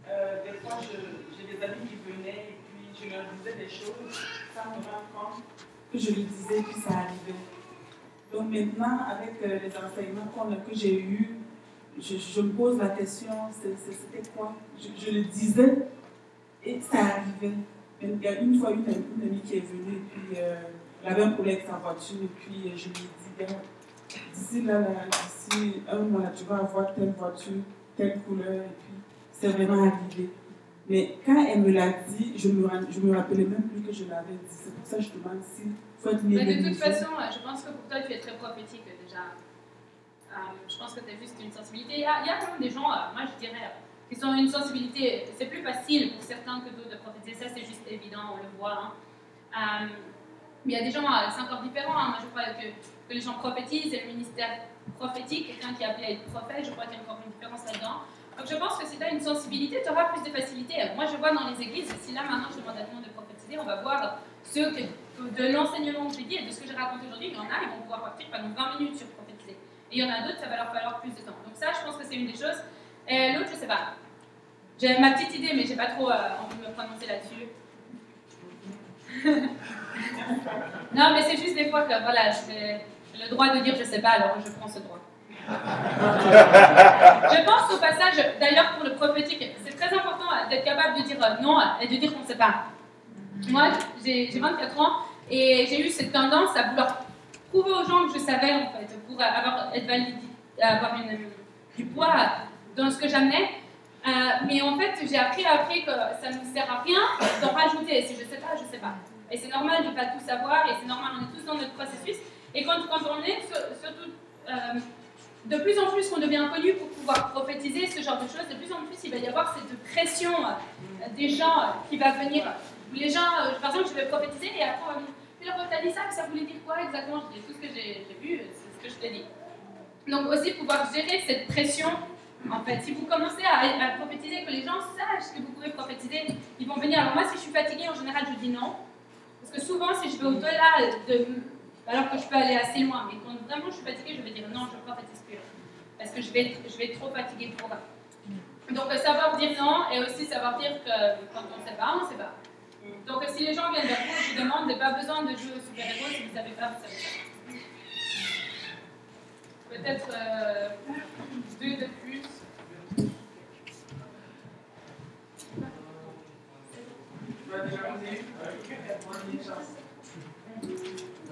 [0.05, 4.19] des fois j'ai des amis qui venaient et puis je leur disais des choses
[4.53, 5.43] sans me rendre compte
[5.91, 7.54] que je lui disais puis ça arrivait.
[8.35, 10.27] Donc maintenant, avec euh, les enseignements
[10.67, 11.35] que j'ai eus,
[11.97, 14.53] je, me pose la question, c'était quoi?
[14.77, 15.87] Je, le disais
[16.65, 17.55] et ça arrivait.
[18.01, 20.57] Il y a une fois une, amie qui est venue, et puis euh,
[21.05, 23.07] elle avait un problème avec sa voiture, et puis euh, je lui
[23.39, 23.53] ai dit,
[24.33, 27.53] d'ici là, d'ici un mois, tu vas avoir telle voiture,
[27.95, 28.95] telle couleur, et puis
[29.31, 30.29] c'est vraiment arrivé.
[30.87, 33.91] Mais quand elle me l'a dit, je ne me, je me rappelais même plus que
[33.91, 34.47] je l'avais dit.
[34.49, 35.63] C'est pour ça que je demande si
[36.23, 39.33] mais de toute façon, je pense que pour toi, tu es très prophétique déjà.
[40.31, 41.93] Euh, je pense que tu as juste une sensibilité.
[41.95, 43.71] Il y, a, il y a quand même des gens, euh, moi je dirais,
[44.11, 45.25] qui ont une sensibilité.
[45.35, 47.35] C'est plus facile pour certains que d'autres de prophétiser.
[47.35, 48.77] Ça, c'est juste évident, on le voit.
[48.77, 48.91] Hein.
[49.55, 49.87] Euh,
[50.65, 51.93] mais il y a des gens, c'est encore différent.
[51.95, 52.09] Hein.
[52.09, 54.49] Moi, je crois que, que les gens prophétisent, c'est le ministère
[54.99, 55.47] prophétique.
[55.47, 57.65] Quelqu'un qui est appelé à être prophète, je crois qu'il y a encore une différence
[57.65, 58.01] là-dedans.
[58.37, 60.75] Donc je pense que si tu as une sensibilité, tu auras plus de facilité.
[60.95, 63.05] Moi, je vois dans les églises, si là maintenant je demande à tout le monde
[63.05, 66.59] de prophétiser, on va voir ceux que de l'enseignement que j'ai dit et de ce
[66.59, 68.97] que j'ai raconté aujourd'hui, il y en a, ils vont pouvoir partir pendant 20 minutes
[68.97, 69.57] sur prophétiser.
[69.91, 71.37] Et il y en a d'autres, ça va leur falloir plus de temps.
[71.45, 72.59] Donc ça, je pense que c'est une des choses.
[73.07, 73.93] Et l'autre, je sais pas.
[74.79, 77.47] J'ai ma petite idée, mais j'ai pas trop euh, envie de me prononcer là-dessus.
[80.93, 82.81] non, mais c'est juste des fois que voilà, j'ai
[83.17, 84.99] le droit de dire je sais pas, alors je prends ce droit.
[87.31, 91.17] Je pense au passage, d'ailleurs pour le prophétique, c'est très important d'être capable de dire
[91.41, 92.65] non et de dire qu'on ne sait pas.
[93.49, 93.71] Moi,
[94.03, 94.91] j'ai 24 ans
[95.29, 97.05] et j'ai eu cette tendance à vouloir
[97.51, 99.89] prouver aux gens que je savais, en fait, pour avoir, être
[100.61, 100.95] avoir
[101.77, 102.15] du poids
[102.75, 103.49] dans ce que j'amenais.
[104.07, 104.11] Euh,
[104.47, 106.99] mais en fait, j'ai appris après que ça ne sert à rien
[107.41, 108.03] d'en rajouter.
[108.03, 108.93] Si je ne sais pas, je ne sais pas.
[109.31, 111.55] Et c'est normal de ne pas tout savoir et c'est normal, on est tous dans
[111.55, 112.17] notre processus.
[112.53, 113.41] Et quand, quand on est,
[113.81, 114.11] surtout
[114.47, 114.79] euh,
[115.45, 118.55] de plus en plus qu'on devient connu pour pouvoir prophétiser ce genre de choses, de
[118.55, 122.11] plus en plus il va y avoir cette pression euh, des gens euh, qui va
[122.11, 122.43] venir.
[122.93, 125.45] Les gens, euh, par exemple, je vais prophétiser et après on va me dire Mais
[125.47, 127.21] Laure, t'as dit ça, ça voulait dire quoi exactement?
[127.29, 129.25] Je dis tout ce que j'ai j'ai vu, c'est ce que je t'ai dit.
[130.07, 131.89] Donc aussi pouvoir gérer cette pression.
[132.51, 135.71] En fait, si vous commencez à, à prophétiser, que les gens sachent que vous pouvez
[135.71, 136.27] prophétiser,
[136.59, 136.99] ils vont venir.
[136.99, 138.75] Alors moi, si je suis fatiguée, en général, je dis non.
[139.41, 140.77] Parce que souvent, si je vais au-delà
[141.07, 141.25] de...
[141.87, 144.31] Alors que je peux aller assez loin, mais quand vraiment je suis fatiguée, je vais
[144.31, 145.37] dire non, je ne prophétise plus.
[145.97, 147.79] Parce que je vais, être, je vais trop fatiguée pour ça.
[148.71, 150.89] Donc savoir dire non et aussi savoir dire que
[151.33, 152.33] quand on ne sait pas, on ne sait pas.
[153.05, 155.53] Donc si les gens viennent vers vous, je vous demande, n'avez pas besoin de jouer
[155.55, 157.25] au super-héros, si vous ne savez pas, vous savez pas.
[159.69, 160.69] Peut-être euh,
[161.59, 162.21] deux de plus.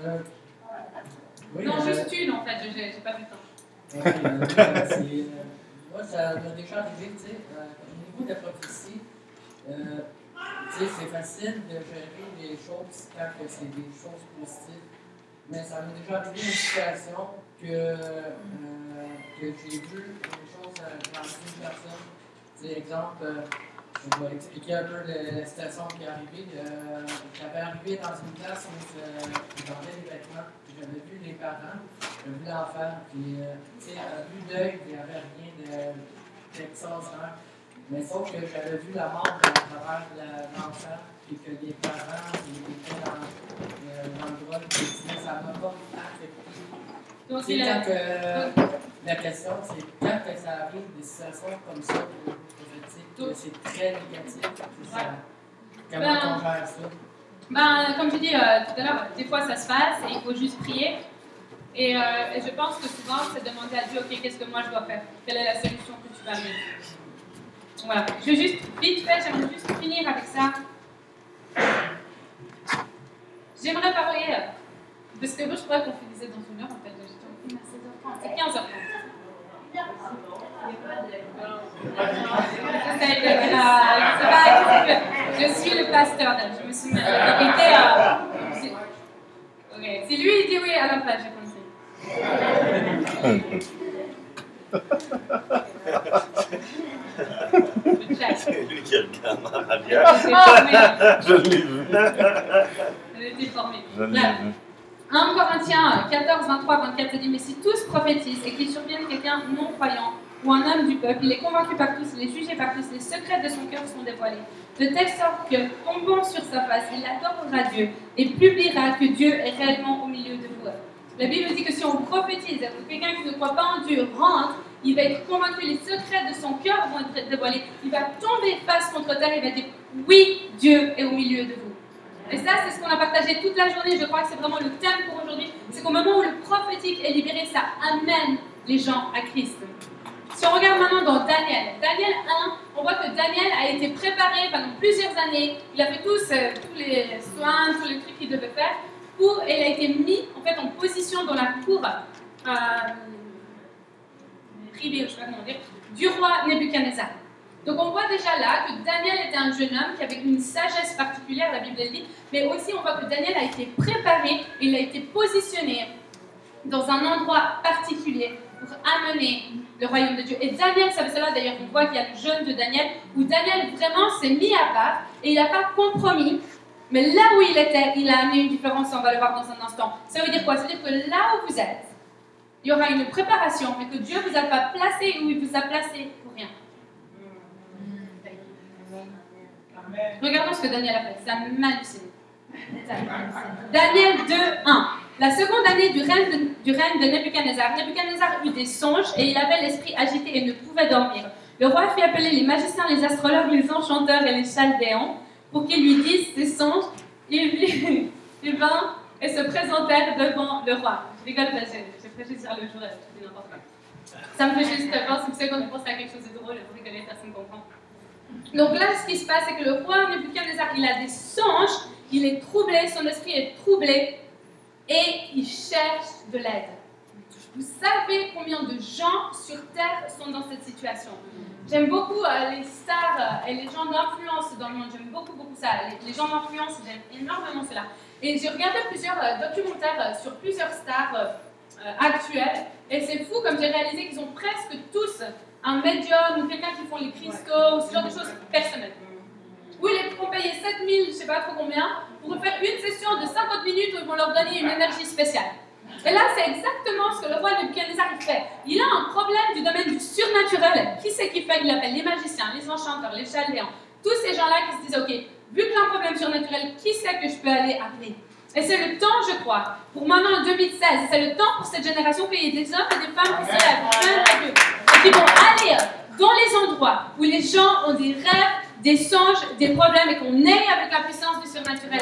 [0.06, 0.20] Euh,
[1.56, 4.06] oui, non, juste une en fait, j'ai pas vu le temps.
[4.06, 4.14] ouais,
[4.60, 5.44] euh,
[5.92, 9.02] moi, ça m'a déjà arrivé, tu sais, euh, au niveau de la prophétie,
[9.70, 9.74] euh,
[10.72, 14.82] tu sais, c'est facile de gérer les choses quand que c'est des choses positives.
[15.50, 17.28] Mais ça m'est déjà arrivé une situation
[17.62, 18.32] que, euh,
[19.40, 22.04] que j'ai vu une chose dans une personne.
[22.60, 23.26] Tu sais, exemple,
[24.04, 26.48] je vais expliquer un peu le- la situation qui est arrivée.
[27.40, 28.98] J'avais arrivé dans une place où
[29.68, 30.48] vendais des vêtements.
[30.84, 32.92] J'avais vu les parents, j'avais vu l'enfant.
[33.12, 37.36] Puis, euh, tu sais, à vue d'œil, il n'y avait rien de- d'extraordinaire.
[37.90, 42.32] Mais sauf que j'avais vu la mort à travers la- l'enfant, puis que les parents
[42.48, 44.60] ils étaient dans, euh, dans le droit.
[44.70, 46.52] Sais, ça m'a pas affecté.
[47.30, 47.76] Donc Tu sais, il a.
[47.76, 53.34] quand que- la question, c'est quand que ça arrive des situations comme ça, prophétique, que
[53.34, 55.06] c'est très négatif, c'est ça.
[55.92, 56.90] Comment Ben, on gère ça?
[57.54, 60.22] Ben, comme je dis euh, tout à l'heure, des fois ça se passe et il
[60.22, 60.98] faut juste prier.
[61.76, 62.02] Et, euh,
[62.36, 65.02] je pense que souvent, c'est demander à Dieu, ok, qu'est-ce que moi je dois faire?
[65.26, 66.56] Quelle est la solution que tu vas me donner
[67.86, 68.06] Voilà.
[68.22, 70.54] Je vais juste, vite fait, j'aimerais juste finir avec ça.
[73.64, 74.40] J'aimerais parler, euh,
[75.20, 76.94] parce que moi je croyais qu'on finissait dans une heure en fait.
[77.02, 78.68] J'étais en film à 16h30, c'est 15h30.
[82.84, 83.60] J'essaie de- euh,
[84.20, 87.68] c'est pas- Je suis le pasteur, je me suis répété.
[87.76, 88.16] Euh,
[88.54, 91.60] c'est- lui il dit oui, alors là j'ai compris.
[98.38, 99.40] C'est lui qui regarde
[100.16, 100.72] été formée.
[101.28, 101.80] Je l'ai vu.
[103.20, 103.84] J'ai été formée.
[103.98, 104.54] Je l'ai vu.
[105.12, 109.42] 1 Corinthiens 14, 23, 24 ça dit Mais si tous prophétisent et qu'il survienne quelqu'un
[109.56, 110.14] non-croyant
[110.46, 112.86] ou un homme du peuple, il est convaincu par tous, il est jugé par tous,
[112.94, 114.38] les secrets de son cœur sont dévoilés.
[114.80, 119.32] De telle sorte que, tombant sur sa face, il adorera Dieu et publiera que Dieu
[119.32, 120.70] est réellement au milieu de vous.
[121.20, 124.08] La Bible dit que si on prophétise, que quelqu'un qui ne croit pas en Dieu
[124.18, 127.62] rentre, il va être convaincu, les secrets de son cœur vont être dévoilés.
[127.84, 129.66] Il va tomber face contre terre et va dire
[130.08, 131.74] Oui, Dieu est au milieu de vous.
[132.32, 133.98] Et ça, c'est ce qu'on a partagé toute la journée.
[134.00, 135.52] Je crois que c'est vraiment le thème pour aujourd'hui.
[135.70, 137.62] C'est qu'au moment où le prophétique est libéré, ça
[137.92, 139.58] amène les gens à Christ.
[140.44, 144.50] Si on regarde maintenant dans Daniel, Daniel 1, on voit que Daniel a été préparé
[144.52, 145.56] pendant plusieurs années.
[145.74, 148.76] Il a fait tous, euh, tous les soins, tous les trucs qu'il devait faire.
[149.18, 152.52] Pour, et il a été mis en fait en position dans la cour euh,
[154.74, 155.62] privée, je sais pas comment dire,
[155.96, 157.12] du roi Nebuchadnezzar.
[157.66, 160.96] Donc on voit déjà là que Daniel était un jeune homme qui avait une sagesse
[160.98, 164.76] particulière, la Bible le dit, mais aussi on voit que Daniel a été préparé il
[164.76, 165.88] a été positionné
[166.66, 169.44] dans un endroit particulier pour amener
[169.80, 170.38] le royaume de Dieu.
[170.42, 173.24] Et Daniel savait cela, d'ailleurs on voit qu'il y a le jeûne de Daniel, où
[173.24, 176.42] Daniel vraiment s'est mis à part et il n'a pas compromis,
[176.92, 179.50] mais là où il était, il a amené une différence, on va le voir dans
[179.50, 179.94] un instant.
[180.08, 180.56] Ça veut dire quoi?
[180.58, 181.88] Ça veut dire que là où vous êtes,
[182.64, 185.46] il y aura une préparation, mais que Dieu ne vous a pas placé où il
[185.46, 186.48] vous a placé pour rien.
[190.22, 191.18] Regardons ce que Daniel a fait.
[191.26, 192.10] Ça m'hallucine.
[193.72, 194.34] Daniel 2,
[194.66, 195.03] 1.
[195.20, 199.38] La seconde année du règne de, du règne Nebuchadnezzar, Nebuchadnezzar eut des songes et il
[199.38, 201.30] avait l'esprit agité et ne pouvait dormir.
[201.60, 205.16] Le roi fit appeler les magiciens, les astrologues, les enchanteurs et les chaldéens
[205.52, 206.86] pour qu'ils lui disent ses songes.
[207.30, 208.10] Il, vit-
[208.44, 211.04] il vint et se présentèrent devant le roi.
[211.20, 212.82] Je rigole j'ai prêché sur le jour
[213.20, 213.58] je n'importe quoi.
[214.38, 217.06] Ça me fait juste penser, quand on pense à quelque chose de drôle, je rigole,
[217.06, 217.64] personne ne comprend.
[218.54, 221.88] Donc là, ce qui se passe, c'est que le roi Nebuchadnezzar, il a des songes,
[222.12, 224.18] il est troublé, son esprit est troublé,
[224.90, 226.70] et il cherche de l'aide.
[227.56, 231.12] Vous savez combien de gens sur Terre sont dans cette situation
[231.70, 235.34] J'aime beaucoup euh, les stars euh, et les gens d'influence dans le monde, j'aime beaucoup,
[235.34, 235.70] beaucoup ça.
[235.90, 237.84] Les, les gens d'influence, j'aime énormément cela.
[238.22, 241.26] Et j'ai regardé plusieurs euh, documentaires sur plusieurs stars, euh,
[241.86, 242.66] euh, actuelle.
[242.90, 245.24] Et c'est fou comme j'ai réalisé qu'ils ont presque tous
[245.64, 248.94] un médium ou quelqu'un qui font les cristaux, ce genre de choses personnelles.
[249.82, 253.26] Oui, ils vont payer 7000, je sais pas trop combien, pour faire une session de
[253.26, 255.52] 50 minutes où ils vont leur donner une énergie spéciale.
[256.06, 258.44] Et là, c'est exactement ce que le roi Nebuchadnezzar fait.
[258.66, 260.98] Il a un problème du domaine du surnaturel.
[261.02, 263.70] Qui c'est qui fait Il appelle les magiciens, les enchanteurs, les chaldéens.
[264.04, 265.10] Tous ces gens-là qui se disent, OK,
[265.54, 268.16] vu que j'ai un problème surnaturel, qui c'est que je peux aller appeler?
[268.56, 271.66] Et c'est le temps, je crois, pour maintenant en 2016, et c'est le temps pour
[271.66, 275.10] cette génération qu'il y ait des hommes et des femmes qui se lèvent, et qui
[275.10, 275.78] vont aller
[276.20, 280.44] dans les endroits où les gens ont des rêves, des songes, des problèmes, et qu'on
[280.46, 282.00] est avec la puissance du surnaturel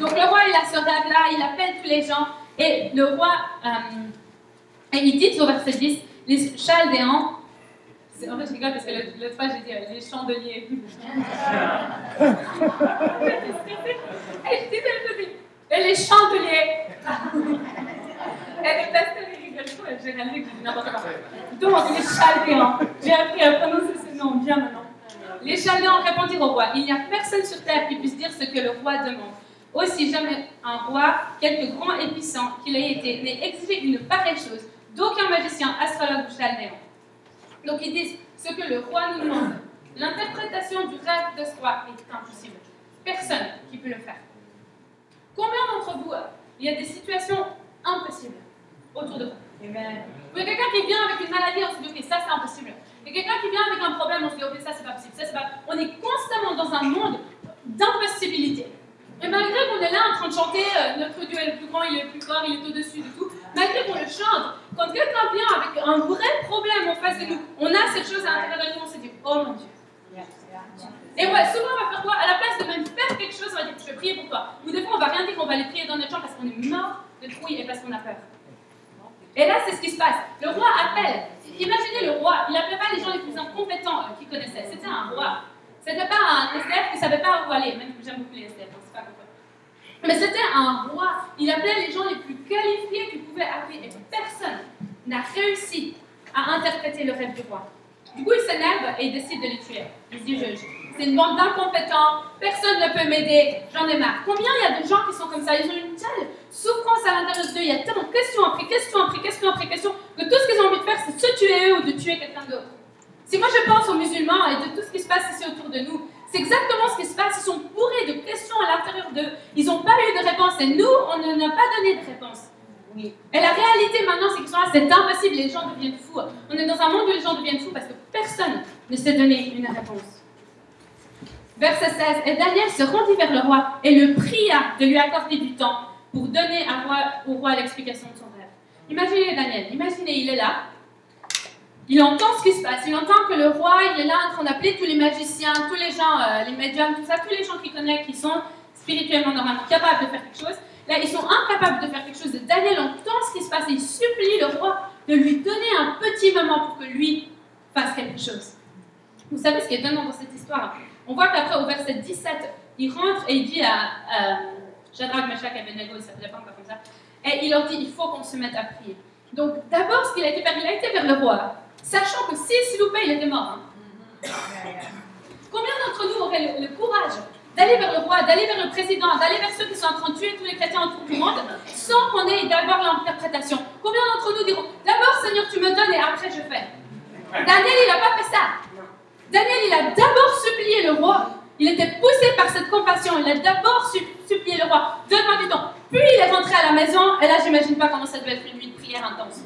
[0.00, 3.34] Donc le roi, il a ce rêve-là, il appelle tous les gens, et le roi,
[3.64, 7.36] euh, et il dit au verset 10, les chaldéens
[8.30, 10.68] en fait, je rigole parce que l'autre fois, j'ai dit euh, les chandeliers.
[15.70, 16.68] Et les chandeliers.
[18.64, 21.02] Et les pasteurs, ils rigolent réalisé que j'ai dit n'importe quoi.
[22.02, 22.78] Chaldéens.
[23.02, 24.84] J'ai appris à prononcer ce nom bien maintenant.
[25.42, 28.44] Les chaldéens répondirent au roi Il n'y a personne sur terre qui puisse dire ce
[28.44, 29.34] que le roi demande.
[29.72, 34.36] Aussi, jamais un roi, quelque grand et puissant qu'il ait été, n'ait exigé une pareille
[34.36, 34.62] chose
[34.94, 36.70] d'aucun magicien, astrologue ou chaldéen.
[37.66, 39.54] Donc ils disent ce que le roi nous demande.
[39.96, 42.56] L'interprétation du rêve de ce roi est impossible.
[43.04, 44.16] Personne qui peut le faire.
[45.36, 46.12] Combien d'entre vous,
[46.60, 47.44] il y a des situations
[47.84, 48.36] impossibles
[48.94, 49.43] autour de vous?
[49.64, 50.04] Amen.
[50.34, 52.32] Il y a quelqu'un qui vient avec une maladie, on se dit, ok, ça c'est
[52.32, 52.72] impossible.
[53.06, 54.84] Il y a quelqu'un qui vient avec un problème, on se dit, ok, ça c'est
[54.84, 55.14] pas possible.
[55.14, 55.62] Ça, pas...
[55.68, 57.18] On est constamment dans un monde
[57.64, 58.66] d'impossibilité.
[59.22, 61.66] Et malgré qu'on est là en train de chanter, euh, notre Dieu est le plus
[61.68, 64.58] grand, il est le plus fort, il est au-dessus de tout, malgré qu'on le chante,
[64.76, 68.26] quand quelqu'un vient avec un vrai problème en face de nous, on a cette chose
[68.26, 69.68] à l'intérieur de nous, on se dit, oh mon Dieu.
[71.16, 72.14] Et ouais, souvent on va faire quoi?
[72.14, 74.28] À la place de même faire quelque chose, on va dire, je vais prier pour
[74.28, 74.48] toi.
[74.66, 76.34] Ou des fois, on va rien dire, on va aller prier dans notre chambre parce
[76.34, 78.16] qu'on est mort de trouille et parce qu'on a peur.
[79.36, 80.16] Et là, c'est ce qui se passe.
[80.40, 81.22] Le roi appelle.
[81.58, 84.66] Imaginez le roi, il n'appelait pas les gens les plus incompétents euh, qu'il connaissait.
[84.70, 85.42] C'était un roi.
[85.80, 87.76] C'était pas un SDF qui ne savait pas où aller.
[87.76, 89.04] Même j'aime beaucoup les SDF, c'est pas
[90.06, 91.16] mais c'était un roi.
[91.38, 93.78] Il appelait les gens les plus qualifiés qu'il pouvait appeler.
[93.86, 94.58] Et personne
[95.06, 95.96] n'a réussi
[96.34, 97.66] à interpréter le rêve du roi.
[98.14, 99.84] Du coup, il s'énerve et il décide de les tuer.
[100.12, 100.44] Il dit, je,
[100.96, 104.22] c'est une bande d'incompétents, personne ne peut m'aider, j'en ai marre.
[104.24, 105.54] Combien il y a de gens qui sont comme ça?
[105.58, 108.66] Ils ont une telle souffrance à l'intérieur d'eux, il y a tellement de questions après
[108.66, 111.36] questions après questions après questions, que tout ce qu'ils ont envie de faire, c'est se
[111.36, 112.70] tuer eux ou de tuer quelqu'un d'autre.
[113.26, 115.70] Si moi je pense aux musulmans et de tout ce qui se passe ici autour
[115.70, 117.38] de nous, c'est exactement ce qui se passe.
[117.38, 119.36] Ils sont bourrés de questions à l'intérieur d'eux.
[119.56, 120.54] Ils n'ont pas eu de réponse.
[120.60, 122.50] Et nous, on ne n'a pas donné de réponse.
[122.96, 123.14] Oui.
[123.32, 126.20] Et la réalité maintenant, c'est qu'ils sont là, c'est impossible, les gens deviennent fous.
[126.50, 129.14] On est dans un monde où les gens deviennent fous parce que personne ne sait
[129.14, 130.13] donner une réponse.
[131.64, 131.98] Verset 16.
[132.26, 135.78] Et Daniel se rendit vers le roi et le pria de lui accorder du temps
[136.12, 136.66] pour donner
[137.26, 138.50] au roi l'explication de son rêve.
[138.90, 140.64] Imaginez Daniel, imaginez, il est là,
[141.88, 142.84] il entend ce qui se passe.
[142.86, 145.76] Il entend que le roi, il est là en train d'appeler tous les magiciens, tous
[145.76, 148.42] les gens, euh, les médiums, tout ça, tous les gens qu'il connaît qui sont
[148.74, 150.58] spirituellement normalement capables de faire quelque chose.
[150.86, 152.34] Là, ils sont incapables de faire quelque chose.
[152.46, 155.96] Daniel entend ce qui se passe et il supplie le roi de lui donner un
[155.98, 157.30] petit moment pour que lui
[157.72, 158.52] fasse quelque chose.
[159.32, 160.76] Vous savez ce qui est étonnant dans cette histoire?
[161.06, 162.32] On voit qu'après, au verset 17,
[162.78, 164.34] il rentre et il dit à euh,
[164.92, 166.78] Shadrach, Meshach Abednego, il s'appelait pas comme ça,
[167.24, 168.96] et il leur dit il faut qu'on se mette à prier.
[169.32, 172.34] Donc, d'abord, ce qu'il a été faire, il a été vers le roi sachant que
[172.34, 173.58] si, s'il vous plaît, il était mort.
[173.58, 174.30] Hein.
[175.52, 177.20] Combien d'entre nous auraient le, courage
[177.56, 180.12] d'aller vers le roi, d'aller vers le président, d'aller vers ceux qui sont en train
[180.12, 183.58] de tuer tous les chrétiens autour du monde, sans qu'on ait d'abord l'interprétation?
[183.82, 186.66] Combien d'entre nous diront D'abord, Seigneur, tu me donnes et après je fais?
[187.30, 188.42] Daniel, il n'a pas fait ça.
[189.30, 191.30] Daniel, il a d'abord supplié le roi.
[191.58, 193.14] Il était poussé par cette compassion.
[193.18, 193.90] Il a d'abord
[194.26, 195.70] supplié le roi Donne-moi du temps.
[195.90, 197.20] Puis il est rentré à la maison.
[197.20, 199.42] Et là, j'imagine pas comment ça devait être une nuit de prière intense.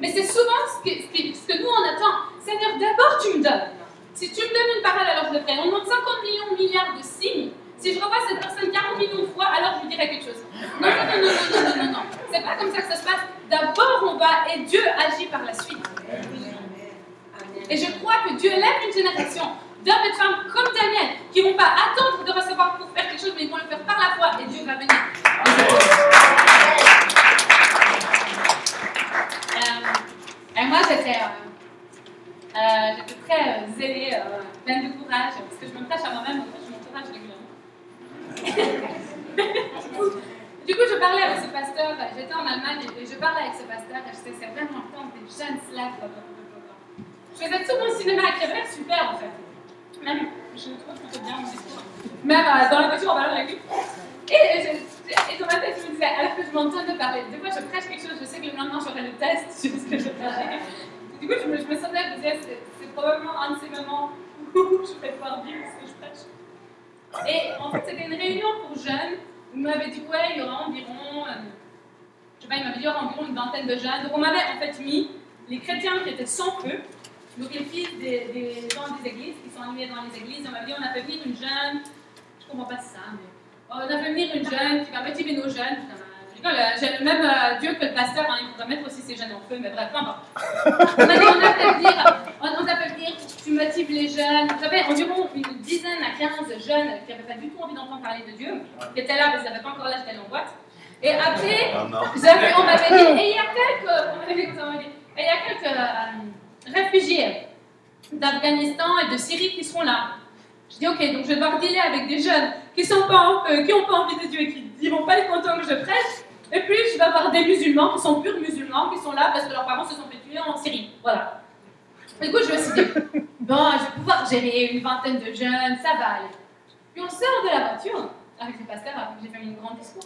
[0.00, 2.14] Mais c'est souvent ce que, ce nous on attend.
[2.40, 3.68] Seigneur, d'abord tu me donnes.
[4.14, 5.58] Si tu me donnes une parole, alors je le ferai.
[5.60, 7.50] On demande 50 millions, milliards de signes.
[7.80, 10.44] Si je revois cette personne 40 millions de fois, alors je lui dirai quelque chose.
[10.80, 12.02] Non, non, non, non, non, non, non, non.
[12.30, 13.24] C'est pas comme ça que ça se passe.
[13.48, 15.84] D'abord on va et Dieu agit par la suite.
[17.68, 19.44] Et je crois que Dieu lève une génération
[19.84, 23.20] d'hommes et de femmes comme Daniel qui vont pas attendre de recevoir pour faire quelque
[23.20, 24.90] chose, mais ils vont le faire par la foi et Dieu va venir.
[30.60, 34.16] Et moi, j'étais euh, euh, très euh, zélée,
[34.64, 37.49] pleine de courage, parce que je me prêche à moi-même, en fait, je m'encourage régulièrement.
[40.66, 43.64] du coup, je parlais avec ce pasteur, j'étais en Allemagne et je parlais avec ce
[43.64, 46.08] pasteur et je disais, c'est vraiment temps des jeunes slaves.
[47.34, 49.32] Je faisais tout mon cinéma avait l'air super en fait.
[50.04, 51.36] Même, je le trouve plutôt bien.
[52.24, 53.58] Même euh, dans la voiture, on va avec lui.
[54.30, 57.38] Et, et, dans ma tête, je me disais, alors que je m'entends de parler, des
[57.38, 59.98] fois je prêche quelque chose, je sais que le j'aurai le test sur ce que
[59.98, 60.60] je prêche.
[61.20, 62.38] Du coup, je me, je me sentais, je me disais,
[62.80, 64.10] c'est probablement un de ces moments
[64.54, 64.54] où
[64.86, 66.24] je vais devoir vivre ce que je prêche.
[67.28, 69.14] Et en fait, c'était une réunion pour jeunes.
[69.52, 71.32] où Il m'avait dit, ouais, il y aura environ, euh,
[72.38, 74.02] je sais pas, il m'avait dit, environ une vingtaine de jeunes.
[74.04, 75.10] Donc on m'avait en fait mis
[75.48, 76.80] les chrétiens qui étaient sans feu,
[77.36, 80.46] donc les filles des, des gens des églises, qui sont animés dans les églises.
[80.48, 81.82] On m'avait dit, on a fait venir une jeune,
[82.40, 83.28] je comprends pas ça, mais
[83.70, 85.78] on a fait venir une jeune qui va motiver nos jeunes.
[86.48, 89.32] Euh, j'ai- même euh, Dieu que le pasteur, hein, il faudra mettre aussi ses jeunes
[89.32, 90.20] en feu, mais bref, peu importe.
[90.98, 93.10] On dit, on a fait venir, on, on a fait venir,
[93.44, 94.48] tu motives les jeunes.
[94.60, 98.24] J'avais environ une dizaine à 15 jeunes qui n'avaient pas du tout envie d'entendre parler
[98.26, 98.52] de Dieu,
[98.94, 100.48] qui étaient là parce qu'ils n'avaient pas encore l'âge d'aller en boîte.
[101.02, 101.72] Et après,
[102.22, 104.40] j'avais- on m'avait dit, et il y a quelques, on dit
[105.16, 107.46] et il y a quelques euh, réfugiés
[108.12, 110.10] d'Afghanistan et de Syrie qui seront là.
[110.70, 113.72] Je dis, ok, donc je vais devoir dealer avec des jeunes qui sont pas qui
[113.72, 116.24] n'ont pas envie de Dieu et qui ne vont pas être contents que je prêche.
[116.52, 119.46] Et puis, je vais avoir des musulmans qui sont purs musulmans, qui sont là parce
[119.46, 120.90] que leurs parents se sont fait tuer en Syrie.
[121.02, 121.42] Voilà.
[122.20, 122.90] Du coup, je me suis dit,
[123.40, 126.34] bon, je vais pouvoir gérer une vingtaine de jeunes, ça va aller.
[126.92, 130.02] Puis on sort de la voiture avec le pasteur, j'ai fait une grande discours.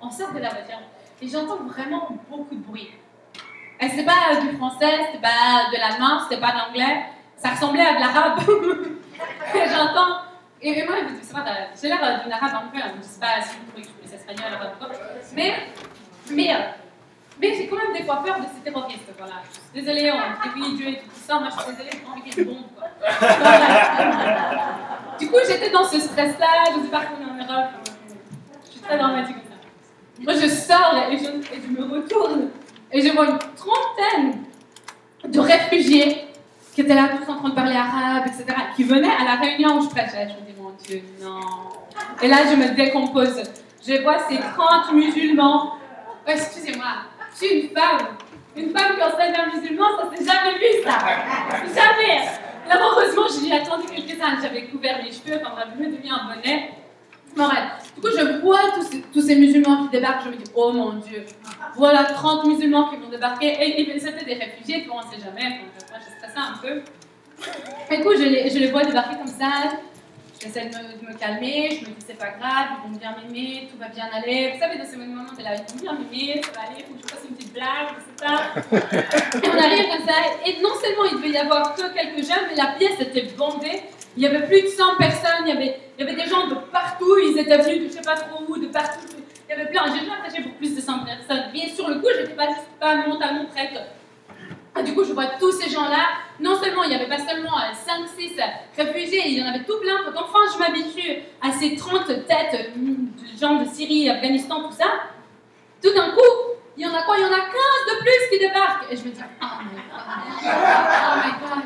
[0.00, 0.78] On sort de la voiture
[1.22, 2.90] et j'entends vraiment beaucoup de bruit.
[3.80, 7.06] Et c'était pas du français, c'était pas de l'allemand, c'était pas de l'anglais,
[7.36, 8.40] ça ressemblait à de l'arabe.
[9.54, 10.18] et j'entends.
[10.60, 13.02] Et, moi, je me dis, va, t'as- j'ai l'air d'une arabe un peu, hein, je
[13.02, 14.03] sais pas si vous trouvez que je
[15.34, 15.54] Mais,
[16.30, 16.54] mais,
[17.40, 19.42] mais j'ai quand même des fois peur de ces terroristes, voilà.
[19.74, 22.40] Désolée, on oui, Dieu et tout ça, moi je suis désolée, j'ai envie qu'il y
[22.40, 22.88] ait une bombe, quoi.
[25.18, 27.70] Du coup, j'étais dans ce stress-là, je sais pas en Europe,
[28.64, 29.58] je suis très dramatique comme ça.
[30.20, 31.24] Moi, je sors et je,
[31.54, 32.50] et je me retourne
[32.92, 34.44] et je vois une trentaine
[35.24, 36.26] de réfugiés
[36.74, 39.78] qui étaient là tous en train de parler arabe, etc., qui venaient à la réunion
[39.78, 40.28] où je prêchais.
[40.28, 41.40] Je me dis, mon Dieu, non.
[42.22, 43.42] Et là, je me décompose.
[43.86, 45.74] Je vois ces 30 musulmans.
[46.26, 46.86] Excusez-moi,
[47.32, 48.16] je suis une femme.
[48.56, 50.98] Une femme qui enseigne un musulman, ça s'est jamais vu, ça.
[51.50, 52.24] Jamais.
[52.66, 54.38] Là, heureusement, j'ai attendu quelques années.
[54.40, 56.70] J'avais couvert les cheveux, enfin bref, je me un bonnet.
[57.36, 57.92] Bon, bref.
[57.94, 58.60] Du coup, je vois
[59.12, 60.24] tous ces, musulmans qui débarquent.
[60.24, 61.26] Je me dis, oh mon Dieu,
[61.76, 63.48] voilà 30 musulmans qui vont débarquer.
[63.48, 65.60] Et, et c'était des réfugiés, vois, on sait jamais.
[65.90, 66.80] Moi, je stressais un peu.
[67.94, 69.76] Du coup, je les vois débarquer comme ça.
[70.44, 71.70] J'essaie de me, calmer.
[71.70, 74.52] Je me dis, c'est pas grave, ils vont bien m'aimer, tout va bien aller.
[74.52, 76.94] Vous savez, dans ces moments, t'es là, ils vont bien m'aimer, ça va aller, faut
[76.94, 78.52] que je fasse une petite blague, je sais pas.
[79.42, 80.20] Et on arrive comme ça.
[80.44, 83.84] Et non seulement il devait y avoir que quelques jeunes, mais la pièce était bondée.
[84.16, 86.46] Il y avait plus de 100 personnes, il y avait, il y avait des gens
[86.46, 89.00] de partout, ils étaient venus de je sais pas trop où, de partout.
[89.48, 91.52] Il y avait plein, j'ai jamais prêché pour plus de 100 personnes.
[91.52, 93.72] Bien sur le coup, je n'étais pas juste pas mentalement prête.
[94.76, 96.08] Et du coup, je vois tous ces gens-là.
[96.40, 98.40] Non seulement il n'y avait pas seulement 5-6
[98.76, 100.02] réfugiés, il y en avait tout plein.
[100.04, 104.74] Donc enfin, je m'habitue à ces 30 têtes euh, de gens de Syrie, Afghanistan, tout
[104.74, 104.86] ça.
[105.82, 106.32] Tout d'un coup,
[106.76, 107.16] il y en a quoi?
[107.18, 108.90] Il y en a 15 de plus qui débarquent.
[108.90, 110.02] Et je me dis, oh my god,
[110.42, 111.62] oh my god.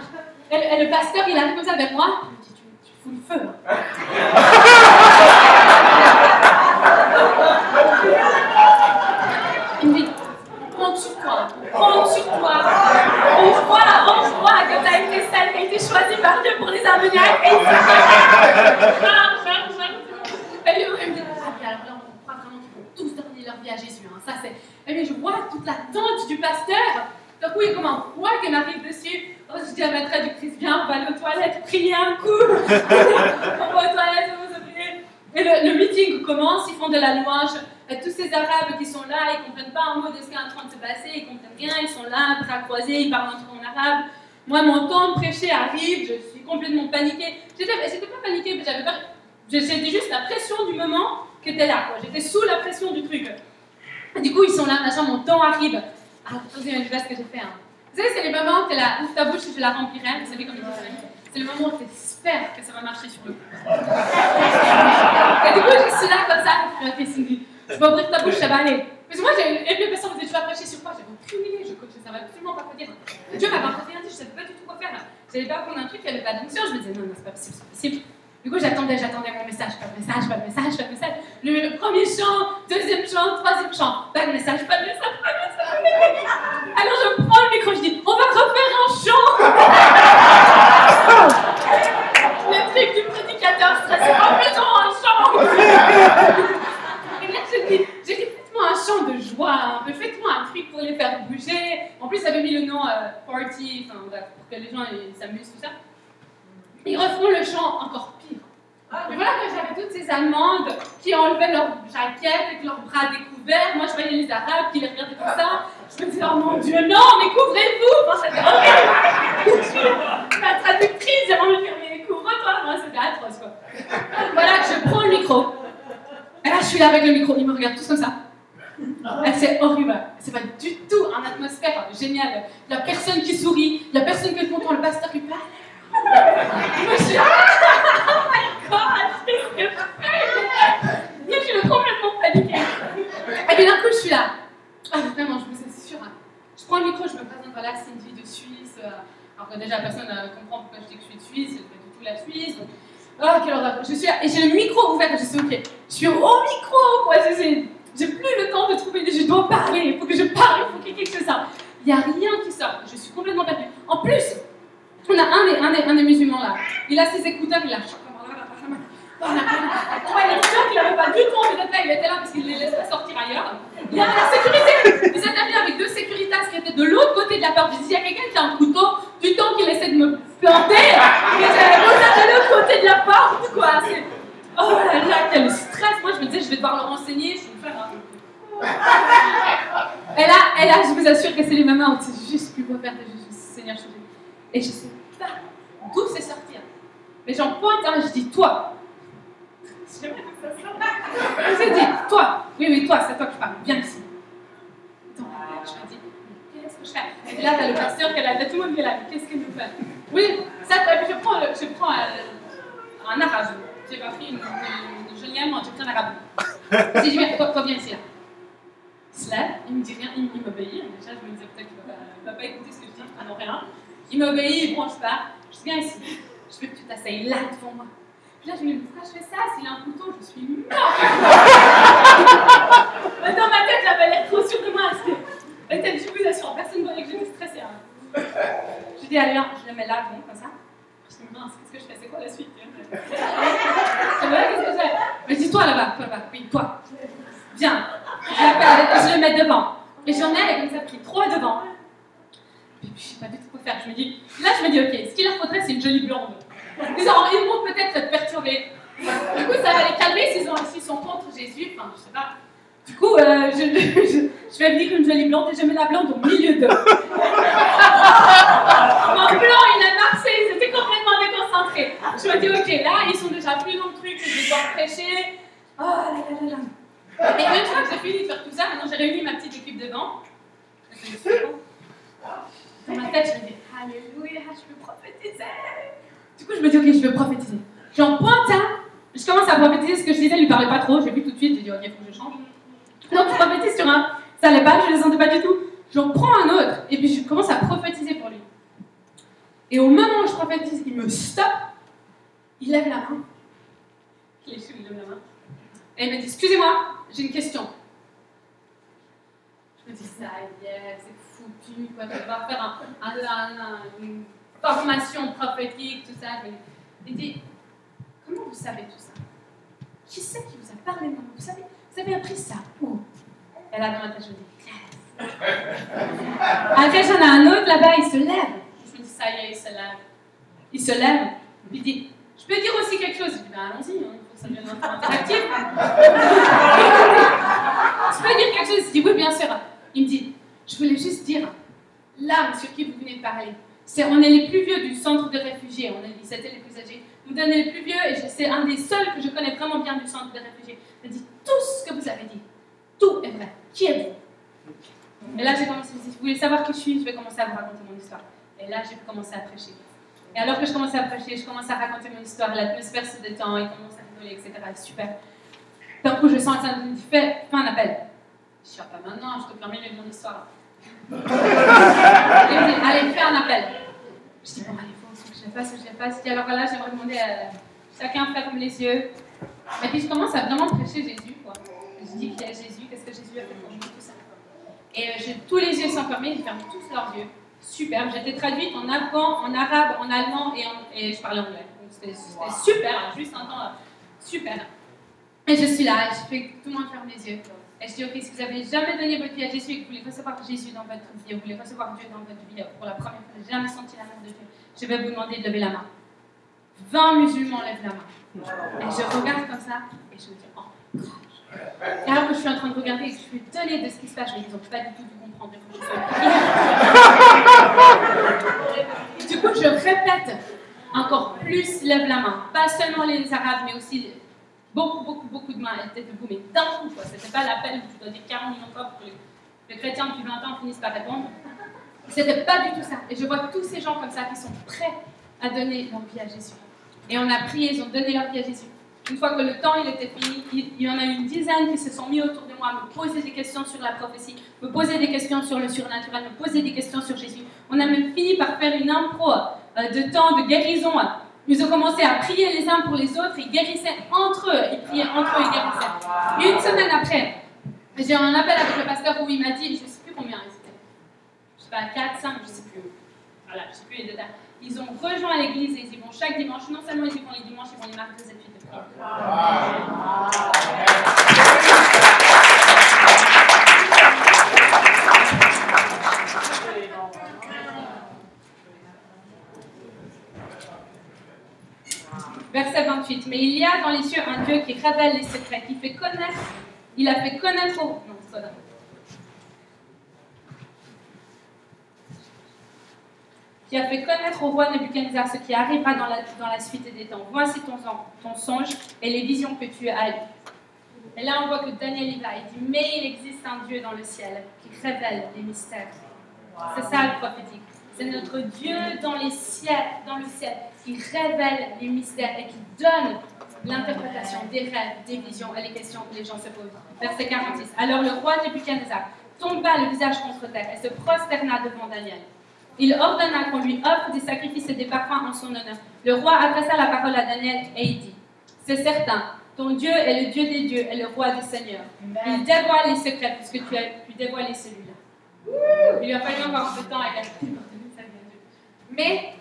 [0.50, 2.20] Et, le pasteur, il arrive comme ça vers moi.
[2.24, 3.40] Il me dit, tu, tu fous le feu.
[3.66, 3.76] hein.
[10.88, 12.52] Compte sur toi, compte sur toi.
[13.38, 16.52] On voit, on voit que tu as été celle qui a été choisie par Dieu
[16.56, 17.04] pour les charge.
[17.04, 17.50] Et dit, ah, puis
[21.66, 24.06] alors là, on croit vraiment qu'ils vont tous donner leur vie à Jésus.
[24.06, 24.18] hein.
[24.24, 24.52] Ça, c'est...
[24.90, 27.08] Et puis, je vois toute la tente du pasteur.
[27.42, 29.36] D'un coup, il y a comme un poids qui m'arrive dessus?
[29.52, 32.28] Oh, je dis à ma traductrice, viens, on va aller aux toilettes, prier un coup.
[32.30, 34.58] on va aux toilettes, on va.
[35.34, 37.50] Et le, le meeting commence, ils font de la louange.
[37.88, 40.34] Tous ces Arabes qui sont là, ils ne comprennent pas un mot de ce qui
[40.34, 43.10] est en train de se passer, ils comprennent rien, ils sont là, bras croisés, ils
[43.10, 44.04] parlent en arabe.
[44.46, 47.42] Moi, mon temps de prêcher arrive, je suis complètement paniquée.
[47.58, 49.00] J'étais, pas paniquée, j'avais peur.
[49.50, 51.94] J'étais juste la pression du moment qui était là.
[52.02, 53.30] J'étais sous la pression du truc.
[54.22, 55.82] Du coup, ils sont là, machin, mon temps arrive.
[56.26, 57.40] Ah, attention, je ce que j'ai fait.
[57.40, 57.52] hein.
[57.92, 60.20] Vous savez, c'est les moments où t'es là, ouvre ta bouche et je la remplirai.
[60.24, 60.82] Vous savez comme ils disent ça.
[61.32, 63.32] C'est le moment où tu espères que ça va marcher sur le.
[63.32, 63.36] Et
[65.54, 66.52] du coup, je suis là comme ça,
[66.82, 68.84] je fais Cindy, tu vas ouvrir ta bouche, ça va aller.
[69.08, 70.92] Parce que moi, j'ai la personne me dit, tu vas prêcher sur quoi?
[70.92, 72.88] J'avais aucune idée, je ne savais absolument pas quoi dire.
[73.34, 74.92] Dieu m'avait rien dit, je savais pas du tout quoi faire.
[75.32, 77.24] J'allais pas prendre un truc qui n'avait pas d'onction, je me disais, non, non, c'est
[77.24, 78.02] pas possible, c'est pas possible.
[78.44, 81.14] Du coup, j'attendais, j'attendais mon message, pas de message, pas de message, pas de message.
[81.44, 85.40] Le, premier chant, deuxième chant, troisième chant, pas de message, pas de message, pas de
[85.44, 85.82] message.
[86.72, 89.26] Alors je prends le micro, je dis, on va refaire un chant.
[92.48, 95.24] le truc du prédicateur stressé, oh, faisons un chant.
[97.20, 98.28] Et là, j'ai dit, j'ai dit,
[98.96, 101.82] de joie, un peu, faites-moi un truc pour les faire bouger.
[102.00, 105.14] En plus, j'avais mis le nom euh, Party, enfin bref, pour que les gens ils
[105.14, 105.68] s'amusent, tout ça.
[106.86, 108.38] Ils refont le chant encore pire.
[109.10, 110.70] Et voilà que j'avais toutes ces Allemandes
[111.02, 113.76] qui enlevaient leurs jaquettes avec leurs bras découverts.
[113.76, 115.66] Moi, je voyais les Arabes qui les regardaient comme ça.
[115.98, 118.92] Je me disais, oh mon Dieu, non, mais couvrez-vous Enfin, C'était horrible.
[120.40, 123.50] La traductrice, j'ai envie de dire, mais couvre-toi Moi, c'était atroce, quoi.
[124.32, 125.54] Voilà que je prends le micro.
[126.44, 127.34] Et là, je suis là avec le micro.
[127.36, 128.12] Ils me regardent tous comme ça.
[129.34, 129.94] C'est horrible.
[130.18, 132.44] C'est pas du tout une atmosphère géniale.
[132.68, 133.86] Il n'y a personne qui sourit.
[133.92, 134.72] Il n'y a personne qui est content.
[134.72, 135.40] Le pasteur qui parle.
[135.92, 137.24] Moi, je suis là.
[138.10, 139.64] Oh my god, je
[141.30, 142.54] je suis complètement paniquée.
[143.50, 144.30] Et puis d'un coup, je suis là.
[144.92, 145.98] Ah, vraiment, je me suis sûre.
[146.56, 147.52] Je prends le micro, je me présente.
[147.52, 148.78] Voilà, c'est une vie de Suisse.
[149.36, 151.50] Alors que déjà, personne ne comprend pourquoi je dis que je suis de Suisse.
[151.58, 152.56] C'est pas du tout la Suisse.
[153.20, 153.78] Oh, quelle horreur.
[153.88, 154.22] Je suis là.
[154.24, 155.10] Et j'ai le micro ouvert.
[155.18, 155.60] Je suis ok.
[155.88, 157.16] Je suis au micro, quoi.
[157.28, 157.64] Je sais-
[157.98, 159.10] J'ai plus le temps de trouver des.
[159.10, 159.80] Je dois parler.
[159.84, 160.66] Il faut que je parle.
[160.68, 161.34] Il faut qu'il y ait quelque chose.
[161.84, 162.80] Il n'y a rien qui sort.
[162.90, 163.64] Je suis complètement perdue.
[163.88, 164.36] En plus,
[165.08, 166.54] on a un des, un des, un des musulmans là.
[166.88, 167.78] Il a ses écouteurs, il a.
[169.20, 169.26] Ouais,
[170.30, 172.30] il est sûr qu'il n'avait pas du tout envie d'être là, il était là parce
[172.30, 173.56] qu'il ne les laisse pas sortir ailleurs.
[173.90, 177.14] Il y avait la sécurité Vous êtes arrivé avec deux sécuritas qui étaient de l'autre
[177.14, 177.72] côté de la porte.
[177.72, 178.86] Je dis, il y a quelqu'un qui a un couteau,
[179.20, 183.82] du temps qu'il essaie de me planter, et de l'autre côté de la porte, quoi.
[184.60, 187.42] Oh là là, quel stress Moi, je me disais, je vais devoir le renseigner, je
[187.48, 187.90] vais me faire un.
[190.16, 192.78] Et là, et là, je vous assure que c'est les mamans c'est juste plus beau
[192.78, 193.88] faire de juste Seigneur, je dis.
[194.52, 194.88] Et je sais
[195.18, 195.26] pas
[195.94, 196.56] d'où c'est sorti.
[196.56, 196.60] hein.
[197.26, 198.74] Mais j'en pointe un, je dis, toi.
[199.64, 200.08] Je.
[200.08, 202.44] Je dis, toi.
[202.58, 203.52] Oui, oui, toi, c'est toi que je parle.
[203.64, 204.02] Viens ici.
[205.16, 205.24] Tête,
[205.66, 205.98] je me dis,
[206.54, 207.38] qu'est-ce que je fais?
[207.38, 208.94] Et là, t'as le pasteur qui est là, tout le monde qui est là.
[209.10, 209.70] Qu'est-ce qu'il nous fait
[210.12, 210.74] Oui, ça,
[211.08, 213.54] je prends, je prends euh, un arabe.
[213.90, 216.14] J'ai pas pris une, une, une jolie allemande, j'ai pris un arabe.
[216.96, 217.96] Je dis, viens, toi, toi, viens ici, là.
[219.30, 220.70] Lève, il me dit rien, il, il m'obéit.
[221.00, 223.24] Déjà, je me disais peut-être qu'il ne va, pas- écouter ce que je dis, ah
[223.28, 223.60] non, rien.
[224.12, 225.32] Il m'obéit, il branche pas.
[225.52, 226.20] Je viens ici.
[226.50, 227.86] Je veux que tu t'asseyes là devant moi.
[228.40, 229.36] Puis là, je me dis, pourquoi je fais ça?
[229.56, 230.70] S'il a un couteau, je suis morte.
[233.22, 234.90] Mais dans ma tête, j'avais l'air trop sûre de moi.
[235.04, 235.10] que-
[235.74, 237.60] Et peut-être, je vous assure, personne ne voyait que j'étais stressée.
[237.60, 237.76] hein.
[239.02, 240.46] Je dis, allez, je le mets là, bon, comme ça.
[241.10, 241.98] Je dis, mince, qu'est-ce que je fais?
[242.00, 242.48] C'est quoi la suite?
[242.56, 244.92] Je dis, ouais, qu'est-ce que je fais
[245.28, 246.82] Mais dis-toi là-bas, toi là-bas, oui, toi.
[247.56, 247.86] Viens.
[248.30, 249.74] Je le mets devant.
[250.06, 251.62] Et j'en ai, elle est comme ça, pris trois devant.
[252.84, 253.76] Et puis je sais pas du tout quoi faire.
[253.84, 256.06] Je me dis, là je me dis, ok, ce qu'il leur faudrait, c'est une jolie
[256.06, 256.34] blonde.
[256.80, 258.66] Ils, ont- ils vont peut-être être perturbés.
[258.98, 259.04] Du
[259.46, 261.72] coup, ça va les calmer s'ils ont- sont contre Jésus.
[261.76, 262.30] Enfin, je sais pas.
[262.86, 265.84] Du coup, euh, je, je, je vais venir une jolie blonde et je mets la
[265.84, 266.68] blonde au milieu d'eux.
[266.68, 266.74] Mon
[269.26, 271.90] plan, il a marché, ils étaient complètement déconcentrés.
[272.16, 274.72] Je me dis, ok, là, ils sont déjà plus dans le truc, je vais devoir
[274.72, 275.38] prêcher.
[275.78, 276.56] Oh là là là là.
[277.20, 279.56] Et une fois que j'ai fini de faire tout ça, maintenant j'ai réuni ma petite
[279.56, 280.22] équipe devant.
[282.86, 285.44] Dans ma tête, je me dis, Alléluia, je peux prophétiser.
[286.38, 287.58] Du coup, je me dis, ok, je vais prophétiser.
[287.96, 288.80] J'en pointe un,
[289.14, 291.30] je commence à prophétiser ce que je disais, lui parlait pas trop, j'ai vu tout
[291.30, 292.32] de suite, j'ai dit, ok, il faut que je change.
[293.12, 294.08] Donc, je prophétise sur un,
[294.40, 295.56] ça allait pas, je le sentais pas du tout.
[295.92, 298.36] J'en prends un autre, et puis je commence à prophétiser pour lui.
[299.70, 301.44] Et au moment où je prophétise, il me stoppe,
[302.60, 303.24] il lève la main.
[304.46, 305.20] Il est il lève la main.
[305.98, 307.68] Et il me dit, excusez-moi, j'ai une question.
[309.84, 310.26] Je me dis, ça
[310.62, 312.04] y est, c'est foutu, quoi.
[312.04, 314.24] Je vais faire un, un- un- un- une
[314.62, 316.28] formation prophétique, tout ça.
[317.06, 317.42] Il dit,
[318.26, 319.12] comment vous savez tout ça?
[320.06, 321.62] Qui c'est qui vous a parlé de Vous savez,
[321.92, 322.98] vous avez appris ça où?
[323.74, 325.34] Et là, dans ma tête, je me dis, yes.
[326.40, 328.60] Après, j'en ai un autre là-bas, il se lève.
[328.86, 329.98] Je me dis, ça y est, il se lève.
[330.72, 331.28] Il se lève,
[331.72, 333.32] il dit, je peux dire aussi quelque chose?
[333.32, 334.54] Je dis, ben allons-y, hein, ça peu
[334.86, 335.42] interactif.
[338.12, 339.48] Je peux dire quelque chose Il dit, oui, bien sûr.
[339.94, 340.32] Il me dit,
[340.66, 341.48] je voulais juste dire,
[342.20, 343.52] l'âme sur qui vous venez de parler,
[343.84, 346.60] c'est, on est les plus vieux du centre de réfugiés, on est, ils étaient les
[346.60, 347.02] plus âgés.
[347.26, 349.80] Vous donnez les plus vieux, et je- c'est un des seuls que je connais vraiment
[349.80, 350.78] bien du centre de réfugiés.
[351.02, 352.40] Il me dit, tout ce que vous avez dit,
[352.98, 353.48] tout est vrai.
[353.72, 354.14] Qui êtes-vous?
[355.38, 357.00] Et là, j'ai commencé, je me dis, vous voulez savoir qui je suis?
[357.00, 358.20] Je vais commencer à vous raconter mon histoire.
[358.60, 359.72] Et là, j'ai commencé à prêcher.
[360.36, 363.20] Et alors que je commençais à prêcher, je commençais à raconter mon histoire, l'atmosphère se
[363.22, 364.52] détend, il commence etc.
[364.74, 365.08] Super.
[366.04, 367.96] D'un coup, je sens que ça me fais un appel.
[368.64, 370.46] Je Ah, pas maintenant, je te permets de mon histoire.
[371.08, 373.64] Me dit, allez, fais un appel.
[374.44, 376.18] Je dis, bon, allez, faut, que je le fasse, que je le fasse.
[376.18, 377.50] Je dis, alors là, j'aimerais demander à
[378.00, 379.10] chacun ferme les yeux.
[379.84, 381.52] Et puis, je commence à vraiment prêcher Jésus, quoi.
[382.00, 384.12] Je dis qu'il y a Jésus, qu'est-ce que Jésus a fait pour nous, tout ça.
[384.94, 387.26] Et euh, tous les yeux sont fermés, ils ferment tous leurs yeux.
[387.60, 388.10] Superbe.
[388.14, 391.66] J'étais traduite en afghan, en arabe, en allemand et, en- et je parlais anglais.
[391.90, 393.68] C'était c'était super, juste un temps euh,
[394.20, 394.66] super.
[395.46, 397.40] Et je suis là, je fais tout le monde ferme les yeux.
[397.80, 399.82] Et je dis, ok, si vous avez jamais donné votre vie à Jésus et que
[399.82, 402.86] vous voulez recevoir Jésus dans votre vie, vous voulez recevoir Dieu dans votre vie pour
[402.86, 404.46] la première fois, jamais senti l'amour de Dieu,
[404.80, 405.84] je vais vous demander de lever la main.
[406.90, 408.04] 20 musulmans lèvent la main.
[408.80, 409.82] Et je regarde comme ça
[410.12, 410.62] et je me dis, oh,
[412.06, 414.08] et alors que je suis en train de regarder je suis étonnée de ce qui
[414.08, 415.52] se passe, je me dis, ils n'ont pas du tout dû comprendre.
[419.28, 420.36] du coup, je répète
[420.94, 422.44] encore plus lève la main.
[422.52, 424.08] Pas seulement les Arabes, mais aussi
[424.74, 425.72] beaucoup, beaucoup, beaucoup de mains.
[425.94, 427.04] Elles étaient mais d'un coup, quoi.
[427.04, 429.04] C'était pas l'appel où tu dois dire 40 millions de fois pour que
[429.68, 431.30] les, chrétiens depuis 20 ans finissent par répondre.
[432.08, 432.96] C'était pas du tout ça.
[433.10, 434.94] Et je vois tous ces gens comme ça qui sont prêts
[435.42, 436.54] à donner leur vie à Jésus.
[437.10, 438.66] Et on a prié, ils ont donné leur vie à Jésus.
[439.10, 440.44] Une fois que le temps il était fini,
[440.78, 443.22] il, y en a une dizaine qui se sont mis autour de moi, me poser
[443.22, 446.74] des questions sur la prophétie, me poser des questions sur le surnaturel, me poser des
[446.74, 447.40] questions sur Jésus.
[447.70, 449.32] On a même fini par faire une impro
[449.86, 450.92] de temps de guérison.
[451.46, 454.80] Ils ont commencé à prier les uns pour les autres, ils guérissaient entre eux, ils
[454.80, 456.52] priaient entre eux, ils guérissaient.
[456.52, 457.42] Une semaine après,
[457.96, 460.14] j'ai eu un appel avec le pasteur où il m'a dit, je ne sais plus
[460.14, 460.76] combien ils étaient,
[461.58, 462.82] je sais pas, 4, 5, je ne sais plus.
[463.46, 464.34] Voilà, je ne sais plus les détails.
[464.60, 466.68] Ils ont rejoint l'église et ils y vont chaque dimanche.
[466.70, 468.84] Non seulement ils y vont les dimanches, ils vont les mardis et puis de prière.
[482.52, 483.26] Verset 28.
[483.26, 485.94] Mais il y a dans les cieux un Dieu qui révèle les secrets, qui fait
[485.94, 486.38] connaître.
[486.96, 488.02] Il a fait connaître au.
[494.40, 497.26] Roi Nebuchadnezzar ce qui arrivera dans la, suite des temps.
[497.30, 498.68] Voici ton, songe
[499.02, 500.12] et les visions que tu as eues.
[501.16, 502.28] Et là, on voit que Daniel y va.
[502.36, 505.88] Il dit Mais il existe un Dieu dans le ciel qui révèle les mystères.
[506.76, 507.62] C'est ça le prophétique.
[507.96, 509.74] C'est notre Dieu dans, les ciels,
[510.06, 510.56] dans le ciel
[510.94, 513.18] qui révèle les mystères et qui donne
[513.64, 516.70] l'interprétation des rêves, des visions et les questions que les gens se posent.
[517.00, 517.72] Verset 46.
[517.76, 522.20] Alors le roi Nebuchadnezzar tomba le visage contre terre et se prosterna devant Daniel.
[522.78, 525.76] Il ordonna qu'on lui offre des sacrifices et des parfums en son honneur.
[526.04, 528.14] Le roi adressa la parole à Daniel et il dit
[528.64, 531.84] C'est certain, ton Dieu est le Dieu des dieux et le roi des seigneurs.
[532.26, 534.94] Il dévoile les secrets puisque tu as pu dévoiler celui-là.
[536.00, 537.22] Il lui a fallu encore un peu de temps la
[538.98, 539.34] mais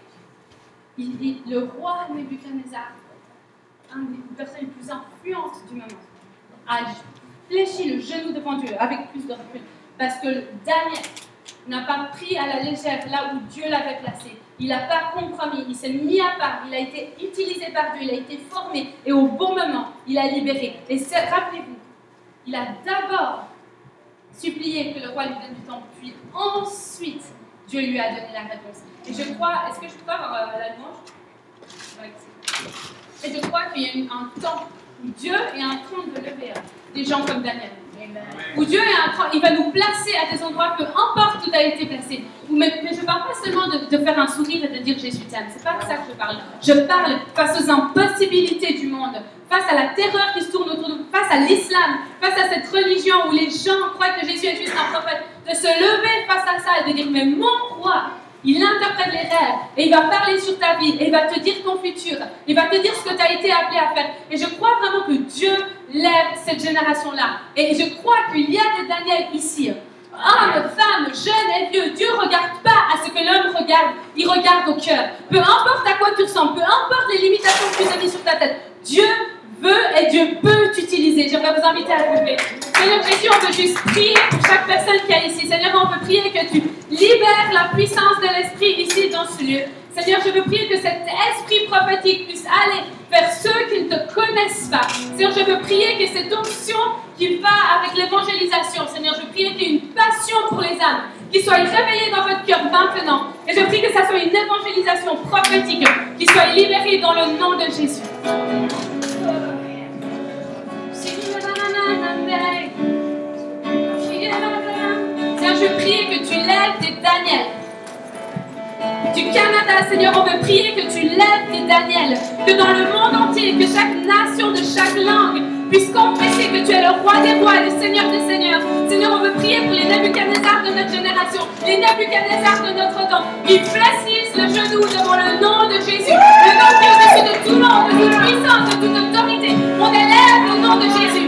[0.98, 2.94] il, il, le roi Nebuchadnezzar,
[3.96, 5.88] une des personnes les plus influentes du moment,
[6.68, 6.80] a
[7.50, 9.62] fléchi le genou devant Dieu avec plus de recul.
[9.98, 10.28] Parce que
[10.66, 11.04] Daniel
[11.68, 14.38] n'a pas pris à la légère là où Dieu l'avait placé.
[14.60, 18.04] Il n'a pas compromis, il s'est mis à part, il a été utilisé par Dieu,
[18.04, 20.80] il a été formé et au bon moment, il a libéré.
[20.90, 21.78] Et rappelez-vous,
[22.48, 23.48] il a d'abord
[24.32, 27.24] supplié que le roi lui donne du temps, puis ensuite,
[27.68, 28.84] Dieu lui a donné la réponse.
[29.10, 32.08] Et je crois, est-ce que je peux avoir euh, la
[33.22, 34.68] c'est- Et je crois qu'il y a eu un temps
[35.04, 36.60] où Dieu est en train de lever euh,
[36.94, 37.72] des gens comme Daniel.
[38.56, 41.50] Où Dieu est en train, il va nous placer à des endroits, peu importe où
[41.50, 42.24] tu as été placé.
[42.50, 44.98] Mais, mais je ne parle pas seulement de, de faire un sourire et de dire
[45.00, 45.48] Jésus t'aime.
[45.50, 46.38] C'est pas de ça que je parle.
[46.62, 49.16] Je parle face aux impossibilités du monde,
[49.50, 52.50] face à la terreur qui se tourne autour de nous, face à l'islam, face à
[52.50, 56.26] cette religion où les gens croient que Jésus est juste un prophète, de se lever
[56.28, 57.48] face à ça et de dire Mais mon
[57.82, 58.12] roi,
[58.48, 61.38] il interprète les rêves et il va parler sur ta vie et il va te
[61.40, 62.18] dire ton futur.
[62.48, 64.10] Il va te dire ce que tu as été appelé à faire.
[64.32, 65.52] Et je crois vraiment que Dieu
[65.94, 67.42] lève cette génération-là.
[67.58, 69.70] Et je crois qu'il y a des Daniel ici.
[70.14, 74.28] Hommes, femmes, jeunes et vieux, Dieu ne regarde pas à ce que l'homme regarde, il
[74.28, 75.10] regarde au cœur.
[75.30, 78.24] Peu importe à quoi tu ressembles, peu importe les limitations que tu as mises sur
[78.24, 79.06] ta tête, Dieu
[79.62, 81.28] veut et Dieu peut t'utiliser.
[81.30, 82.38] J'aimerais vous inviter à lever.
[82.76, 85.48] Seigneur Jésus, on veut juste prier pour chaque personne qui est ici.
[85.48, 86.62] Seigneur, on veut prier que tu
[86.92, 89.62] libères la puissance de l'Esprit ici dans ce lieu.
[89.96, 91.02] Seigneur, je veux prier que cet
[91.32, 94.88] esprit prophétique puisse aller vers ceux qui ne te connaissent pas.
[95.16, 96.78] Seigneur, je veux prier que cette onction
[97.18, 100.80] qui va avec l'évangélisation, Seigneur, je veux prier qu'il y ait une passion pour les
[100.80, 103.34] âmes, qui soit réveillée dans votre cœur maintenant.
[103.48, 105.88] Et je prie que ça soit une évangélisation prophétique
[106.20, 108.04] qui soit libérée dans le nom de Jésus.
[115.60, 117.48] Je prie que tu lèves des Daniel.
[119.16, 122.18] Du Canada, Seigneur, on veut prier que tu lèves des Daniel.
[122.46, 125.42] Que dans le monde entier, que chaque nation de chaque langue
[125.72, 128.62] puisse confesser que tu es le roi des rois et le seigneur des seigneurs.
[128.88, 133.26] Seigneur, on veut prier pour les Nebuchadnezzar de notre génération, les Nebuchadnezzar de notre temps,
[133.48, 137.50] qui fléchissent le genou devant le nom de Jésus, le nom qui est au-dessus de
[137.50, 139.50] tout nom, de toute puissance, de toute autorité.
[139.80, 141.28] On élève le nom de Jésus,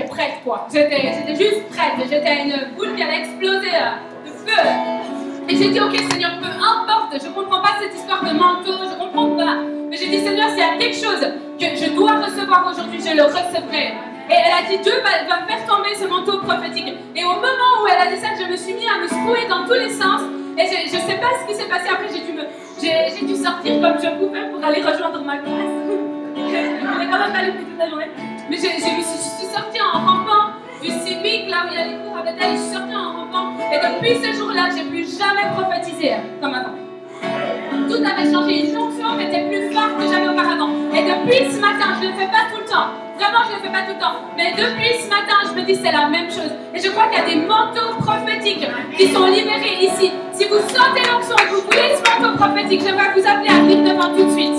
[0.00, 0.66] j'étais prête, quoi.
[0.72, 2.08] J'étais, juste prête.
[2.08, 4.68] J'étais une boule qui allait exploser euh, de feu.
[5.48, 8.98] Et j'ai dit, ok Seigneur, peu importe, je comprends pas cette histoire de manteau, je
[8.98, 9.56] comprends pas.
[9.88, 11.20] Mais j'ai dit, Seigneur, s'il y a quelque chose
[11.58, 13.94] que je dois recevoir aujourd'hui, je le recevrai.
[14.30, 16.94] Et elle a dit, Dieu va, va faire tomber ce manteau prophétique.
[17.16, 19.48] Et au moment où elle a dit ça, je me suis mis à me secouer
[19.48, 20.22] dans tous les sens.
[20.56, 24.08] Et je sais pas ce qui s'est passé après, j'ai dû, dû sortir comme je
[24.18, 25.50] pouvais pour aller rejoindre ma classe.
[26.36, 28.06] Je n'ai quand même pas le toute la journée.
[28.50, 30.50] Mais j'ai, j'ai- je suis sortie en rampant
[30.82, 33.12] du civique, là où il y a les cours avec elle, je suis sortie en
[33.22, 33.54] rampant.
[33.72, 36.74] Et depuis ce jour-là, j'ai plus jamais prophétisé comme avant.
[37.88, 40.70] Tout avait changé, une onction qui était plus forte que jamais auparavant.
[40.94, 42.90] Et depuis ce matin, je ne le fais pas tout le temps.
[43.18, 44.16] Vraiment, je ne le fais pas tout le temps.
[44.36, 46.50] Mais depuis ce matin, je me dis c'est la même chose.
[46.74, 48.66] Et je crois qu'il y a des manteaux prophétiques
[48.96, 50.10] qui sont libérés ici.
[50.32, 53.60] Si vous sentez l'onction et que vous voulez ce manteau prophétique, j'aimerais vous appeler à
[53.62, 54.58] venir devant tout de suite.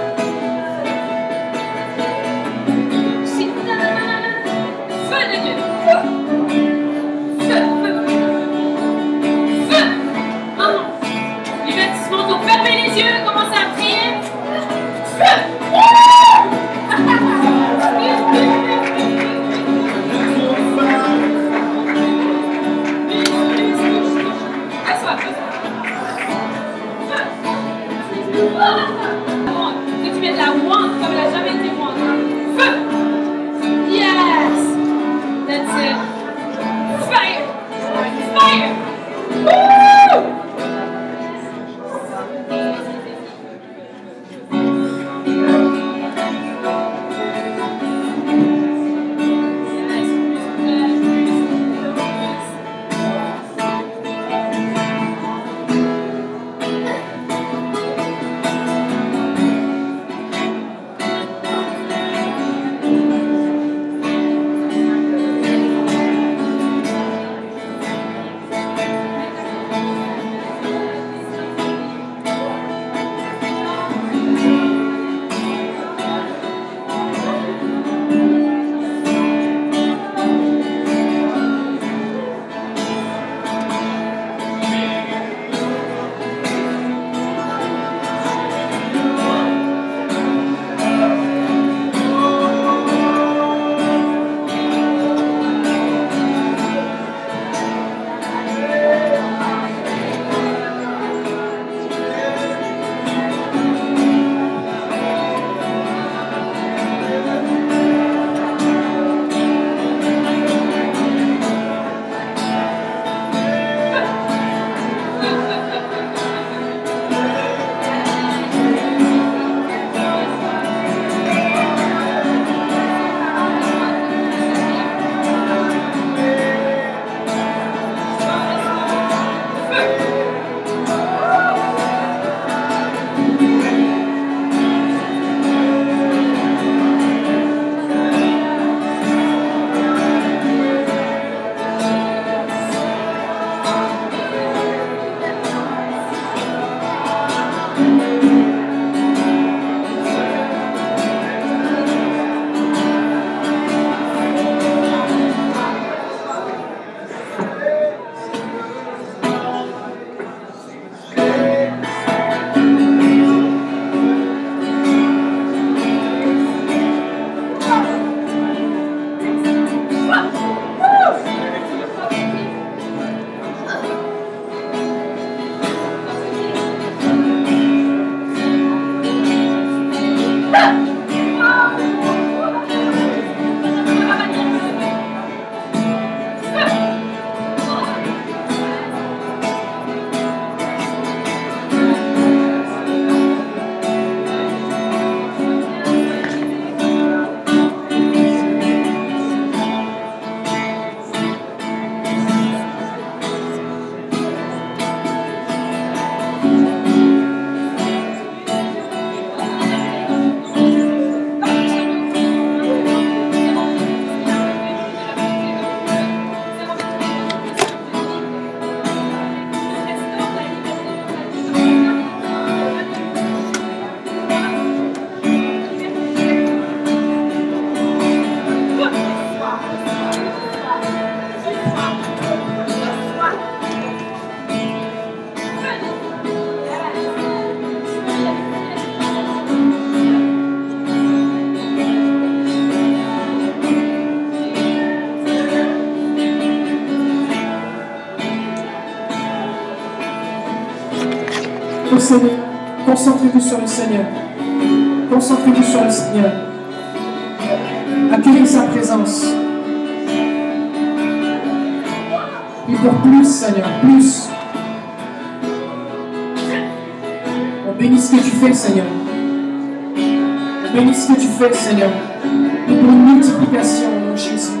[252.91, 254.03] Concentrez-vous sur le Seigneur.
[255.09, 256.29] Concentrez-vous sur le Seigneur.
[258.11, 259.27] Accueillez sa présence.
[262.67, 264.27] Et pour plus, Seigneur, plus.
[267.69, 268.87] On bénit ce que tu fais, Seigneur.
[269.95, 271.91] On bénit ce que tu fais, Seigneur.
[272.67, 274.60] Et pour une multiplication, mon Jésus.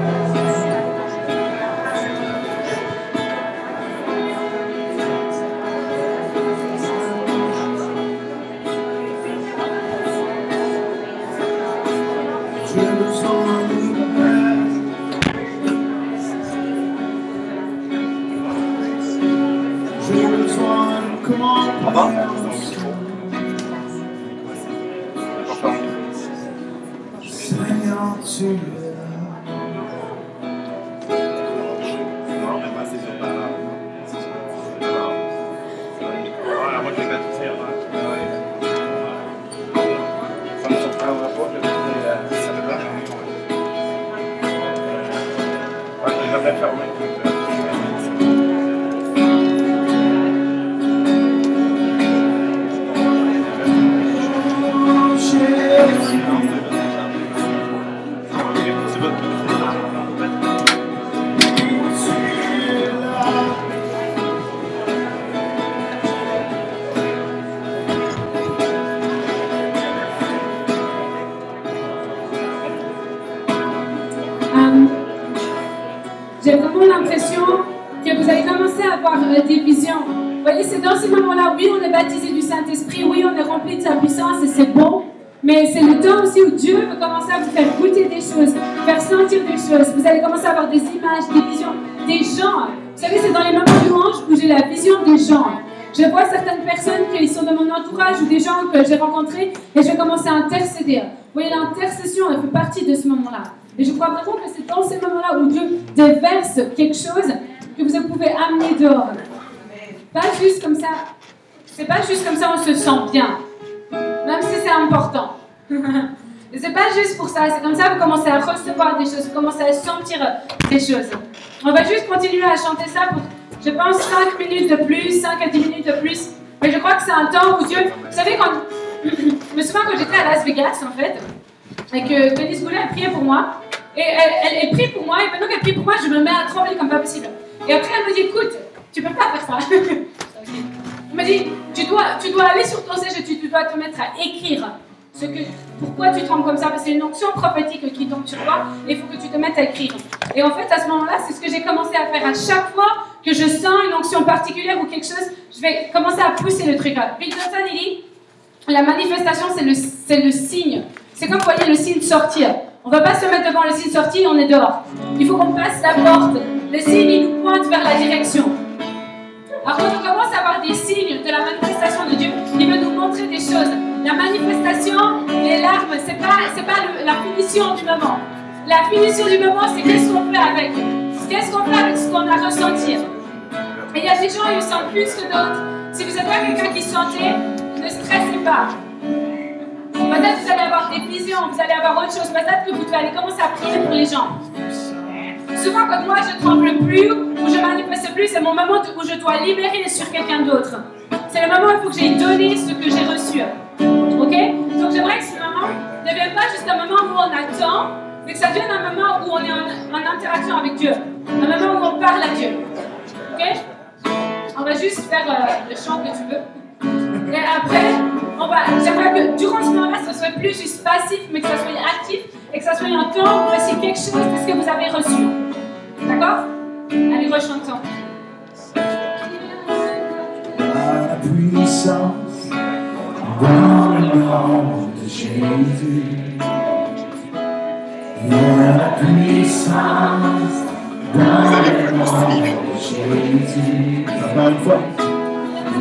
[99.29, 101.01] et je vais commencer à intercéder.
[101.33, 103.43] Vous voyez, l'intercession, elle fait partie de ce moment-là.
[103.77, 107.33] Et je crois vraiment que c'est dans ces moments-là où Dieu déverse quelque chose
[107.77, 109.11] que vous pouvez amener dehors.
[110.13, 110.87] Pas juste comme ça.
[111.65, 113.37] C'est pas juste comme ça on se sent bien.
[113.91, 115.37] Même si c'est important.
[116.53, 117.49] Et c'est pas juste pour ça.
[117.49, 120.19] C'est comme ça que vous commencez à recevoir des choses, vous commencez à sentir
[120.69, 121.09] des choses.
[121.65, 123.21] On va juste continuer à chanter ça pour,
[123.63, 126.31] je pense, 5 minutes de plus, 5 à 10 minutes de plus.
[126.61, 127.77] Mais je crois que c'est un temps où Dieu.
[128.05, 128.51] Vous savez, quand.
[129.03, 131.15] Je me souviens quand j'étais à Las Vegas, en fait,
[131.93, 133.61] et que Denise Goulet a prié pour moi.
[133.95, 136.23] Et elle, elle, elle prie pour moi, et pendant qu'elle prie pour moi, je me
[136.23, 137.27] mets à trembler comme pas possible.
[137.67, 138.57] Et après, elle me dit écoute,
[138.93, 139.59] tu peux pas faire ça.
[141.11, 143.65] Elle m'a dit tu dois, tu dois aller sur ton siège et tu, tu dois
[143.65, 144.71] te mettre à écrire
[145.13, 145.39] ce que,
[145.79, 146.69] pourquoi tu trembles comme ça.
[146.69, 149.27] Parce que c'est une onction prophétique qui tombe sur toi, et il faut que tu
[149.29, 149.93] te mettes à écrire.
[150.35, 152.73] Et en fait, à ce moment-là, c'est ce que j'ai commencé à faire à chaque
[152.73, 156.65] fois que je sens une onction particulière ou quelque chose, je vais commencer à pousser
[156.71, 156.95] le truc.
[157.19, 158.03] Bill Johnson, il dit
[158.67, 160.83] la manifestation, c'est le, le signe.
[161.13, 162.55] C'est comme vous voyez le signe sortir.
[162.83, 164.83] On ne va pas se mettre devant le signe sortir, on est dehors.
[165.19, 166.37] Il faut qu'on passe la porte.
[166.71, 168.45] Le signe, il nous pointe vers la direction.
[169.63, 172.29] Alors quand on commence à avoir des signes de la manifestation de Dieu,
[172.59, 173.69] il veut nous montrer des choses.
[174.03, 174.97] La manifestation,
[175.43, 178.17] les larmes, c'est pas, pas la finition du moment.
[178.67, 180.71] La finition du moment, c'est qu'est-ce qu'on fait avec?
[181.29, 182.93] Qu'est-ce qu'on fait avec ce qu'on a ressenti?
[182.93, 185.61] Et il y a des gens, ils sentent plus que d'autres.
[185.93, 187.35] Si vous êtes pas quelqu'un qui sentait,
[187.81, 188.67] ne stressez pas.
[189.93, 192.29] Peut-être que vous allez avoir des visions, vous allez avoir autre chose.
[192.29, 194.27] Peut-être que vous allez commencer à prier pour les gens.
[195.55, 199.15] Souvent, quand moi je tremble plus ou je manifeste plus, c'est mon moment où je
[199.19, 200.75] dois libérer sur quelqu'un d'autre.
[201.29, 203.41] C'est le moment où il faut que j'aille donner ce que j'ai reçu.
[204.19, 204.79] Ok?
[204.79, 205.67] Donc j'aimerais que ce moment
[206.03, 207.91] ne devienne pas juste un moment où on attend,
[208.25, 210.93] mais que ça devienne un moment où on est en, en interaction avec Dieu.
[211.27, 212.49] Un moment où on parle à Dieu.
[213.33, 213.43] Ok?
[214.57, 216.41] On va juste faire euh, le chant que tu veux.
[218.51, 221.71] Va, j'aimerais que durant ce moment-là, ce soit plus juste passif, mais que ça soit
[221.71, 222.19] actif
[222.53, 224.89] et que ça soit un temps où voici quelque chose de ce que vous avez
[224.89, 225.25] reçu.
[226.05, 226.39] D'accord?
[226.91, 227.79] Allez, rechantons.
[230.59, 232.49] La puissance
[233.39, 236.03] dans le nom de Jésus.
[238.29, 240.57] La puissance
[241.13, 242.03] dans le nom
[242.67, 244.05] de Jésus.
[244.09, 244.81] Encore une fois.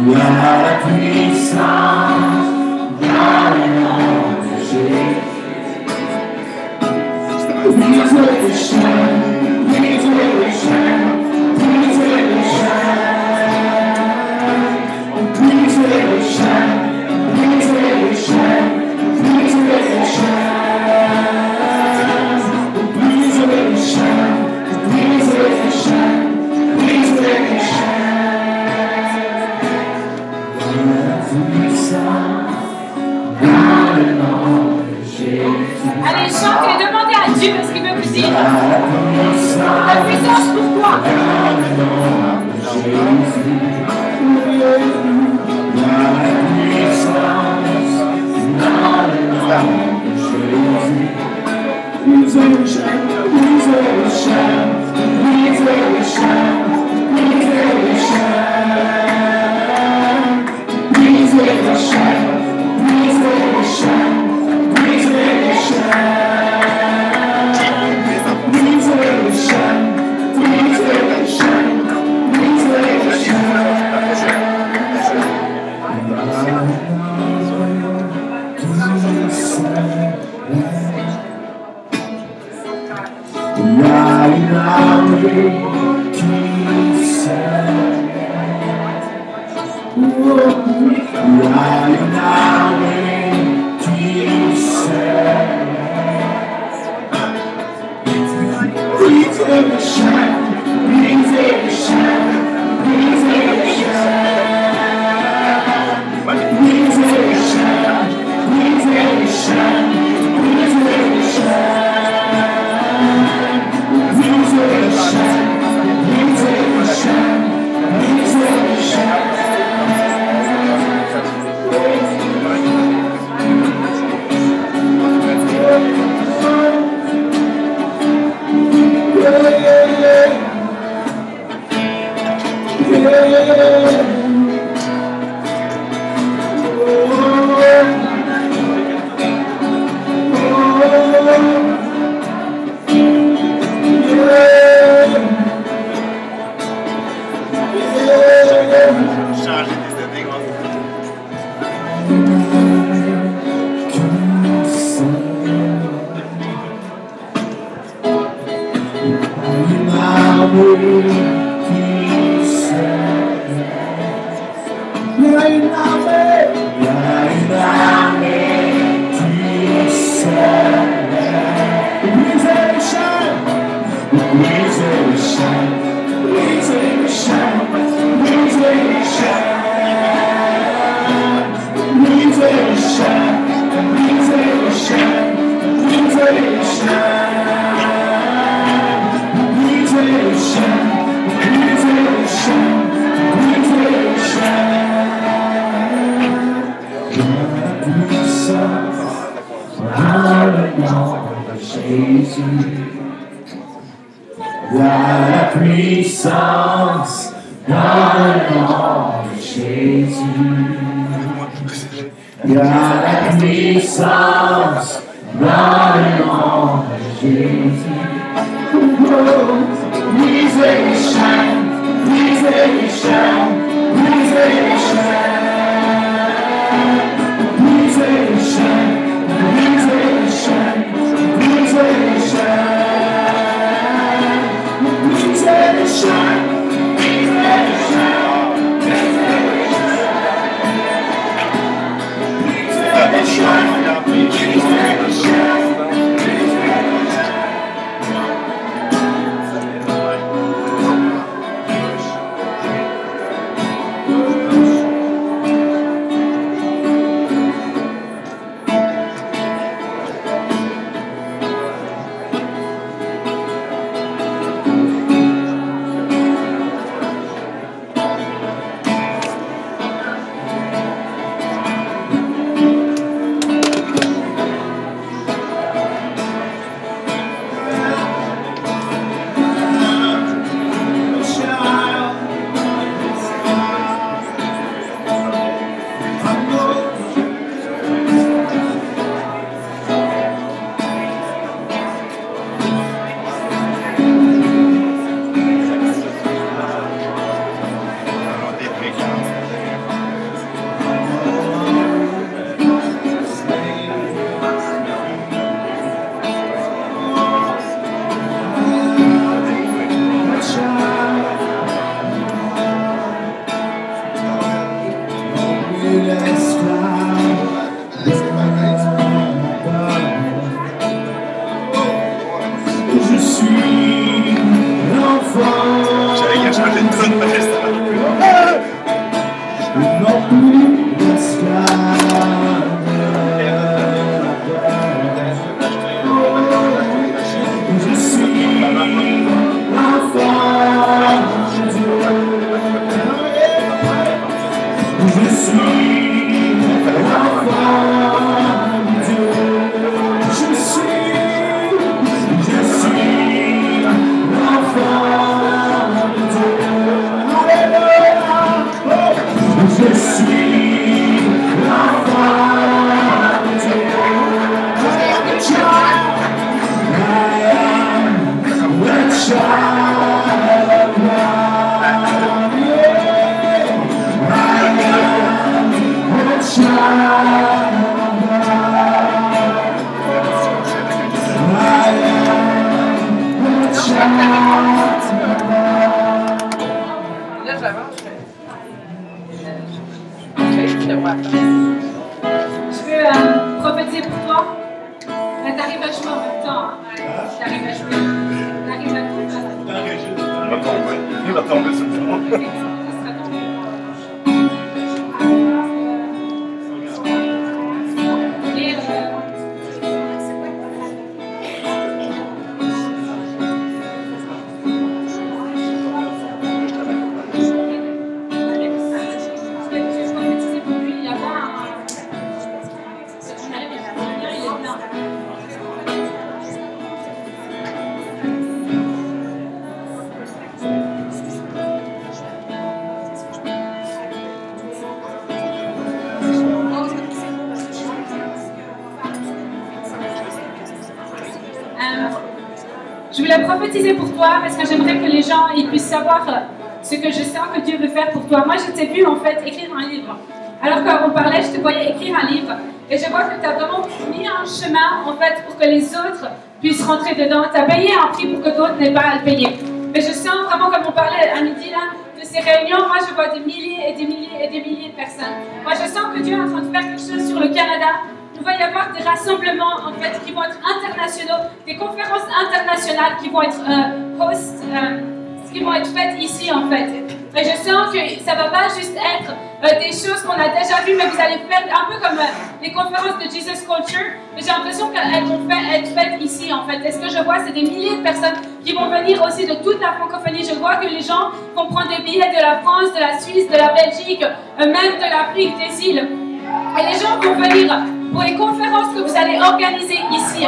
[0.06, 2.60] La puissance
[3.01, 3.09] dans
[8.97, 9.39] le
[37.40, 38.28] Dieu est ce qu'il veut vous dire.
[38.28, 41.00] La puissance pour toi.
[52.02, 53.80] He's a shine, he's a
[54.10, 54.70] shine,
[55.24, 55.72] he's a
[56.04, 56.68] shine,
[57.16, 57.64] he's a
[58.06, 58.40] shine.
[60.92, 62.24] Please let it shine.
[62.84, 64.18] Please let it shine.
[64.74, 66.30] Please let it shine.
[85.20, 85.90] Quoi
[91.12, 92.60] Changer
[209.31, 209.43] nom de
[211.69, 212.11] Jésus.
[212.44, 215.02] Il y a la puissance
[215.35, 218.01] dans le nom de Jésus.
[220.16, 221.65] Brise les chaînes,
[222.05, 222.90] brise les
[451.42, 452.52] je te voyais écrire un livre
[452.90, 455.84] et je vois que tu as vraiment mis un chemin en fait pour que les
[455.94, 456.26] autres
[456.60, 457.44] puissent rentrer dedans.
[457.52, 459.48] Tu as payé un prix pour que d'autres n'aient pas à le payer.
[459.92, 463.14] Mais je sens vraiment, comme on parlait à midi là, de ces réunions, moi je
[463.14, 465.38] vois des milliers et des milliers et des milliers de personnes.
[465.62, 468.02] Moi je sens que Dieu est en train de faire quelque chose sur le Canada.
[468.36, 473.16] Il va y avoir des rassemblements en fait qui vont être internationaux, des conférences internationales
[473.22, 475.00] qui vont être euh, euh,
[475.52, 477.19] qui vont être faites ici en fait.
[477.36, 479.31] Et je sens que ça va pas juste être
[479.62, 482.23] euh, des choses qu'on a déjà vues, mais vous allez faire un peu comme euh,
[482.61, 484.07] les conférences de Jesus Culture.
[484.35, 486.85] Mais j'ai l'impression qu'elles vont fa- être faites ici en fait.
[486.85, 488.35] Et ce que je vois, c'est des milliers de personnes
[488.65, 490.44] qui vont venir aussi de toute la francophonie.
[490.44, 493.48] Je vois que les gens vont prendre des billets de la France, de la Suisse,
[493.48, 496.09] de la Belgique, euh, même de l'Afrique, des îles.
[496.78, 497.78] Et les gens vont venir
[498.12, 500.43] pour les conférences que vous allez organiser ici.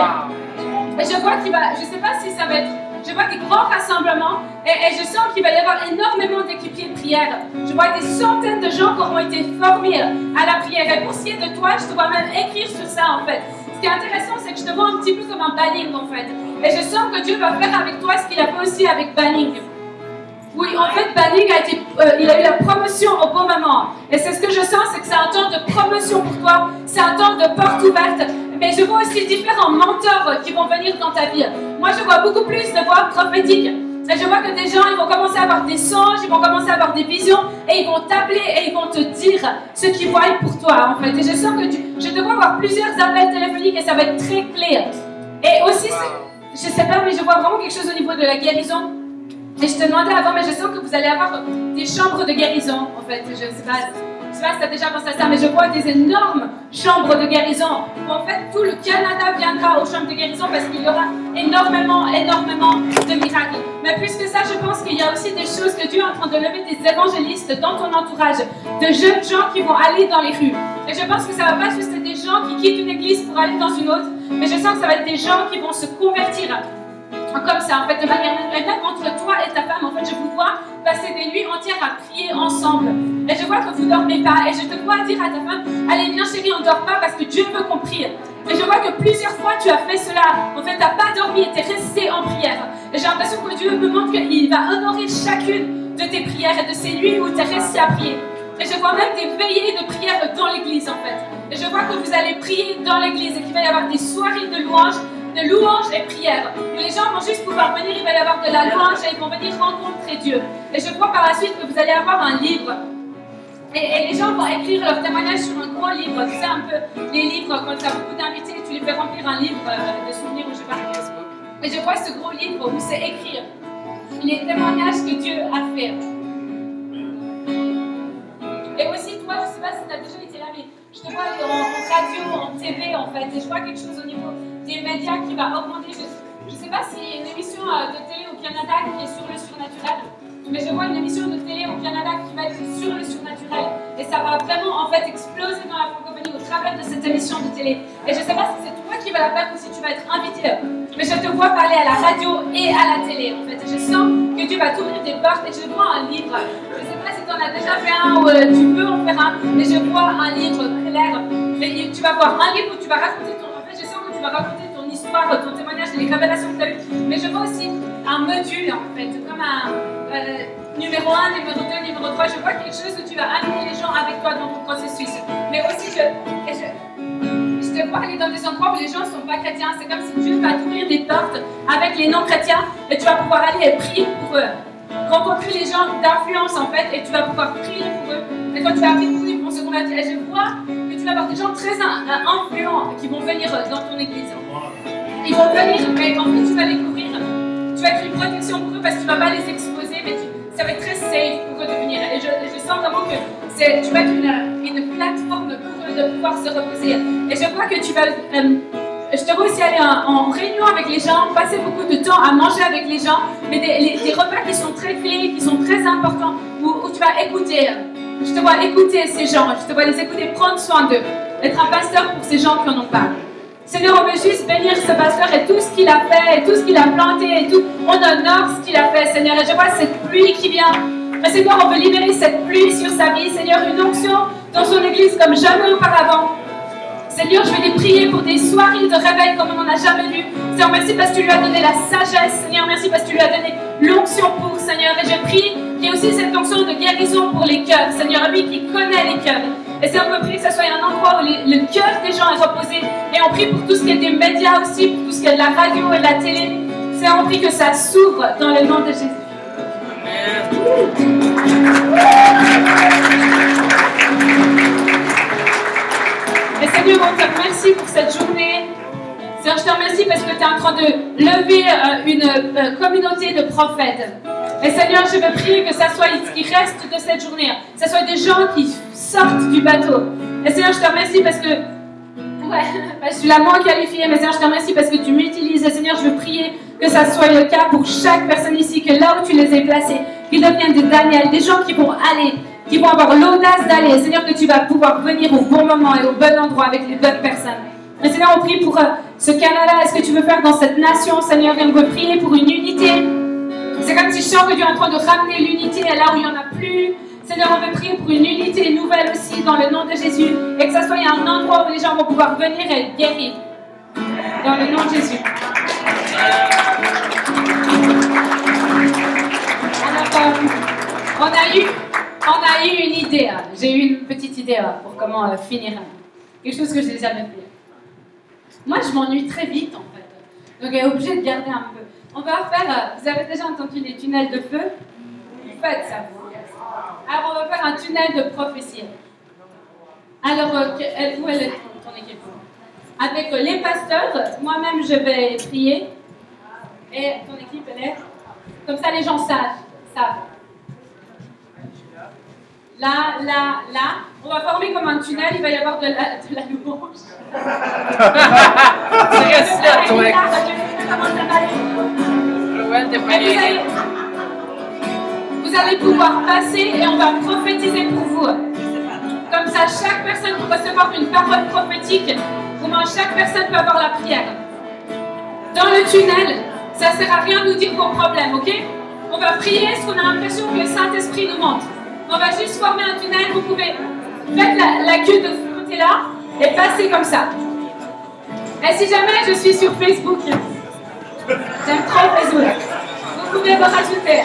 [0.98, 2.70] Et je vois qu'il va, je ne sais pas si ça va être,
[3.06, 6.94] je vois des grands rassemblements et, je sens qu'il va y avoir énormément d'équipiers de
[6.94, 7.38] prière.
[7.66, 10.86] Je vois des centaines de gens qui auront été formés à la prière.
[10.92, 13.26] Et pour ce qui est de toi, je te vois même écrire sur ça en
[13.26, 13.42] fait.
[13.74, 15.92] Ce qui est intéressant, c'est que je te vois un petit peu comme un banning
[15.94, 16.26] en fait.
[16.64, 19.14] Et je sens que Dieu va faire avec toi ce qu'il a fait aussi avec
[19.14, 19.54] banning.
[20.54, 23.86] Oui, en fait, Banning a euh, a eu la promotion au bon moment.
[24.10, 26.68] Et c'est ce que je sens, c'est que c'est un temps de promotion pour toi.
[26.84, 28.30] C'est un temps de porte ouverte.
[28.62, 31.44] Mais je vois aussi différents mentors qui vont venir dans ta vie.
[31.80, 33.66] Moi, je vois beaucoup plus de voix prophétiques.
[34.08, 36.40] Et je vois que des gens, ils vont commencer à avoir des songes, ils vont
[36.40, 39.40] commencer à avoir des visions, et ils vont t'appeler et ils vont te dire
[39.74, 41.10] ce qu'ils voient pour toi, en fait.
[41.10, 44.02] Et je sens que tu, je te vois avoir plusieurs appels téléphoniques et ça va
[44.02, 44.90] être très clair.
[45.42, 45.90] Et aussi,
[46.52, 48.92] je sais pas, mais je vois vraiment quelque chose au niveau de la guérison.
[49.60, 51.42] Et je te demandais avant, mais je sens que vous allez avoir
[51.74, 53.24] des chambres de guérison, en fait.
[53.28, 53.90] Je sais pas,
[54.32, 57.26] je sais pas si déjà pensé à ça, mais je vois des énormes chambres de
[57.26, 61.04] guérison en fait, tout le Canada viendra aux chambres de guérison parce qu'il y aura
[61.36, 63.56] énormément, énormément de miracles.
[63.82, 66.04] Mais plus que ça, je pense qu'il y a aussi des choses que Dieu est
[66.04, 70.06] en train de lever des évangélistes dans ton entourage, de jeunes gens qui vont aller
[70.08, 70.54] dans les rues.
[70.88, 73.22] Et je pense que ça va pas juste être des gens qui quittent une église
[73.22, 75.58] pour aller dans une autre, mais je sens que ça va être des gens qui
[75.58, 76.48] vont se convertir
[77.40, 80.14] comme ça, en fait, de manière naturelle, entre toi et ta femme, en fait, je
[80.14, 82.90] vous vois passer des nuits entières à prier ensemble.
[83.28, 85.64] Et je vois que vous dormez pas, et je te vois dire à ta femme,
[85.90, 88.04] allez, viens chérie, on dort pas parce que Dieu veut qu'on prie.
[88.04, 90.22] Et je vois que plusieurs fois tu as fait cela.
[90.56, 92.66] En fait, tu n'as pas dormi et tu es resté en prière.
[92.92, 96.68] Et j'ai l'impression que Dieu me montre qu'il va honorer chacune de tes prières et
[96.68, 98.16] de ces nuits où tu es resté à prier.
[98.58, 101.18] Et je vois même des veillées de prière dans l'église, en fait.
[101.50, 103.98] Et je vois que vous allez prier dans l'église et qu'il va y avoir des
[103.98, 105.00] soirées de louanges
[105.34, 106.52] de louanges et prières.
[106.56, 109.14] Où les gens vont juste pouvoir venir, il va y avoir de la louange et
[109.14, 110.40] ils vont venir rencontrer Dieu.
[110.74, 112.72] Et je crois par la suite que vous allez avoir un livre.
[113.74, 116.24] Et, les gens vont écrire leur témoignage sur un gros livre.
[116.24, 116.76] Tu sais, un peu
[117.12, 120.12] les livres, quand tu as beaucoup d'invités, tu les fais remplir un livre euh, de
[120.12, 120.64] souvenirs ou je sais
[121.68, 123.38] je vois ce gros livre où c'est écrit
[124.22, 125.94] les témoignages que Dieu a fait.
[128.78, 130.31] Et aussi, toi, je sais pas si tu as déjà été
[130.94, 134.06] je te vois en, radio, en TV, en fait, et je vois quelque chose au
[134.06, 134.28] niveau
[134.66, 135.92] des médias qui va augmenter.
[136.46, 139.08] Je ne sais pas s'il y une émission euh, de télé au Canada qui est
[139.08, 140.04] sur le surnaturel,
[140.50, 143.72] mais je vois une émission de télé au Canada qui va être sur le surnaturel,
[143.98, 147.40] et ça va vraiment, en fait, exploser dans la francophonie au travers de cette émission
[147.40, 147.78] de télé.
[148.06, 149.80] Et je ne sais pas si c'est toi qui vas la faire ou si tu
[149.80, 150.44] vas être invité,
[150.92, 153.56] mais je te vois parler à la radio et à la télé, en fait.
[153.56, 156.36] Et je sens que Dieu va t'ouvrir des portes, et je vois un livre.
[157.02, 159.32] Pas si tu en as déjà fait un ou euh, tu peux en faire un,
[159.54, 161.20] mais je vois un livre clair.
[161.92, 163.46] Tu vas voir un livre où tu vas raconter ton.
[163.54, 166.52] En fait, je sens que tu vas raconter ton histoire, ton témoignage et les révélations
[166.52, 166.80] que tu as eues.
[167.08, 167.70] Mais je vois aussi
[168.06, 169.70] un module, en fait, comme un
[170.12, 170.44] euh,
[170.78, 172.26] numéro 1, numéro 2, numéro 3.
[172.26, 175.12] Je vois quelque chose où tu vas amener les gens avec toi dans ton processus.
[175.50, 176.02] Mais aussi, je.
[176.52, 179.70] je te vois aller dans des endroits où les gens ne sont pas chrétiens.
[179.78, 181.38] C'est comme si Dieu va t'ouvrir des portes
[181.68, 184.71] avec les non-chrétiens et tu vas pouvoir aller prier pour eux.
[185.10, 188.22] Rencontrer les gens d'influence en fait et tu vas pouvoir prier pour eux.
[188.56, 189.98] Et quand tu vas prier pour eux, ils vont se convertir.
[189.98, 193.54] Et je vois que tu vas avoir des gens très euh, influents qui vont venir
[193.54, 194.32] euh, dans ton église.
[195.24, 197.10] Ils vont venir, mais en fait, tu vas les couvrir.
[197.76, 200.16] Tu vas être une protection pour eux parce que tu vas pas les exposer, mais
[200.54, 202.00] ça va être très safe pour eux de venir.
[202.02, 206.34] Et je, sens vraiment que tu vas être une, une plateforme pour eux de pouvoir
[206.38, 206.96] se reposer.
[207.30, 208.06] Et je vois que tu vas.
[208.34, 208.81] euh,
[209.12, 212.32] je te vois aussi aller en, réunion avec les gens, passer beaucoup de temps à
[212.32, 213.20] manger avec les gens,
[213.50, 217.68] mais des, repas qui sont très clés, qui sont très importants, où, tu vas écouter.
[218.24, 221.02] Je te vois écouter ces gens, je te vois les écouter, prendre soin d'eux,
[221.42, 223.08] être un pasteur pour ces gens qui en ont pas.
[223.66, 226.54] Seigneur, on veut juste bénir ce pasteur et tout ce qu'il a fait, et tout
[226.54, 227.62] ce qu'il a planté, et tout.
[227.86, 229.36] On honore ce qu'il a fait, Seigneur.
[229.36, 230.72] Et je vois cette pluie qui vient.
[231.22, 234.12] Mais Seigneur, on veut libérer cette pluie sur sa vie, Seigneur, une onction
[234.52, 236.41] dans son église comme jamais auparavant.
[237.14, 240.08] Seigneur, je vais les prier pour des soirées de réveil comme on n'en a jamais
[240.08, 240.24] vu.
[240.52, 242.40] Seigneur, merci parce que tu lui as donné la sagesse.
[242.44, 244.94] Seigneur, merci parce que tu lui as donné l'onction pour, Seigneur.
[245.02, 247.92] Et je prie qu'il y ait aussi cette onction de guérison pour les cœurs.
[247.92, 249.42] Seigneur, lui qui connaît les cœurs.
[249.82, 252.30] Et Seigneur, on peut prier que ce soit un endroit où le cœur des gens
[252.32, 252.76] est reposé.
[252.76, 255.26] Et on prie pour tout ce qui est des médias aussi, pour tout ce qui
[255.26, 256.56] est de la radio et de la télé.
[256.94, 259.10] Seigneur, on prie que ça s'ouvre dans le nom de Jésus.
[261.94, 263.31] Et
[266.74, 268.66] Seigneur, on te remercie pour cette journée.
[269.40, 270.86] Seigneur, je te remercie parce que tu es en train de
[271.18, 274.08] lever euh, une euh, communauté de prophètes.
[274.62, 277.50] Et Seigneur, je veux prier que ça soit ce qui reste de cette journée.
[277.74, 280.02] Que ce soit des gens qui sortent du bateau.
[280.46, 281.48] Et Seigneur, je te remercie parce que.
[281.48, 282.62] Ouais,
[283.10, 285.64] je suis la moins qualifiée, mais Seigneur, je te remercie parce que tu m'utilises.
[285.64, 288.92] Et Seigneur, je veux prier que ça soit le cas pour chaque personne ici, que
[288.92, 290.00] là où tu les as placés,
[290.30, 292.34] qu'ils deviennent des Daniel, des gens qui vont aller,
[292.72, 294.00] qui vont avoir l'audace d'aller.
[294.00, 296.96] Seigneur, que tu vas pouvoir venir au bon moment et au bon endroit avec les
[296.96, 297.60] bonnes personnes.
[298.02, 298.84] Seigneur, on prie pour euh,
[299.18, 299.74] ce Canada.
[299.84, 301.54] Est-ce que tu veux faire dans cette nation, Seigneur?
[301.58, 302.90] Et on veut prier pour une unité.
[303.82, 306.16] C'est comme si je sens que Dieu est en train de ramener l'unité là où
[306.16, 306.94] il n'y en a plus.
[307.24, 310.32] Seigneur, on veut prier pour une unité nouvelle aussi dans le nom de Jésus.
[310.58, 313.34] Et que ça soit un endroit où les gens vont pouvoir venir et être guéris.
[314.46, 315.18] Dans le nom de Jésus.
[316.16, 316.48] Alors,
[320.16, 320.48] euh,
[321.20, 321.66] on a eu,
[322.26, 323.28] on a eu une idée.
[323.28, 323.42] hein.
[323.58, 325.80] J'ai eu une petite idée hein, pour comment euh, finir.
[326.42, 327.48] Quelque chose que je n'ai jamais fait.
[328.66, 330.64] Moi, je m'ennuie très vite en fait.
[330.64, 331.80] Donc, elle est obligée de garder un peu.
[332.14, 332.68] On va faire.
[332.68, 334.60] euh, Vous avez déjà entendu les tunnels de feu?
[335.60, 335.96] Faites ça.
[337.12, 338.84] Alors, on va faire un tunnel de prophétie.
[340.24, 340.76] Alors, euh,
[341.20, 341.48] où est
[341.84, 342.18] ton équipe?
[343.00, 345.88] Avec euh, les pasteurs, moi-même, je vais prier.
[346.92, 347.94] Et ton équipe, elle est?
[348.66, 349.56] Comme ça, les gens savent.
[349.94, 350.16] savent.
[352.82, 353.80] Là, là, là.
[354.24, 356.96] On va former comme un tunnel, il va y avoir de la, de la louange.
[359.86, 360.04] Toi.
[362.66, 362.74] Vous
[363.12, 363.60] allez,
[365.44, 368.26] vous allez pouvoir passer et on va prophétiser pour vous.
[368.26, 372.16] Comme ça, chaque personne peut recevoir une parole prophétique.
[372.60, 374.26] Comment chaque personne peut avoir la prière.
[375.54, 376.42] Dans le tunnel,
[376.74, 378.50] ça ne sert à rien de nous dire vos problèmes, ok?
[379.12, 381.66] On va prier ce qu'on a l'impression que le Saint-Esprit nous montre?
[382.14, 383.32] On va juste former un tunnel.
[383.32, 383.74] Vous pouvez
[384.28, 386.02] mettre la, la de ce côté-là
[386.40, 387.28] et passer comme ça.
[388.62, 392.44] Et si jamais je suis sur Facebook, j'aime trop Facebook,
[393.16, 394.22] vous pouvez me rajouter.